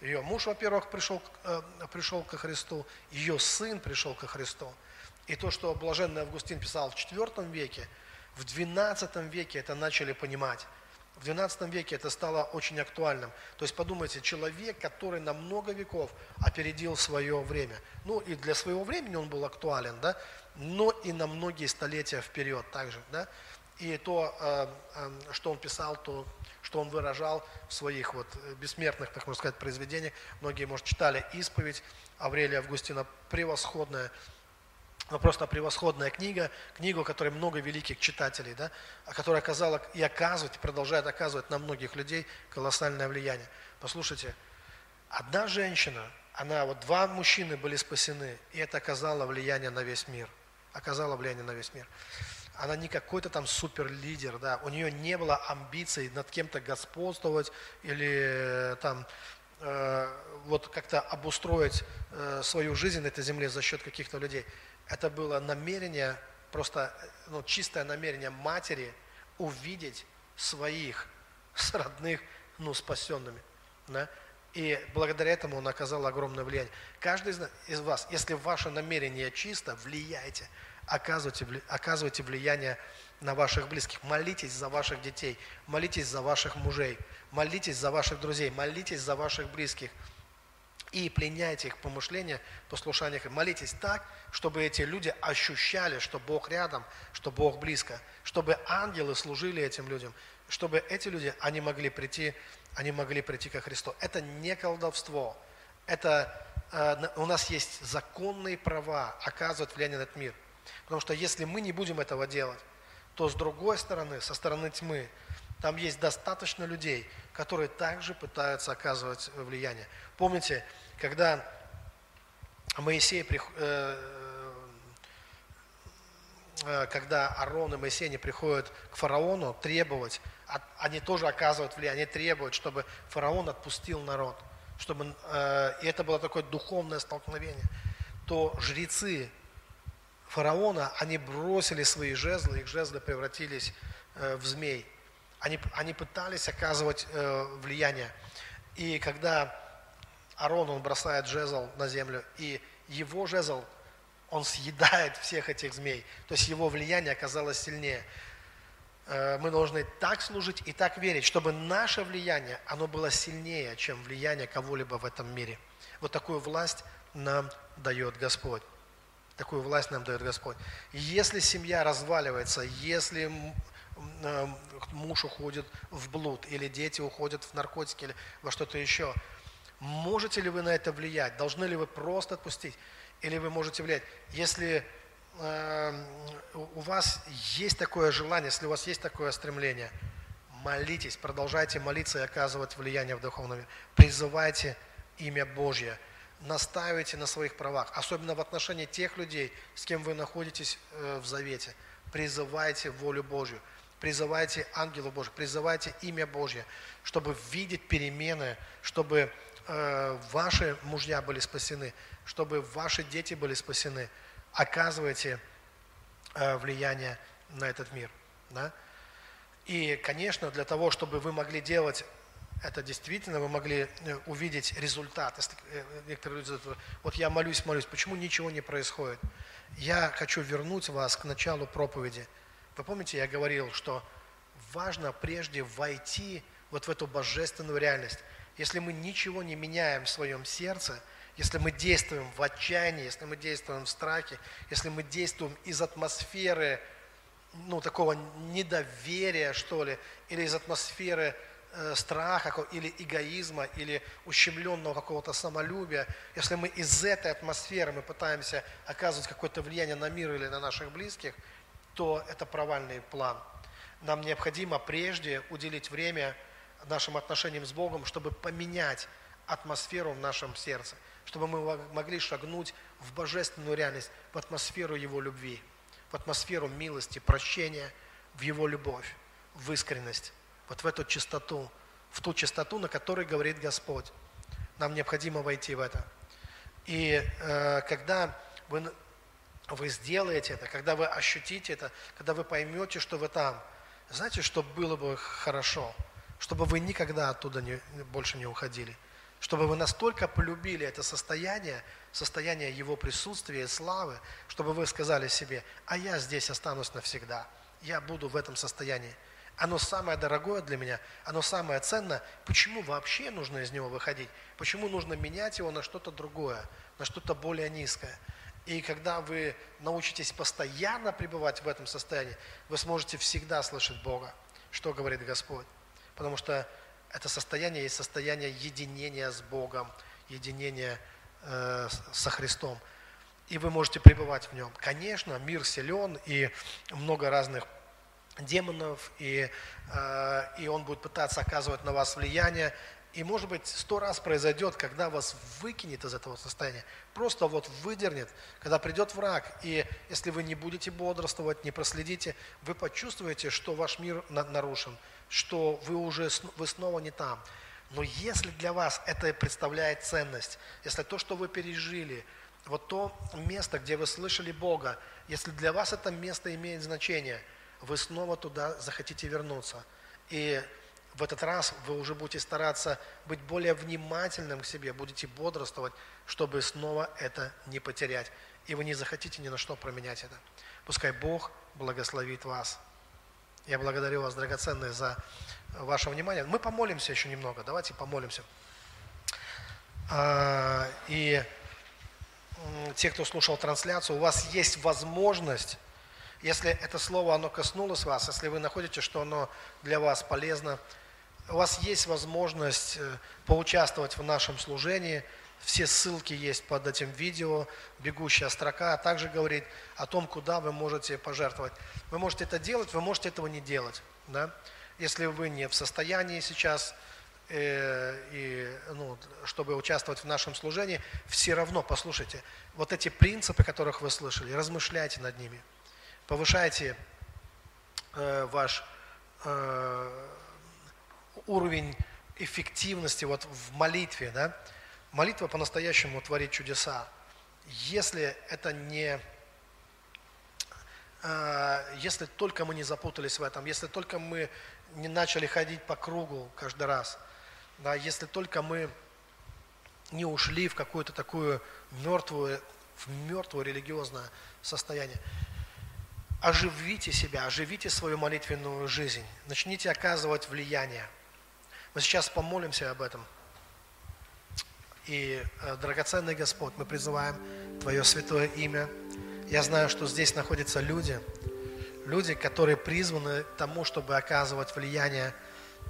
ее 0.00 0.20
муж, 0.20 0.46
во-первых, 0.46 0.90
пришел, 0.90 1.20
э, 1.42 1.60
пришел 1.92 2.22
ко 2.22 2.36
Христу, 2.36 2.86
ее 3.10 3.40
сын 3.40 3.80
пришел 3.80 4.14
ко 4.14 4.28
Христу. 4.28 4.72
И 5.26 5.34
то, 5.34 5.50
что 5.50 5.74
блаженный 5.74 6.22
Августин 6.22 6.60
писал 6.60 6.92
в 6.92 6.94
IV 6.94 7.50
веке, 7.50 7.88
в 8.36 8.44
XII 8.44 9.28
веке 9.28 9.58
это 9.58 9.74
начали 9.74 10.12
понимать. 10.12 10.68
В 11.16 11.28
XII 11.28 11.70
веке 11.70 11.94
это 11.94 12.10
стало 12.10 12.44
очень 12.44 12.78
актуальным. 12.80 13.30
То 13.56 13.64
есть 13.64 13.74
подумайте, 13.74 14.20
человек, 14.20 14.78
который 14.78 15.20
на 15.20 15.32
много 15.32 15.72
веков 15.72 16.10
опередил 16.44 16.96
свое 16.96 17.40
время. 17.40 17.76
Ну 18.04 18.20
и 18.20 18.34
для 18.34 18.54
своего 18.54 18.84
времени 18.84 19.16
он 19.16 19.28
был 19.28 19.44
актуален, 19.44 19.98
да, 20.00 20.16
но 20.56 20.90
и 20.90 21.12
на 21.12 21.26
многие 21.26 21.66
столетия 21.66 22.20
вперед 22.20 22.68
также. 22.72 23.00
Да? 23.12 23.28
И 23.78 23.96
то, 23.96 24.34
э, 24.40 24.66
э, 24.96 25.32
что 25.32 25.50
он 25.50 25.58
писал, 25.58 25.96
то 25.96 26.26
что 26.62 26.80
он 26.80 26.88
выражал 26.88 27.46
в 27.68 27.74
своих 27.74 28.14
вот 28.14 28.26
бессмертных, 28.58 29.12
так 29.12 29.26
можно 29.26 29.38
сказать, 29.38 29.56
произведениях. 29.56 30.14
Многие, 30.40 30.64
может, 30.64 30.86
читали 30.86 31.24
«Исповедь» 31.34 31.82
Аврелия 32.18 32.58
Августина, 32.60 33.06
превосходная, 33.28 34.10
ну, 35.10 35.18
просто 35.18 35.46
превосходная 35.46 36.10
книга, 36.10 36.50
книга, 36.76 37.00
у 37.00 37.04
которой 37.04 37.30
много 37.30 37.60
великих 37.60 37.98
читателей, 37.98 38.54
да, 38.54 38.70
а 39.06 39.12
которая 39.12 39.42
оказала 39.42 39.82
и 39.92 40.02
оказывает, 40.02 40.56
и 40.56 40.58
продолжает 40.58 41.06
оказывать 41.06 41.50
на 41.50 41.58
многих 41.58 41.94
людей 41.96 42.26
колоссальное 42.50 43.08
влияние. 43.08 43.48
Послушайте, 43.80 44.34
одна 45.08 45.46
женщина, 45.46 46.02
она, 46.32 46.64
вот 46.64 46.80
два 46.80 47.06
мужчины 47.06 47.56
были 47.56 47.76
спасены, 47.76 48.38
и 48.52 48.58
это 48.58 48.78
оказало 48.78 49.26
влияние 49.26 49.70
на 49.70 49.82
весь 49.82 50.08
мир. 50.08 50.28
Оказало 50.72 51.16
влияние 51.16 51.44
на 51.44 51.52
весь 51.52 51.72
мир 51.74 51.86
она 52.56 52.76
не 52.76 52.88
какой-то 52.88 53.28
там 53.30 53.46
супер 53.46 53.90
лидер, 53.90 54.38
да, 54.38 54.60
у 54.62 54.68
нее 54.68 54.90
не 54.90 55.18
было 55.18 55.36
амбиций 55.48 56.10
над 56.14 56.30
кем-то 56.30 56.60
господствовать 56.60 57.50
или 57.82 58.08
э, 58.08 58.76
там 58.80 59.06
э, 59.60 60.08
вот 60.46 60.68
как-то 60.68 61.00
обустроить 61.00 61.82
э, 62.12 62.42
свою 62.44 62.74
жизнь 62.74 63.00
на 63.00 63.08
этой 63.08 63.24
земле 63.24 63.48
за 63.48 63.60
счет 63.60 63.82
каких-то 63.82 64.18
людей. 64.18 64.44
Это 64.94 65.10
было 65.10 65.40
намерение, 65.40 66.16
просто 66.52 66.94
ну, 67.26 67.42
чистое 67.42 67.82
намерение 67.82 68.30
матери 68.30 68.94
увидеть 69.38 70.06
своих 70.36 71.08
родных, 71.72 72.20
ну, 72.58 72.72
спасенными, 72.74 73.42
да, 73.88 74.08
и 74.52 74.80
благодаря 74.94 75.32
этому 75.32 75.56
он 75.56 75.66
оказал 75.66 76.06
огромное 76.06 76.44
влияние. 76.44 76.72
Каждый 77.00 77.34
из 77.66 77.80
вас, 77.80 78.06
если 78.12 78.34
ваше 78.34 78.70
намерение 78.70 79.32
чисто, 79.32 79.74
влияйте 79.82 80.48
оказывайте, 80.86 81.44
оказывайте 81.66 82.22
влияние 82.22 82.78
на 83.20 83.34
ваших 83.34 83.68
близких. 83.68 84.00
Молитесь 84.04 84.52
за 84.52 84.68
ваших 84.68 85.02
детей, 85.02 85.36
молитесь 85.66 86.06
за 86.06 86.22
ваших 86.22 86.54
мужей, 86.54 86.96
молитесь 87.32 87.78
за 87.78 87.90
ваших 87.90 88.20
друзей, 88.20 88.50
молитесь 88.50 89.00
за 89.00 89.16
ваших 89.16 89.50
близких. 89.50 89.90
И 90.94 91.10
пленяйте 91.10 91.68
их 91.68 91.78
помышления, 91.78 92.40
послушания. 92.70 93.20
Молитесь 93.28 93.74
так, 93.80 94.06
чтобы 94.30 94.62
эти 94.62 94.82
люди 94.82 95.12
ощущали, 95.20 95.98
что 95.98 96.20
Бог 96.20 96.48
рядом, 96.48 96.84
что 97.12 97.32
Бог 97.32 97.58
близко, 97.58 98.00
чтобы 98.22 98.56
ангелы 98.68 99.16
служили 99.16 99.60
этим 99.60 99.88
людям, 99.88 100.14
чтобы 100.48 100.78
эти 100.88 101.08
люди, 101.08 101.34
они 101.40 101.60
могли 101.60 101.90
прийти, 101.90 102.32
они 102.76 102.92
могли 102.92 103.22
прийти 103.22 103.48
ко 103.48 103.60
Христу. 103.60 103.92
Это 103.98 104.20
не 104.20 104.54
колдовство, 104.54 105.36
это 105.86 106.32
э, 106.70 107.08
у 107.16 107.26
нас 107.26 107.50
есть 107.50 107.84
законные 107.84 108.56
права 108.56 109.16
оказывать 109.24 109.74
влияние 109.74 109.98
на 109.98 110.02
этот 110.02 110.14
мир. 110.14 110.32
Потому 110.84 111.00
что 111.00 111.12
если 111.12 111.44
мы 111.44 111.60
не 111.60 111.72
будем 111.72 111.98
этого 111.98 112.28
делать, 112.28 112.60
то 113.16 113.28
с 113.28 113.34
другой 113.34 113.78
стороны, 113.78 114.20
со 114.20 114.32
стороны 114.32 114.70
тьмы, 114.70 115.08
там 115.60 115.76
есть 115.76 115.98
достаточно 115.98 116.64
людей, 116.64 117.08
которые 117.32 117.68
также 117.68 118.14
пытаются 118.14 118.72
оказывать 118.72 119.30
влияние. 119.34 119.88
Помните, 120.18 120.62
когда 120.98 121.44
Моисей, 122.78 123.26
э, 123.30 123.96
э, 126.64 126.86
когда 126.86 127.28
Арон 127.28 127.74
и 127.74 127.76
Моисей 127.76 128.08
не 128.08 128.18
приходят 128.18 128.70
к 128.90 128.96
фараону 128.96 129.54
требовать, 129.54 130.20
они 130.78 131.00
тоже 131.00 131.26
оказывают 131.26 131.76
влияние, 131.76 132.04
они 132.04 132.12
требуют, 132.12 132.54
чтобы 132.54 132.84
фараон 133.08 133.48
отпустил 133.48 134.00
народ, 134.00 134.36
чтобы, 134.78 135.14
э, 135.30 135.72
и 135.82 135.86
это 135.86 136.04
было 136.04 136.18
такое 136.18 136.42
духовное 136.42 136.98
столкновение, 136.98 137.64
то 138.26 138.54
жрецы 138.60 139.30
фараона, 140.28 140.92
они 140.98 141.18
бросили 141.18 141.82
свои 141.84 142.14
жезлы, 142.14 142.60
их 142.60 142.66
жезлы 142.66 143.00
превратились 143.00 143.72
э, 144.16 144.36
в 144.36 144.44
змей. 144.44 144.86
Они, 145.38 145.58
они 145.74 145.92
пытались 145.92 146.48
оказывать 146.48 147.06
э, 147.12 147.44
влияние. 147.60 148.10
И 148.76 148.98
когда 148.98 149.63
Арон, 150.36 150.70
он 150.70 150.82
бросает 150.82 151.26
жезл 151.26 151.68
на 151.76 151.88
землю, 151.88 152.24
и 152.38 152.60
его 152.88 153.26
жезл, 153.26 153.64
он 154.30 154.44
съедает 154.44 155.16
всех 155.18 155.48
этих 155.48 155.74
змей. 155.74 156.04
То 156.28 156.34
есть 156.34 156.48
его 156.48 156.68
влияние 156.68 157.12
оказалось 157.12 157.58
сильнее. 157.58 158.04
Э, 159.06 159.38
мы 159.38 159.50
должны 159.50 159.84
так 160.00 160.22
служить 160.22 160.62
и 160.66 160.72
так 160.72 160.98
верить, 160.98 161.24
чтобы 161.24 161.52
наше 161.52 162.02
влияние, 162.04 162.58
оно 162.66 162.86
было 162.86 163.10
сильнее, 163.10 163.76
чем 163.76 164.02
влияние 164.02 164.46
кого-либо 164.46 164.96
в 164.96 165.04
этом 165.04 165.32
мире. 165.34 165.58
Вот 166.00 166.10
такую 166.10 166.40
власть 166.40 166.84
нам 167.12 167.50
дает 167.76 168.16
Господь. 168.18 168.62
Такую 169.36 169.62
власть 169.62 169.90
нам 169.90 170.04
дает 170.04 170.22
Господь. 170.22 170.56
Если 170.92 171.40
семья 171.40 171.84
разваливается, 171.84 172.62
если 172.62 173.30
э, 174.22 174.46
муж 174.92 175.24
уходит 175.24 175.66
в 175.90 176.08
блуд, 176.10 176.46
или 176.50 176.68
дети 176.68 177.00
уходят 177.00 177.44
в 177.44 177.52
наркотики, 177.54 178.04
или 178.04 178.14
во 178.42 178.50
что-то 178.50 178.78
еще, 178.78 179.12
можете 179.84 180.40
ли 180.40 180.48
вы 180.48 180.62
на 180.62 180.70
это 180.70 180.92
влиять? 180.92 181.36
Должны 181.36 181.66
ли 181.66 181.76
вы 181.76 181.86
просто 181.86 182.34
отпустить? 182.34 182.74
Или 183.20 183.38
вы 183.38 183.50
можете 183.50 183.82
влиять? 183.82 184.02
Если 184.32 184.84
э, 185.38 186.04
у 186.54 186.80
вас 186.80 187.22
есть 187.56 187.78
такое 187.78 188.10
желание, 188.10 188.46
если 188.46 188.66
у 188.66 188.70
вас 188.70 188.86
есть 188.86 189.02
такое 189.02 189.30
стремление, 189.30 189.90
молитесь, 190.62 191.16
продолжайте 191.16 191.80
молиться 191.80 192.18
и 192.18 192.22
оказывать 192.22 192.76
влияние 192.78 193.16
в 193.16 193.20
духовном 193.20 193.58
мире. 193.58 193.68
Призывайте 193.94 194.76
имя 195.18 195.44
Божье, 195.44 195.98
настаивайте 196.40 197.18
на 197.18 197.26
своих 197.26 197.56
правах, 197.56 197.92
особенно 197.94 198.34
в 198.34 198.40
отношении 198.40 198.86
тех 198.86 199.18
людей, 199.18 199.52
с 199.74 199.84
кем 199.84 200.02
вы 200.02 200.14
находитесь 200.14 200.78
э, 200.92 201.20
в 201.22 201.26
завете. 201.26 201.74
Призывайте 202.10 202.90
волю 202.90 203.22
Божью, 203.22 203.60
призывайте 204.00 204.66
ангелов 204.74 205.12
Божьих, 205.12 205.34
призывайте 205.34 205.94
имя 206.00 206.26
Божье, 206.26 206.64
чтобы 207.02 207.36
видеть 207.50 207.86
перемены, 207.86 208.56
чтобы 208.80 209.30
ваши 209.66 210.76
мужья 210.82 211.22
были 211.22 211.40
спасены, 211.40 211.94
чтобы 212.24 212.60
ваши 212.60 213.02
дети 213.02 213.34
были 213.34 213.54
спасены. 213.54 214.08
Оказывайте 214.52 215.40
э, 216.34 216.56
влияние 216.58 217.18
на 217.50 217.64
этот 217.64 217.92
мир. 217.92 218.10
Да? 218.50 218.72
И, 219.66 219.96
конечно, 219.96 220.50
для 220.50 220.64
того, 220.64 220.90
чтобы 220.90 221.20
вы 221.20 221.32
могли 221.32 221.60
делать 221.60 222.04
это 222.62 222.82
действительно, 222.82 223.40
вы 223.40 223.48
могли 223.48 223.88
э, 224.04 224.16
увидеть 224.26 224.72
результат. 224.78 225.38
Э, 225.72 225.82
некоторые 226.06 226.40
люди 226.40 226.52
говорят, 226.62 226.78
вот 227.02 227.14
я 227.14 227.30
молюсь, 227.30 227.66
молюсь, 227.66 227.84
почему 227.84 228.16
ничего 228.16 228.50
не 228.50 228.60
происходит? 228.60 229.18
Я 229.76 230.12
хочу 230.16 230.40
вернуть 230.40 230.88
вас 230.88 231.16
к 231.16 231.24
началу 231.24 231.66
проповеди. 231.66 232.26
Вы 232.76 232.84
помните, 232.84 233.18
я 233.18 233.26
говорил, 233.26 233.70
что 233.72 234.02
важно 234.72 235.12
прежде 235.12 235.62
войти 235.62 236.42
вот 236.70 236.86
в 236.86 236.90
эту 236.90 237.06
божественную 237.06 237.78
реальность. 237.78 238.20
Если 238.56 238.78
мы 238.78 238.92
ничего 238.92 239.42
не 239.42 239.54
меняем 239.54 240.04
в 240.04 240.08
своем 240.08 240.44
сердце, 240.44 241.00
если 241.36 241.58
мы 241.58 241.72
действуем 241.72 242.30
в 242.36 242.42
отчаянии, 242.42 243.04
если 243.04 243.24
мы 243.24 243.36
действуем 243.36 243.84
в 243.84 243.88
страхе, 243.88 244.38
если 244.70 244.88
мы 244.88 245.02
действуем 245.02 245.56
из 245.64 245.82
атмосферы, 245.82 246.80
ну, 247.66 247.80
такого 247.80 248.12
недоверия, 248.52 249.52
что 249.52 249.84
ли, 249.84 249.98
или 250.28 250.42
из 250.42 250.54
атмосферы 250.54 251.34
Э, 251.76 251.96
страха 251.96 252.64
или 252.70 252.94
эгоизма, 252.98 253.64
или 253.74 254.00
ущемленного 254.26 254.94
какого-то 254.94 255.32
самолюбия, 255.32 256.06
если 256.36 256.54
мы 256.54 256.68
из 256.68 257.04
этой 257.04 257.32
атмосферы 257.32 257.90
мы 257.90 258.00
пытаемся 258.00 258.62
оказывать 258.86 259.26
какое-то 259.26 259.60
влияние 259.60 259.96
на 259.96 260.08
мир 260.08 260.32
или 260.32 260.46
на 260.46 260.60
наших 260.60 260.92
близких, 260.92 261.34
то 261.94 262.24
это 262.28 262.46
провальный 262.46 263.00
план. 263.00 263.36
Нам 264.02 264.20
необходимо 264.20 264.78
прежде 264.78 265.42
уделить 265.50 265.90
время 265.90 266.36
нашим 266.90 267.16
отношениям 267.16 267.64
с 267.64 267.72
Богом, 267.72 268.04
чтобы 268.04 268.30
поменять 268.30 269.08
атмосферу 269.46 270.12
в 270.12 270.18
нашем 270.18 270.54
сердце, 270.56 270.96
чтобы 271.24 271.46
мы 271.46 271.76
могли 271.92 272.18
шагнуть 272.18 272.74
в 273.00 273.12
божественную 273.14 273.76
реальность, 273.76 274.10
в 274.32 274.38
атмосферу 274.38 274.94
Его 274.94 275.20
любви, 275.20 275.62
в 276.10 276.14
атмосферу 276.14 276.68
милости, 276.68 277.18
прощения, 277.18 277.92
в 278.34 278.40
Его 278.42 278.66
любовь, 278.66 279.14
в 279.54 279.72
искренность 279.72 280.32
вот 280.68 280.82
в 280.82 280.86
эту 280.86 281.04
чистоту, 281.04 281.70
в 282.10 282.20
ту 282.20 282.34
чистоту, 282.34 282.78
на 282.78 282.88
которой 282.88 283.26
говорит 283.26 283.60
Господь. 283.60 284.12
Нам 284.78 284.94
необходимо 284.94 285.42
войти 285.42 285.74
в 285.74 285.80
это. 285.80 286.06
И 286.86 287.22
э, 287.40 287.80
когда 287.82 288.36
вы, 288.68 288.92
вы 289.68 289.88
сделаете 289.88 290.54
это, 290.54 290.66
когда 290.66 290.96
вы 290.96 291.06
ощутите 291.06 291.72
это, 291.72 291.90
когда 292.16 292.34
вы 292.34 292.44
поймете, 292.44 292.98
что 292.98 293.18
вы 293.18 293.28
там, 293.28 293.60
знаете, 294.10 294.42
что 294.42 294.62
было 294.62 294.96
бы 294.96 295.16
хорошо? 295.16 295.94
Чтобы 296.44 296.66
вы 296.66 296.78
никогда 296.78 297.30
оттуда 297.30 297.62
не, 297.62 297.80
больше 298.12 298.36
не 298.36 298.44
уходили. 298.44 298.94
Чтобы 299.40 299.66
вы 299.66 299.76
настолько 299.76 300.28
полюбили 300.28 300.86
это 300.86 301.02
состояние, 301.02 301.82
состояние 302.12 302.70
Его 302.70 302.96
присутствия 302.96 303.62
и 303.62 303.66
славы, 303.66 304.20
чтобы 304.46 304.74
вы 304.74 304.86
сказали 304.86 305.28
себе, 305.28 305.64
а 305.86 305.96
я 305.96 306.18
здесь 306.18 306.50
останусь 306.50 306.92
навсегда. 306.92 307.48
Я 307.80 308.02
буду 308.02 308.28
в 308.28 308.36
этом 308.36 308.56
состоянии. 308.56 309.14
Оно 309.56 309.78
самое 309.78 310.18
дорогое 310.18 310.60
для 310.60 310.76
меня, 310.76 311.00
оно 311.24 311.40
самое 311.40 311.80
ценное. 311.80 312.22
Почему 312.44 312.82
вообще 312.82 313.30
нужно 313.30 313.62
из 313.62 313.72
него 313.72 313.88
выходить? 313.88 314.28
Почему 314.58 314.90
нужно 314.90 315.14
менять 315.14 315.58
его 315.58 315.70
на 315.70 315.82
что-то 315.82 316.10
другое, 316.10 316.62
на 316.98 317.06
что-то 317.06 317.34
более 317.34 317.70
низкое? 317.70 318.18
И 318.66 318.82
когда 318.82 319.22
вы 319.22 319.56
научитесь 319.80 320.30
постоянно 320.30 321.10
пребывать 321.10 321.62
в 321.62 321.68
этом 321.68 321.86
состоянии, 321.86 322.36
вы 322.68 322.76
сможете 322.76 323.16
всегда 323.16 323.62
слышать 323.62 324.02
Бога, 324.02 324.34
что 324.70 324.92
говорит 324.92 325.24
Господь. 325.24 325.64
Потому 326.14 326.36
что 326.36 326.66
это 327.10 327.28
состояние 327.28 327.84
есть 327.84 327.96
состояние 327.96 328.50
единения 328.50 329.30
с 329.30 329.42
Богом, 329.42 329.90
единения 330.28 330.98
э, 331.42 331.88
со 332.12 332.30
Христом. 332.30 332.78
И 333.48 333.58
вы 333.58 333.70
можете 333.70 334.00
пребывать 334.00 334.46
в 334.46 334.52
нем. 334.54 334.72
Конечно, 334.78 335.38
мир 335.38 335.64
силен 335.64 336.18
и 336.26 336.50
много 336.90 337.30
разных 337.30 337.66
демонов, 338.40 339.12
и, 339.18 339.48
э, 339.92 340.42
и 340.58 340.68
он 340.68 340.84
будет 340.84 341.02
пытаться 341.02 341.40
оказывать 341.40 341.84
на 341.84 341.92
вас 341.92 342.16
влияние. 342.16 342.74
И, 343.12 343.22
может 343.22 343.48
быть, 343.48 343.66
сто 343.68 344.00
раз 344.00 344.18
произойдет, 344.18 344.74
когда 344.74 345.08
вас 345.08 345.36
выкинет 345.60 346.04
из 346.04 346.14
этого 346.14 346.34
состояния, 346.34 346.84
просто 347.14 347.46
вот 347.46 347.68
выдернет, 347.82 348.28
когда 348.58 348.80
придет 348.80 349.14
враг, 349.14 349.56
и 349.62 349.86
если 350.10 350.30
вы 350.30 350.42
не 350.42 350.56
будете 350.56 350.90
бодрствовать, 350.90 351.64
не 351.64 351.70
проследите, 351.70 352.34
вы 352.62 352.74
почувствуете, 352.74 353.50
что 353.50 353.74
ваш 353.74 354.00
мир 354.00 354.24
нарушен, 354.30 354.98
что 355.28 355.80
вы 355.86 355.96
уже 355.96 356.30
вы 356.56 356.66
снова 356.66 356.98
не 357.00 357.10
там. 357.10 357.42
Но 357.90 358.02
если 358.02 358.50
для 358.50 358.72
вас 358.72 359.00
это 359.06 359.32
представляет 359.34 360.02
ценность, 360.02 360.58
если 360.84 361.02
то, 361.02 361.18
что 361.18 361.36
вы 361.36 361.48
пережили, 361.48 362.24
вот 362.66 362.88
то 362.88 363.16
место, 363.34 363.78
где 363.78 363.96
вы 363.96 364.06
слышали 364.06 364.52
Бога, 364.52 364.98
если 365.28 365.50
для 365.52 365.72
вас 365.72 365.92
это 365.92 366.10
место 366.10 366.54
имеет 366.54 366.82
значение– 366.82 367.40
вы 367.84 367.96
снова 367.96 368.36
туда 368.36 368.78
захотите 368.80 369.28
вернуться. 369.28 369.84
И 370.30 370.62
в 371.14 371.22
этот 371.22 371.42
раз 371.42 371.74
вы 371.86 371.98
уже 371.98 372.14
будете 372.14 372.40
стараться 372.40 372.98
быть 373.26 373.40
более 373.40 373.74
внимательным 373.74 374.60
к 374.60 374.66
себе, 374.66 374.92
будете 374.92 375.26
бодрствовать, 375.26 375.92
чтобы 376.26 376.60
снова 376.62 377.10
это 377.18 377.52
не 377.66 377.80
потерять. 377.80 378.32
И 378.66 378.74
вы 378.74 378.84
не 378.84 378.94
захотите 378.94 379.42
ни 379.42 379.48
на 379.48 379.58
что 379.58 379.76
променять 379.76 380.24
это. 380.24 380.34
Пускай 380.86 381.12
Бог 381.12 381.50
благословит 381.74 382.44
вас. 382.44 382.80
Я 383.66 383.78
благодарю 383.78 384.22
вас, 384.22 384.34
драгоценные, 384.34 384.92
за 384.92 385.16
ваше 385.78 386.10
внимание. 386.10 386.44
Мы 386.44 386.58
помолимся 386.58 387.12
еще 387.12 387.28
немного. 387.28 387.64
Давайте 387.64 387.94
помолимся. 387.94 388.42
А, 390.10 390.86
и 391.08 391.42
те, 392.94 393.10
кто 393.10 393.24
слушал 393.24 393.56
трансляцию, 393.56 394.16
у 394.16 394.20
вас 394.20 394.52
есть 394.52 394.82
возможность 394.82 395.78
если 396.44 396.72
это 396.72 396.98
слово, 396.98 397.34
оно 397.34 397.48
коснулось 397.48 398.04
вас, 398.04 398.28
если 398.28 398.48
вы 398.48 398.58
находите, 398.58 399.00
что 399.00 399.22
оно 399.22 399.48
для 399.82 399.98
вас 399.98 400.22
полезно, 400.22 400.78
у 401.48 401.54
вас 401.56 401.78
есть 401.78 402.06
возможность 402.06 402.98
э, 402.98 403.16
поучаствовать 403.46 404.18
в 404.18 404.22
нашем 404.22 404.58
служении. 404.58 405.24
Все 405.64 405.86
ссылки 405.86 406.32
есть 406.32 406.64
под 406.64 406.86
этим 406.86 407.10
видео, 407.12 407.66
бегущая 408.00 408.48
строка, 408.48 408.94
а 408.94 408.96
также 408.96 409.28
говорит 409.28 409.64
о 409.96 410.06
том, 410.06 410.26
куда 410.26 410.60
вы 410.60 410.72
можете 410.72 411.18
пожертвовать. 411.18 411.72
Вы 412.10 412.18
можете 412.18 412.44
это 412.44 412.58
делать, 412.58 412.92
вы 412.92 413.00
можете 413.00 413.28
этого 413.28 413.46
не 413.46 413.60
делать. 413.60 414.02
Да? 414.28 414.54
Если 414.98 415.26
вы 415.26 415.48
не 415.48 415.68
в 415.68 415.74
состоянии 415.74 416.40
сейчас, 416.40 416.94
э, 417.48 418.16
и, 418.32 418.78
ну, 418.92 419.18
чтобы 419.44 419.74
участвовать 419.74 420.20
в 420.20 420.24
нашем 420.24 420.54
служении, 420.54 421.00
все 421.26 421.54
равно 421.54 421.82
послушайте, 421.82 422.42
вот 422.74 422.92
эти 422.92 423.08
принципы, 423.08 423.64
которых 423.64 424.02
вы 424.02 424.10
слышали, 424.10 424.52
размышляйте 424.52 425.20
над 425.20 425.38
ними– 425.38 425.60
повышайте 426.26 426.96
э, 428.14 428.48
ваш 428.50 428.82
э, 429.44 430.26
уровень 431.46 431.94
эффективности 432.38 433.24
вот 433.24 433.44
в 433.44 433.72
молитве, 433.74 434.30
да? 434.30 434.56
Молитва 435.14 435.46
по-настоящему 435.46 436.20
творит 436.20 436.50
чудеса. 436.50 437.06
Если 437.68 438.36
это 438.48 438.72
не, 438.72 439.20
э, 441.22 441.96
если 441.98 442.26
только 442.26 442.64
мы 442.64 442.74
не 442.74 442.82
запутались 442.82 443.38
в 443.38 443.44
этом, 443.44 443.64
если 443.64 443.86
только 443.86 444.18
мы 444.18 444.50
не 444.96 445.06
начали 445.06 445.46
ходить 445.46 445.80
по 445.84 445.94
кругу 445.94 446.50
каждый 446.56 446.88
раз, 446.88 447.16
да, 447.78 447.94
если 447.94 448.26
только 448.26 448.60
мы 448.60 448.90
не 450.10 450.24
ушли 450.24 450.66
в 450.66 450.74
какую-то 450.74 451.12
такую 451.12 451.62
мертвую 451.92 452.60
в 452.96 453.08
мертвое 453.08 453.66
религиозное 453.66 454.28
состояние. 454.62 455.20
Оживите 456.42 457.12
себя, 457.12 457.46
оживите 457.46 457.88
свою 457.88 458.18
молитвенную 458.18 458.88
жизнь. 458.88 459.24
Начните 459.46 459.92
оказывать 459.92 460.48
влияние. 460.48 461.08
Мы 461.94 462.00
сейчас 462.00 462.28
помолимся 462.28 462.90
об 462.90 463.00
этом. 463.00 463.24
И, 465.06 465.42
э, 465.62 465.76
драгоценный 465.82 466.34
Господь, 466.34 466.72
мы 466.78 466.86
призываем 466.86 467.36
Твое 467.80 468.02
святое 468.04 468.46
имя. 468.56 468.88
Я 469.48 469.62
знаю, 469.62 469.90
что 469.90 470.06
здесь 470.06 470.34
находятся 470.34 470.80
люди, 470.80 471.20
люди, 472.06 472.34
которые 472.34 472.78
призваны 472.78 473.44
тому, 473.58 473.84
чтобы 473.84 474.16
оказывать 474.16 474.74
влияние 474.74 475.34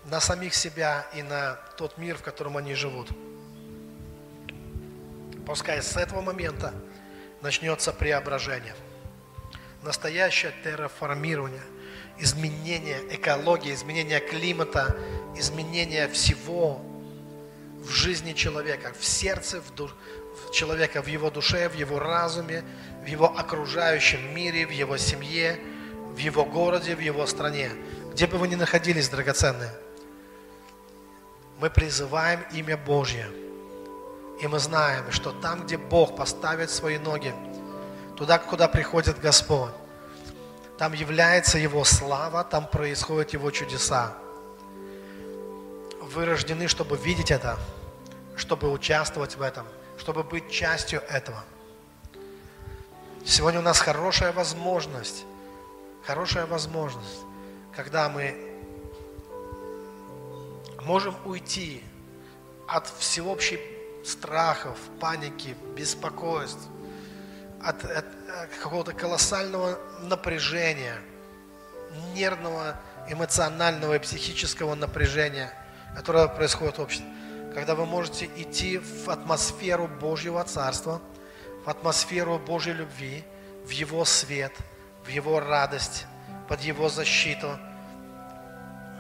на 0.07 0.21
самих 0.21 0.55
себя 0.55 1.07
и 1.15 1.23
на 1.23 1.55
тот 1.77 1.97
мир, 1.97 2.17
в 2.17 2.23
котором 2.23 2.57
они 2.57 2.75
живут. 2.75 3.09
Пускай 5.47 5.81
с 5.81 5.97
этого 5.97 6.21
момента 6.21 6.75
начнется 7.41 7.93
преображение. 7.93 8.75
Настоящее 9.83 10.53
терраформирование, 10.65 11.63
изменение 12.19 13.01
экологии, 13.15 13.73
изменение 13.73 14.19
климата, 14.19 14.97
изменение 15.37 16.09
всего 16.09 16.83
в 17.85 17.91
жизни 17.91 18.33
человека, 18.33 18.93
в 18.99 19.05
сердце 19.05 19.61
в 19.61 19.75
ду... 19.75 19.91
человека, 20.53 21.03
в 21.03 21.07
его 21.07 21.31
душе, 21.31 21.69
в 21.69 21.75
его 21.75 21.99
разуме, 21.99 22.65
в 23.03 23.07
его 23.07 23.27
окружающем 23.27 24.35
мире, 24.35 24.67
в 24.67 24.71
его 24.71 24.97
семье, 24.97 25.61
в 26.15 26.19
его 26.19 26.45
городе, 26.45 26.95
в 26.95 27.01
его 27.01 27.27
стране. 27.27 27.71
Где 28.13 28.27
бы 28.27 28.39
вы 28.39 28.49
ни 28.49 28.55
находились, 28.55 29.09
драгоценные, 29.09 29.71
мы 31.61 31.71
призываем 31.71 32.45
имя 32.53 32.77
Божье– 32.77 33.27
и 34.41 34.47
мы 34.47 34.59
знаем, 34.59 35.11
что 35.11 35.31
там, 35.31 35.65
где 35.65 35.77
Бог 35.77 36.17
поставит 36.17 36.71
свои 36.71 36.99
ноги, 36.99 37.33
туда, 38.17 38.39
куда 38.39 38.69
приходит 38.69 39.21
Господь, 39.21 39.71
там 40.77 40.93
является 40.93 41.59
Его 41.59 41.85
слава, 41.85 42.43
там 42.43 42.67
происходят 42.67 43.33
Его 43.33 43.51
чудеса. 43.51 44.15
Вы 46.15 46.27
рождены, 46.27 46.69
чтобы 46.69 46.97
видеть 46.97 47.33
это, 47.33 47.59
чтобы 48.37 48.71
участвовать 48.71 49.35
в 49.35 49.43
этом, 49.43 49.67
чтобы 49.99 50.23
быть 50.23 50.49
частью 50.49 51.03
этого. 51.09 51.43
Сегодня 53.25 53.59
у 53.59 53.65
нас 53.65 53.81
хорошая 53.81 54.33
возможность, 54.33 55.25
хорошая 56.07 56.47
возможность, 56.47 57.19
когда 57.75 58.09
мы 58.09 58.37
можем 60.83 61.17
уйти 61.25 61.83
от 62.69 62.87
всеобщей 62.87 63.59
страхов, 64.05 64.79
паники, 65.01 65.57
беспокойств, 65.77 66.63
от, 67.61 67.85
от, 67.85 68.05
от 68.29 68.51
какого-то 68.63 68.93
колоссального 68.93 69.81
напряжения, 70.03 70.97
нервного, 72.15 72.81
эмоционального 73.09 73.97
и 73.97 73.99
психического 73.99 74.77
напряжения, 74.77 75.53
которое 75.95 76.29
происходит 76.29 76.79
в 76.79 76.83
обществе. 76.83 77.07
Когда 77.55 77.75
вы 77.75 77.87
можете 77.87 78.29
идти 78.37 78.79
в 78.79 79.09
атмосферу 79.09 79.89
Божьего 79.89 80.43
Царства, 80.45 81.01
в 81.65 81.71
атмосферу 81.71 82.39
Божьей 82.39 82.75
любви, 82.75 83.25
в 83.65 83.71
Его 83.71 84.05
свет, 84.05 84.53
в 85.05 85.09
Его 85.09 85.41
радость, 85.41 86.07
под 86.49 86.61
Его 86.61 86.89
защиту, 86.89 87.59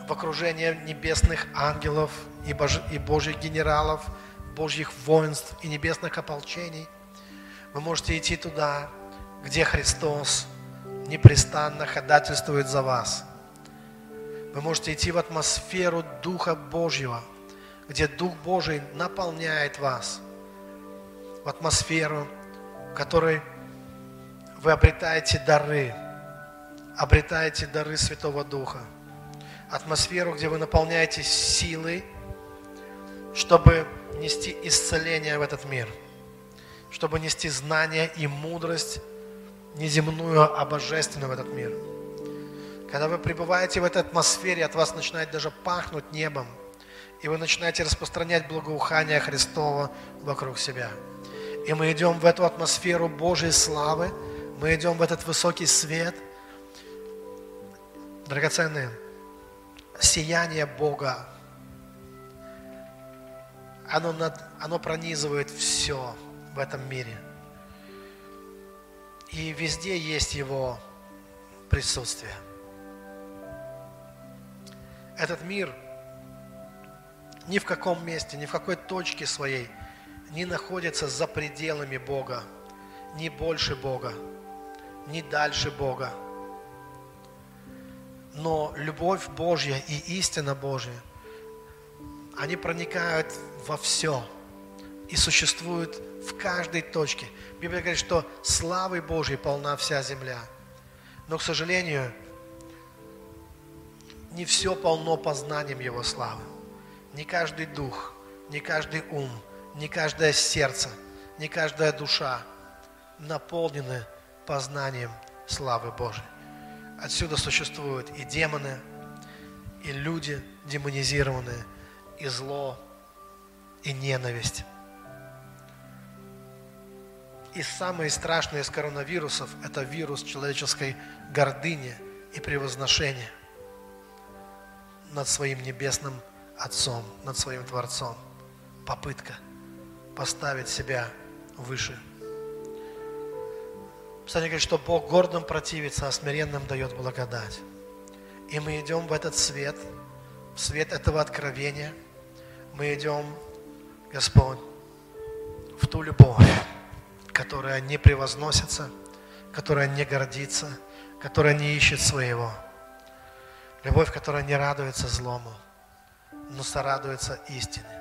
в 0.06 0.12
окружение 0.12 0.80
небесных 0.86 1.46
ангелов 1.54 2.10
и, 2.46 2.52
Божь... 2.52 2.80
и 2.92 2.98
Божьих 2.98 3.38
генералов– 3.40 4.04
Божьих 4.54 4.92
воинств 5.04 5.54
и 5.62 5.68
небесных 5.68 6.16
ополчений. 6.16 6.88
Вы 7.72 7.80
можете 7.80 8.16
идти 8.16 8.36
туда, 8.36 8.88
где 9.44 9.64
Христос 9.64 10.46
непрестанно 11.06 11.86
ходатайствует 11.86 12.68
за 12.68 12.82
вас. 12.82 13.24
Вы 14.54 14.60
можете 14.60 14.92
идти 14.92 15.10
в 15.10 15.18
атмосферу 15.18 16.04
Духа 16.22 16.54
Божьего, 16.54 17.20
где 17.88 18.06
Дух 18.06 18.32
Божий 18.44 18.82
наполняет 18.94 19.80
вас. 19.80 20.20
В 21.44 21.48
атмосферу, 21.48 22.28
в 22.92 22.94
которой 22.94 23.42
вы 24.62 24.70
обретаете 24.70 25.42
дары, 25.44 25.92
обретаете 26.96 27.66
дары 27.66 27.96
Святого 27.96 28.44
Духа. 28.44 28.78
Атмосферу, 29.72 30.34
где 30.34 30.48
вы 30.48 30.58
наполняетесь 30.58 31.26
силой, 31.26 32.04
чтобы 33.34 33.88
нести 34.20 34.56
исцеление 34.62 35.36
в 35.36 35.42
этот 35.42 35.64
мир, 35.64 35.88
чтобы 36.92 37.18
нести 37.18 37.48
знание 37.48 38.08
и 38.16 38.28
мудрость 38.28 39.00
неземную, 39.74 40.56
а 40.56 40.64
божественную 40.64 41.28
в 41.28 41.32
этот 41.32 41.52
мир. 41.52 41.72
Когда 42.94 43.08
вы 43.08 43.18
пребываете 43.18 43.80
в 43.80 43.84
этой 43.84 44.02
атмосфере, 44.02 44.64
от 44.64 44.76
вас 44.76 44.94
начинает 44.94 45.32
даже 45.32 45.50
пахнуть 45.50 46.12
небом, 46.12 46.46
и 47.22 47.26
вы 47.26 47.38
начинаете 47.38 47.82
распространять 47.82 48.46
благоухание 48.46 49.18
Христова 49.18 49.90
вокруг 50.22 50.60
себя. 50.60 50.92
И 51.66 51.74
мы 51.74 51.90
идем 51.90 52.20
в 52.20 52.24
эту 52.24 52.44
атмосферу 52.44 53.08
Божьей 53.08 53.50
славы, 53.50 54.12
мы 54.60 54.76
идем 54.76 54.96
в 54.96 55.02
этот 55.02 55.26
высокий 55.26 55.66
свет. 55.66 56.14
Драгоценные, 58.28 58.88
сияние 59.98 60.64
Бога 60.64 61.26
оно, 63.90 64.12
над, 64.12 64.40
оно 64.60 64.78
пронизывает 64.78 65.50
все 65.50 66.14
в 66.54 66.60
этом 66.60 66.88
мире. 66.88 67.18
И 69.32 69.50
везде 69.50 69.98
есть 69.98 70.36
Его 70.36 70.78
присутствие. 71.68 72.30
Этот 75.16 75.42
мир 75.42 75.72
ни 77.46 77.58
в 77.58 77.64
каком 77.64 78.04
месте, 78.04 78.36
ни 78.36 78.46
в 78.46 78.50
какой 78.50 78.76
точке 78.76 79.26
своей 79.26 79.68
не 80.30 80.44
находится 80.44 81.06
за 81.06 81.26
пределами 81.26 81.98
Бога, 81.98 82.42
ни 83.16 83.28
больше 83.28 83.76
Бога, 83.76 84.12
ни 85.06 85.22
дальше 85.22 85.70
Бога. 85.70 86.12
Но 88.34 88.72
любовь 88.76 89.28
Божья 89.28 89.80
и 89.86 90.18
истина 90.18 90.54
Божья, 90.54 90.94
они 92.36 92.56
проникают 92.56 93.32
во 93.66 93.76
все 93.76 94.24
и 95.08 95.14
существует 95.14 95.94
в 96.28 96.36
каждой 96.36 96.82
точке. 96.82 97.26
Библия 97.60 97.80
говорит, 97.80 97.98
что 97.98 98.28
славой 98.42 99.00
Божьей 99.00 99.36
полна 99.36 99.76
вся 99.76 100.02
земля. 100.02 100.40
Но, 101.28 101.38
к 101.38 101.42
сожалению, 101.42 102.12
не 104.34 104.44
все 104.44 104.74
полно 104.74 105.16
познанием 105.16 105.78
Его 105.78 106.02
славы. 106.02 106.42
Не 107.14 107.24
каждый 107.24 107.66
дух, 107.66 108.12
не 108.50 108.60
каждый 108.60 109.04
ум, 109.10 109.30
не 109.76 109.88
каждое 109.88 110.32
сердце, 110.32 110.88
не 111.38 111.48
каждая 111.48 111.92
душа 111.92 112.42
наполнены 113.18 114.04
познанием 114.44 115.10
славы 115.46 115.92
Божией. 115.92 116.26
Отсюда 117.00 117.36
существуют 117.36 118.10
и 118.18 118.24
демоны, 118.24 118.78
и 119.84 119.92
люди 119.92 120.42
демонизированные, 120.66 121.64
и 122.18 122.26
зло, 122.26 122.78
и 123.84 123.92
ненависть. 123.92 124.64
И 127.54 127.62
самое 127.62 128.10
страшное 128.10 128.62
из 128.62 128.70
коронавирусов– 128.70 129.48
это 129.64 129.82
вирус 129.82 130.24
человеческой 130.24 130.96
гордыни 131.32 131.94
и 132.32 132.40
превозношения 132.40 133.30
над 135.14 135.28
своим 135.28 135.62
небесным 135.62 136.14
Отцом, 136.58 137.02
над 137.24 137.36
своим 137.36 137.64
Творцом. 137.64 138.14
Попытка 138.86 139.34
поставить 140.14 140.68
себя 140.68 141.08
выше. 141.56 141.98
Писание 144.24 144.48
говорит, 144.48 144.62
что 144.62 144.78
Бог 144.78 145.08
гордым 145.08 145.44
противится, 145.44 146.08
а 146.08 146.12
смиренным 146.12 146.66
дает 146.66 146.96
благодать. 146.96 147.60
И 148.50 148.60
мы 148.60 148.80
идем 148.80 149.06
в 149.06 149.12
этот 149.12 149.36
свет, 149.36 149.76
в 150.54 150.60
свет 150.60 150.92
этого 150.92 151.20
откровения. 151.20 151.92
Мы 152.74 152.94
идем 152.94 153.24
Господь, 154.12 154.58
в 155.80 155.86
ту 155.86 156.02
любовь, 156.02 156.46
которая 157.32 157.80
не 157.80 157.98
превозносится, 157.98 158.90
которая 159.52 159.88
не 159.88 160.04
гордится, 160.04 160.68
которая 161.20 161.54
не 161.54 161.74
ищет 161.74 162.00
своего. 162.00 162.52
Любовь, 163.84 164.10
которая 164.10 164.42
не 164.42 164.56
радуется 164.56 165.08
злому, 165.08 165.52
но 166.50 166.62
сорадуется 166.62 167.38
истине. 167.48 168.00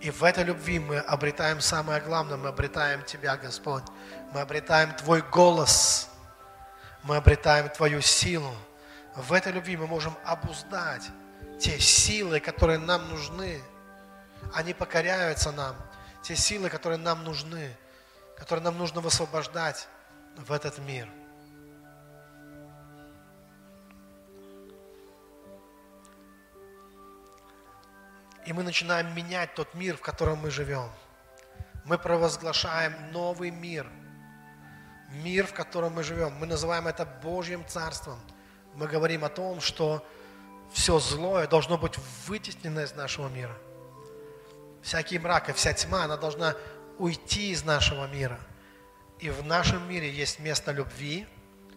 И 0.00 0.10
в 0.10 0.24
этой 0.24 0.44
любви 0.44 0.78
мы 0.78 0.98
обретаем 0.98 1.60
самое 1.60 2.00
главное, 2.00 2.36
мы 2.36 2.48
обретаем 2.48 3.04
Тебя, 3.04 3.36
Господь. 3.36 3.84
Мы 4.32 4.40
обретаем 4.40 4.94
Твой 4.94 5.22
голос, 5.22 6.08
мы 7.04 7.16
обретаем 7.16 7.68
Твою 7.68 8.00
силу. 8.00 8.52
В 9.14 9.32
этой 9.32 9.52
любви 9.52 9.76
мы 9.76 9.86
можем 9.86 10.14
обуздать 10.24 11.08
те 11.58 11.78
силы, 11.78 12.40
которые 12.40 12.78
нам 12.78 13.08
нужны, 13.08 13.62
они 14.54 14.74
покоряются 14.74 15.52
нам. 15.52 15.76
те 16.22 16.34
силы, 16.34 16.68
которые 16.68 16.98
нам 16.98 17.22
нужны, 17.22 17.74
которые 18.36 18.64
нам 18.64 18.76
нужно 18.76 19.00
высвобождать 19.00 19.86
в 20.36 20.50
этот 20.50 20.78
мир. 20.78 21.08
И 28.46 28.52
мы 28.52 28.62
начинаем 28.62 29.14
менять 29.14 29.54
тот 29.54 29.74
мир, 29.74 29.96
в 29.96 30.00
котором 30.00 30.38
мы 30.38 30.50
живем. 30.50 30.88
Мы 31.84 31.98
провозглашаем 31.98 33.12
новый 33.12 33.50
мир. 33.50 33.86
Мир, 35.10 35.46
в 35.46 35.52
котором 35.52 35.94
мы 35.94 36.04
живем. 36.04 36.32
Мы 36.34 36.46
называем 36.46 36.86
это 36.86 37.04
Божьим 37.04 37.66
Царством. 37.66 38.18
Мы 38.74 38.86
говорим 38.86 39.24
о 39.24 39.28
том, 39.28 39.60
что 39.60 40.06
все 40.72 40.98
злое 40.98 41.46
должно 41.46 41.76
быть 41.76 41.96
вытеснено 42.26 42.80
из 42.80 42.94
нашего 42.94 43.28
мира. 43.28 43.56
Всякий 44.82 45.18
мрак 45.18 45.48
и 45.48 45.52
вся 45.52 45.72
тьма, 45.72 46.04
она 46.04 46.16
должна 46.16 46.54
уйти 46.98 47.50
из 47.50 47.64
нашего 47.64 48.06
мира. 48.06 48.38
И 49.18 49.30
в 49.30 49.44
нашем 49.44 49.88
мире 49.88 50.10
есть 50.10 50.38
место 50.38 50.70
любви, 50.72 51.26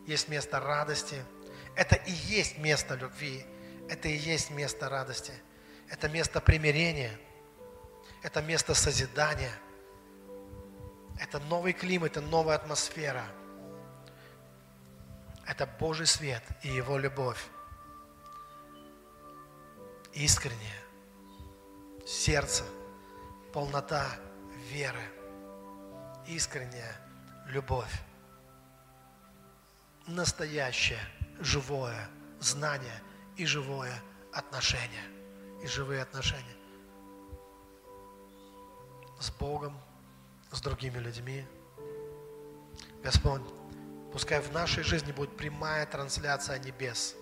есть 0.06 0.28
место 0.28 0.60
радости. 0.60 1.24
Это 1.76 1.96
и 1.96 2.12
есть 2.12 2.58
место 2.58 2.96
любви, 2.96 3.46
это 3.90 4.08
и 4.08 4.16
есть 4.16 4.52
место 4.52 4.90
радости. 4.90 5.34
Это 5.90 6.08
место 6.10 6.40
примирения, 6.40 7.18
это 8.22 8.42
место 8.42 8.74
созидания. 8.74 9.54
Это 11.20 11.40
новый 11.40 11.74
климат, 11.74 12.12
это 12.12 12.22
новая 12.22 12.56
атмосфера. 12.56 13.26
Это 15.46 15.66
Божий 15.66 16.06
свет 16.06 16.44
и 16.64 16.70
Его 16.70 16.98
любовь. 16.98 17.44
Искреннее 20.14 20.82
сердце, 22.06 22.64
полнота 23.54 24.06
веры, 24.72 25.04
искренняя 26.28 26.96
любовь, 27.48 27.92
настоящее, 30.08 31.00
живое 31.40 32.10
знание 32.40 33.02
и 33.38 33.46
живое 33.46 33.94
отношение, 34.34 35.04
и 35.62 35.68
живые 35.68 36.02
отношения 36.02 36.56
с 39.20 39.30
Богом, 39.32 39.78
с 40.52 40.62
другими 40.62 40.98
людьми. 40.98 41.46
Господь, 43.04 43.42
пускай 44.12 44.40
в 44.40 44.52
нашей 44.52 44.84
жизни 44.84 45.12
будет 45.12 45.36
прямая 45.36 45.86
трансляция 45.86 46.60
небес. 46.60 47.16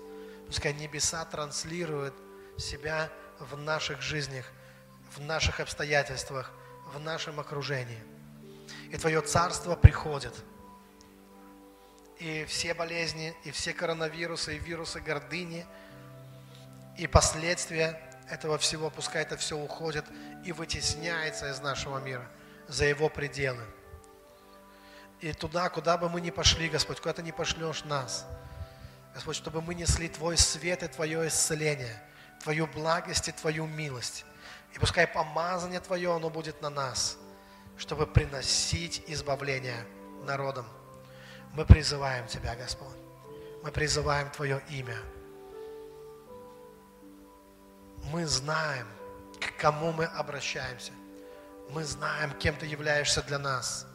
Пускай 0.46 0.74
небеса 0.74 1.26
транслируют 1.26 2.14
себя 2.58 3.10
в 3.40 3.58
наших 3.58 4.02
жизнях, 4.02 4.46
в 5.16 5.22
наших 5.22 5.60
обстоятельствах, 5.60 6.52
в 6.94 7.00
нашем 7.00 7.40
окружении. 7.40 8.02
И 8.92 8.98
Твое 8.98 9.22
Царство 9.22 9.76
приходит. 9.76 10.34
И 12.20 12.46
все 12.46 12.74
болезни, 12.74 13.36
и 13.44 13.52
все 13.52 13.74
коронавирусы, 13.74 14.56
и 14.56 14.60
вирусы 14.60 15.00
гордыни, 15.00 15.66
и 16.98 17.06
последствия 17.06 18.07
этого 18.30 18.58
всего, 18.58 18.90
пускай 18.90 19.22
это 19.22 19.38
все 19.38 19.58
уходит 19.58 20.06
и 20.44 20.52
вытесняется 20.52 21.50
из 21.50 21.60
нашего 21.60 22.00
мира 22.00 22.28
за 22.68 22.86
его 22.86 23.10
пределы. 23.10 23.64
И 25.20 25.34
туда, 25.34 25.70
куда 25.70 25.98
бы 25.98 26.10
мы 26.10 26.22
ни 26.22 26.30
пошли, 26.30 26.70
Господь, 26.70 27.00
куда 27.00 27.14
ты 27.14 27.24
не 27.24 27.32
пошлешь 27.32 27.84
нас, 27.86 28.26
Господь, 29.14 29.36
чтобы 29.36 29.62
мы 29.62 29.74
несли 29.74 30.10
Твой 30.10 30.38
свет 30.38 30.84
и 30.84 30.88
Твое 30.88 31.28
исцеление– 31.28 32.04
Твою 32.40 32.68
благость 32.68 33.28
и 33.28 33.32
Твою 33.32 33.66
милость. 33.66 34.26
И 34.74 34.80
пускай 34.80 35.08
помазание 35.08 35.80
Твое, 35.80 36.16
оно 36.16 36.30
будет 36.30 36.62
на 36.62 36.70
нас, 36.70 37.18
чтобы 37.78 38.06
приносить 38.06 39.04
избавление 39.08 39.86
народам. 40.24 40.66
Мы 41.54 41.66
призываем 41.66 42.28
Тебя, 42.28 42.56
Господь. 42.56 42.96
Мы 43.64 43.72
призываем 43.72 44.30
Твое 44.30 44.62
имя. 44.70 44.98
Мы 48.12 48.26
знаем, 48.26 48.88
к 49.40 49.60
кому 49.60 49.92
мы 49.92 50.06
обращаемся. 50.06 50.92
Мы 51.70 51.84
знаем, 51.84 52.32
кем 52.40 52.56
Ты 52.56 52.66
являешься 52.66 53.22
для 53.24 53.40
нас. 53.40 53.86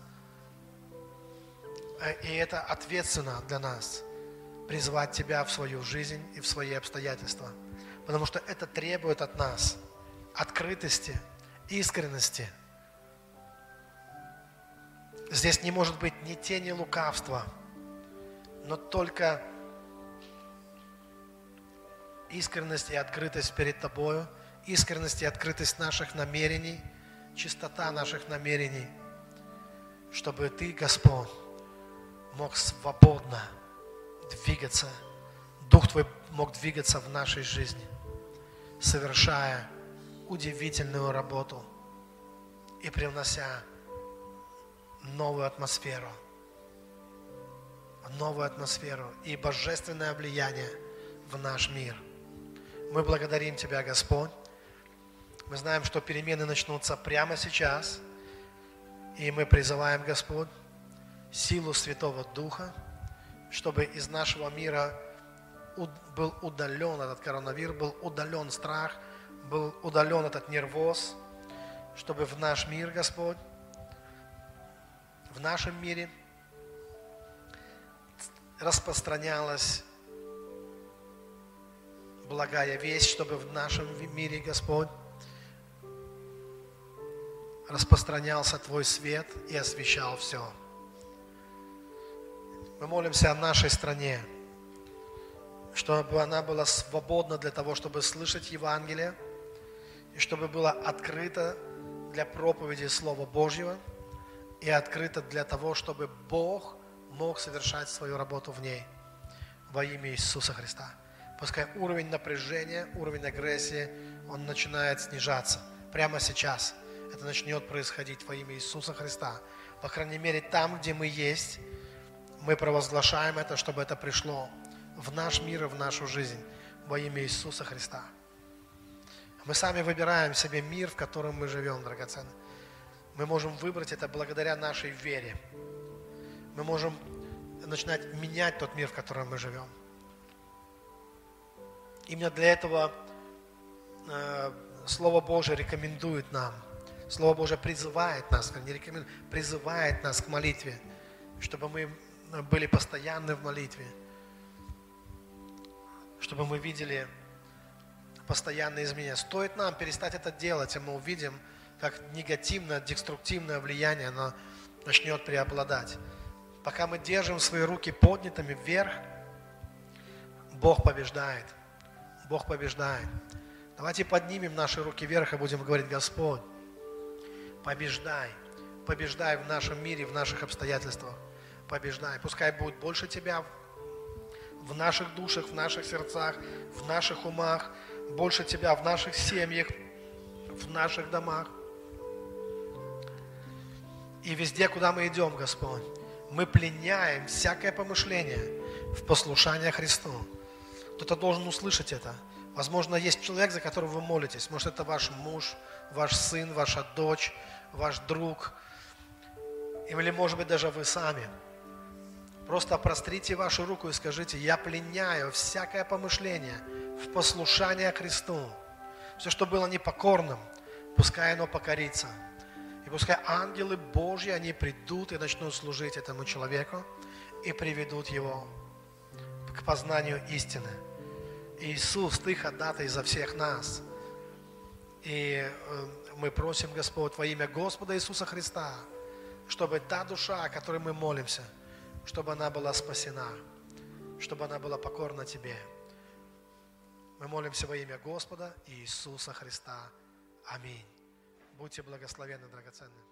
И 2.23 2.35
это 2.35 2.61
ответственно 2.61 3.43
для 3.49 3.59
нас 3.59 4.03
призвать 4.69 5.13
Тебя 5.13 5.45
в 5.45 5.51
свою 5.51 5.83
жизнь 5.83 6.23
и 6.35 6.41
в 6.41 6.47
свои 6.47 6.73
обстоятельства– 6.75 7.49
Потому 8.07 8.27
что 8.27 8.41
это 8.47 8.67
требует 8.67 9.23
от 9.23 9.37
нас 9.39 9.77
открытости, 10.35 11.19
искренности. 11.69 12.49
Здесь 15.31 15.63
не 15.63 15.71
может 15.71 15.99
быть 15.99 16.15
ни 16.25 16.35
тени 16.35 16.73
лукавства, 16.73 17.45
но 18.65 18.77
только 18.77 19.43
искренность 22.33 22.91
и 22.91 22.97
открытость 22.97 23.55
перед 23.55 23.81
Тобою, 23.81 24.27
искренность 24.67 25.23
и 25.23 25.27
открытость 25.27 25.79
наших 25.79 26.15
намерений, 26.15 26.81
чистота 27.37 27.91
наших 27.93 28.29
намерений, 28.29 28.87
чтобы 30.13 30.49
Ты, 30.49 30.73
Господь, 30.73 31.29
мог 32.35 32.57
свободно 32.57 33.43
двигаться, 34.45 34.89
Дух 35.71 35.89
Твой 35.89 36.07
мог 36.31 36.53
двигаться 36.53 37.01
в 37.01 37.09
нашей 37.11 37.43
жизни 37.43 37.87
совершая 38.83 39.69
удивительную 40.29 41.13
работу 41.13 41.65
и 42.83 42.91
привнося 42.91 43.63
новую 45.03 45.47
атмосферу, 45.47 46.11
новую 48.19 48.47
атмосферу 48.47 49.13
и 49.25 49.37
божественное 49.37 50.15
влияние 50.15 50.69
в 51.31 51.39
наш 51.39 51.71
мир. 51.71 51.97
Мы 52.93 53.03
благодарим 53.03 53.57
Тебя, 53.57 53.83
Господь. 53.83 54.31
Мы 55.47 55.57
знаем, 55.57 55.83
что 55.83 56.03
перемены 56.03 56.45
начнутся 56.45 56.95
прямо 56.95 57.39
сейчас. 57.39 58.01
И 59.17 59.31
мы 59.31 59.47
призываем, 59.47 60.03
Господь, 60.03 60.49
силу 61.31 61.73
Святого 61.73 62.27
Духа, 62.35 62.71
чтобы 63.51 63.85
из 63.85 64.11
нашего 64.11 64.51
мира 64.51 64.93
был 66.15 66.35
удален 66.43 67.01
этот 67.01 67.21
коронавирус, 67.21 67.79
был 67.79 67.97
удален 68.03 68.51
страх, 68.51 68.95
был 69.49 69.75
удален 69.83 70.27
этот 70.27 70.51
нервоз, 70.51 71.17
чтобы 71.97 72.27
в 72.27 72.39
наш 72.39 72.69
мир, 72.69 72.91
Господь, 72.91 73.39
в 75.35 75.41
нашем 75.41 75.81
мире 75.81 76.11
распространялась 78.61 79.83
благая 82.29 82.77
весть, 82.77 83.09
чтобы 83.09 83.37
в 83.37 83.53
нашем 83.53 83.87
мире, 84.15 84.39
Господь, 84.39 84.89
распространялся 87.69 88.59
Твой 88.59 88.85
свет 88.85 89.27
и 89.49 89.57
освещал 89.57 90.17
все. 90.17 90.43
Мы 92.81 92.87
молимся 92.87 93.31
о 93.31 93.35
нашей 93.35 93.71
стране, 93.71 94.21
чтобы 95.75 96.23
она 96.23 96.43
была 96.43 96.67
свободна 96.67 97.39
для 97.39 97.51
того, 97.51 97.75
чтобы 97.75 98.03
слышать 98.03 98.51
Евангелие, 98.51 99.15
и 100.15 100.19
чтобы 100.19 100.49
была 100.49 100.73
открыта 100.73 101.57
для 102.13 102.27
проповеди 102.27 102.87
Слова 102.87 103.25
Божьего, 103.25 103.77
и 104.61 104.71
открыта 104.71 105.23
для 105.23 105.45
того, 105.45 105.75
чтобы 105.75 106.09
Бог 106.29 106.77
мог 107.11 107.39
совершать 107.39 107.89
свою 107.89 108.17
работу 108.17 108.53
в 108.53 108.61
ней 108.61 108.85
во 109.73 109.85
имя 109.85 110.11
Иисуса 110.11 110.53
Христа. 110.53 110.95
Пускай 111.43 111.67
уровень 111.75 112.09
напряжения, 112.09 112.87
уровень 112.95 113.27
агрессии, 113.27 113.91
он 114.29 114.47
начинает 114.47 115.01
снижаться 115.01 115.59
прямо 115.93 116.21
сейчас. 116.21 116.73
Это 117.13 117.25
начнет 117.25 117.67
происходить 117.67 118.25
во 118.29 118.37
имя 118.37 118.55
Иисуса 118.55 118.95
Христа. 118.95 119.41
По 119.81 119.89
крайней 119.89 120.19
мере, 120.19 120.41
там, 120.41 120.79
где 120.79 120.95
мы 120.95 121.09
есть, 121.09 121.59
мы 122.43 122.55
провозглашаем 122.55 123.41
это, 123.41 123.57
чтобы 123.57 123.83
это 123.83 123.97
пришло 123.97 124.49
в 124.97 125.13
наш 125.13 125.43
мир 125.43 125.65
и 125.65 125.67
в 125.67 125.75
нашу 125.75 126.07
жизнь 126.07 126.39
во 126.87 126.97
имя 126.97 127.21
Иисуса 127.25 127.65
Христа. 127.65 128.05
Мы 129.45 129.55
сами 129.55 129.83
выбираем 129.83 130.35
себе 130.35 130.63
мир, 130.63 130.91
в 130.91 130.95
котором 130.95 131.35
мы 131.35 131.49
живем, 131.49 131.83
драгоценный. 131.83 132.31
Мы 133.17 133.27
можем 133.27 133.57
выбрать 133.57 133.91
это 133.91 134.07
благодаря 134.07 134.55
нашей 134.55 134.91
вере. 134.91 135.35
Мы 136.55 136.63
можем 136.63 136.97
начинать 137.67 138.15
менять 138.15 138.59
тот 138.59 138.77
мир, 138.77 138.87
в 138.87 138.93
котором 138.93 139.31
мы 139.31 139.39
живем. 139.39 139.67
Именно 142.13 142.31
для 142.31 142.53
этого 142.53 142.93
э, 144.09 144.53
Слово 144.87 145.21
Божие 145.23 145.57
рекомендует 145.57 146.31
нам, 146.31 146.53
Слово 147.09 147.35
Божие 147.35 147.57
призывает 147.57 148.31
нас, 148.31 148.53
не 148.67 148.73
рекомендует, 148.73 149.09
призывает 149.31 150.03
нас 150.05 150.21
к 150.21 150.29
молитве, 150.29 150.79
чтобы 151.41 151.69
мы 151.69 151.91
были 152.51 152.67
постоянны 152.67 153.35
в 153.35 153.43
молитве– 153.43 153.87
чтобы 156.23 156.47
мы 156.47 156.59
видели 156.59 157.07
постоянные 158.27 158.85
изменения. 158.85 159.17
Стоит 159.17 159.57
нам 159.57 159.75
перестать 159.75 160.15
это 160.15 160.31
делать, 160.31 160.77
и 160.77 160.79
мы 160.79 160.95
увидим, 160.95 161.39
как 161.81 162.01
негативное, 162.15 162.81
деструктивное 162.81 163.59
влияние, 163.59 164.09
оно 164.09 164.33
начнет 164.87 165.25
преобладать. 165.25 165.99
Пока 166.63 166.87
мы 166.87 166.99
держим 166.99 167.41
свои 167.41 167.63
руки 167.63 167.91
поднятыми 167.91 168.55
вверх, 168.55 168.93
Бог 170.55 170.85
побеждает. 170.85 171.45
Бог 172.33 172.47
побеждает. 172.47 173.07
Давайте 173.77 174.07
поднимем 174.07 174.55
наши 174.55 174.83
руки 174.83 175.05
вверх 175.05 175.35
и 175.35 175.37
будем 175.37 175.63
говорить, 175.63 175.87
Господь, 175.89 176.41
побеждай, 177.63 178.31
побеждай 178.87 179.37
в 179.37 179.47
нашем 179.49 179.85
мире, 179.85 180.07
в 180.07 180.13
наших 180.15 180.43
обстоятельствах, 180.43 181.13
побеждай. 181.69 182.19
Пускай 182.21 182.51
будет 182.53 182.75
больше 182.77 183.07
Тебя 183.07 183.45
в 184.63 184.75
наших 184.75 185.15
душах, 185.15 185.47
в 185.47 185.55
наших 185.55 185.85
сердцах, 185.85 186.37
в 186.75 186.89
наших 186.89 187.27
умах, 187.27 187.71
больше 188.13 188.45
Тебя 188.45 188.75
в 188.77 188.83
наших 188.83 189.15
семьях, 189.15 189.67
в 190.49 190.71
наших 190.71 191.11
домах. 191.11 191.49
И 194.25 194.35
везде, 194.35 194.71
куда 194.71 194.93
мы 194.93 195.07
идем, 195.07 195.37
Господь, 195.37 195.83
мы 196.31 196.47
пленяем 196.47 197.27
всякое 197.27 197.73
помышление 197.73 198.63
в 198.95 199.05
послушание 199.05 199.71
Христу. 199.71 200.11
Кто-то 201.03 201.21
должен 201.21 201.49
услышать 201.49 201.93
это. 201.93 202.15
Возможно, 202.55 202.95
есть 202.95 203.23
человек, 203.23 203.51
за 203.51 203.59
которого 203.59 203.91
вы 203.91 204.01
молитесь. 204.01 204.51
Может, 204.51 204.69
это 204.69 204.85
ваш 204.85 205.11
муж, 205.11 205.55
ваш 205.91 206.15
сын, 206.15 206.53
ваша 206.53 206.87
дочь, 206.95 207.35
ваш 207.73 207.99
друг. 208.07 208.53
Или, 209.89 210.13
может 210.13 210.39
быть, 210.39 210.47
даже 210.47 210.71
вы 210.71 210.85
сами. 210.85 211.29
Просто 212.47 212.79
прострите 212.79 213.35
вашу 213.35 213.67
руку 213.67 213.89
и 213.89 213.93
скажите, 213.93 214.39
я 214.39 214.57
пленяю 214.57 215.33
всякое 215.33 215.85
помышление 215.85 216.57
в 217.05 217.13
послушание 217.13 217.91
Христу. 217.91 218.39
Все, 219.19 219.29
что 219.29 219.45
было 219.45 219.67
непокорным, 219.67 220.39
пускай 220.97 221.33
оно 221.33 221.49
покорится. 221.49 222.07
И 222.87 222.91
пускай 222.91 223.17
ангелы 223.27 223.77
Божьи, 223.77 224.31
они 224.31 224.53
придут 224.53 225.11
и 225.11 225.19
начнут 225.19 225.53
служить 225.53 225.97
этому 225.97 226.25
человеку 226.25 226.85
и 227.45 227.53
приведут 227.53 228.07
его 228.07 228.47
к 229.53 229.65
познанию 229.65 230.23
истины. 230.29 230.69
Иисус, 231.63 232.19
Ты 232.19 232.35
ходатай 232.35 232.89
за 232.89 233.03
всех 233.03 233.37
нас. 233.37 233.83
И 235.03 235.43
э, 235.45 235.87
мы 236.17 236.31
просим, 236.31 236.73
Господь, 236.73 237.17
во 237.17 237.25
имя 237.25 237.47
Господа 237.47 237.95
Иисуса 237.95 238.27
Христа, 238.27 238.75
чтобы 239.49 239.81
та 239.81 240.05
душа, 240.05 240.45
о 240.45 240.49
которой 240.49 240.79
мы 240.79 240.93
молимся, 240.93 241.43
чтобы 242.05 242.33
она 242.33 242.51
была 242.51 242.73
спасена, 242.73 243.29
чтобы 244.19 244.45
она 244.45 244.59
была 244.59 244.77
покорна 244.77 245.25
Тебе. 245.25 245.57
Мы 247.21 247.29
молимся 247.29 247.67
во 247.69 247.77
имя 247.77 247.99
Господа 247.99 248.55
Иисуса 248.67 249.33
Христа. 249.33 249.89
Аминь. 250.47 250.87
Будьте 251.55 251.83
благословенны, 251.83 252.49
драгоценные. 252.49 253.12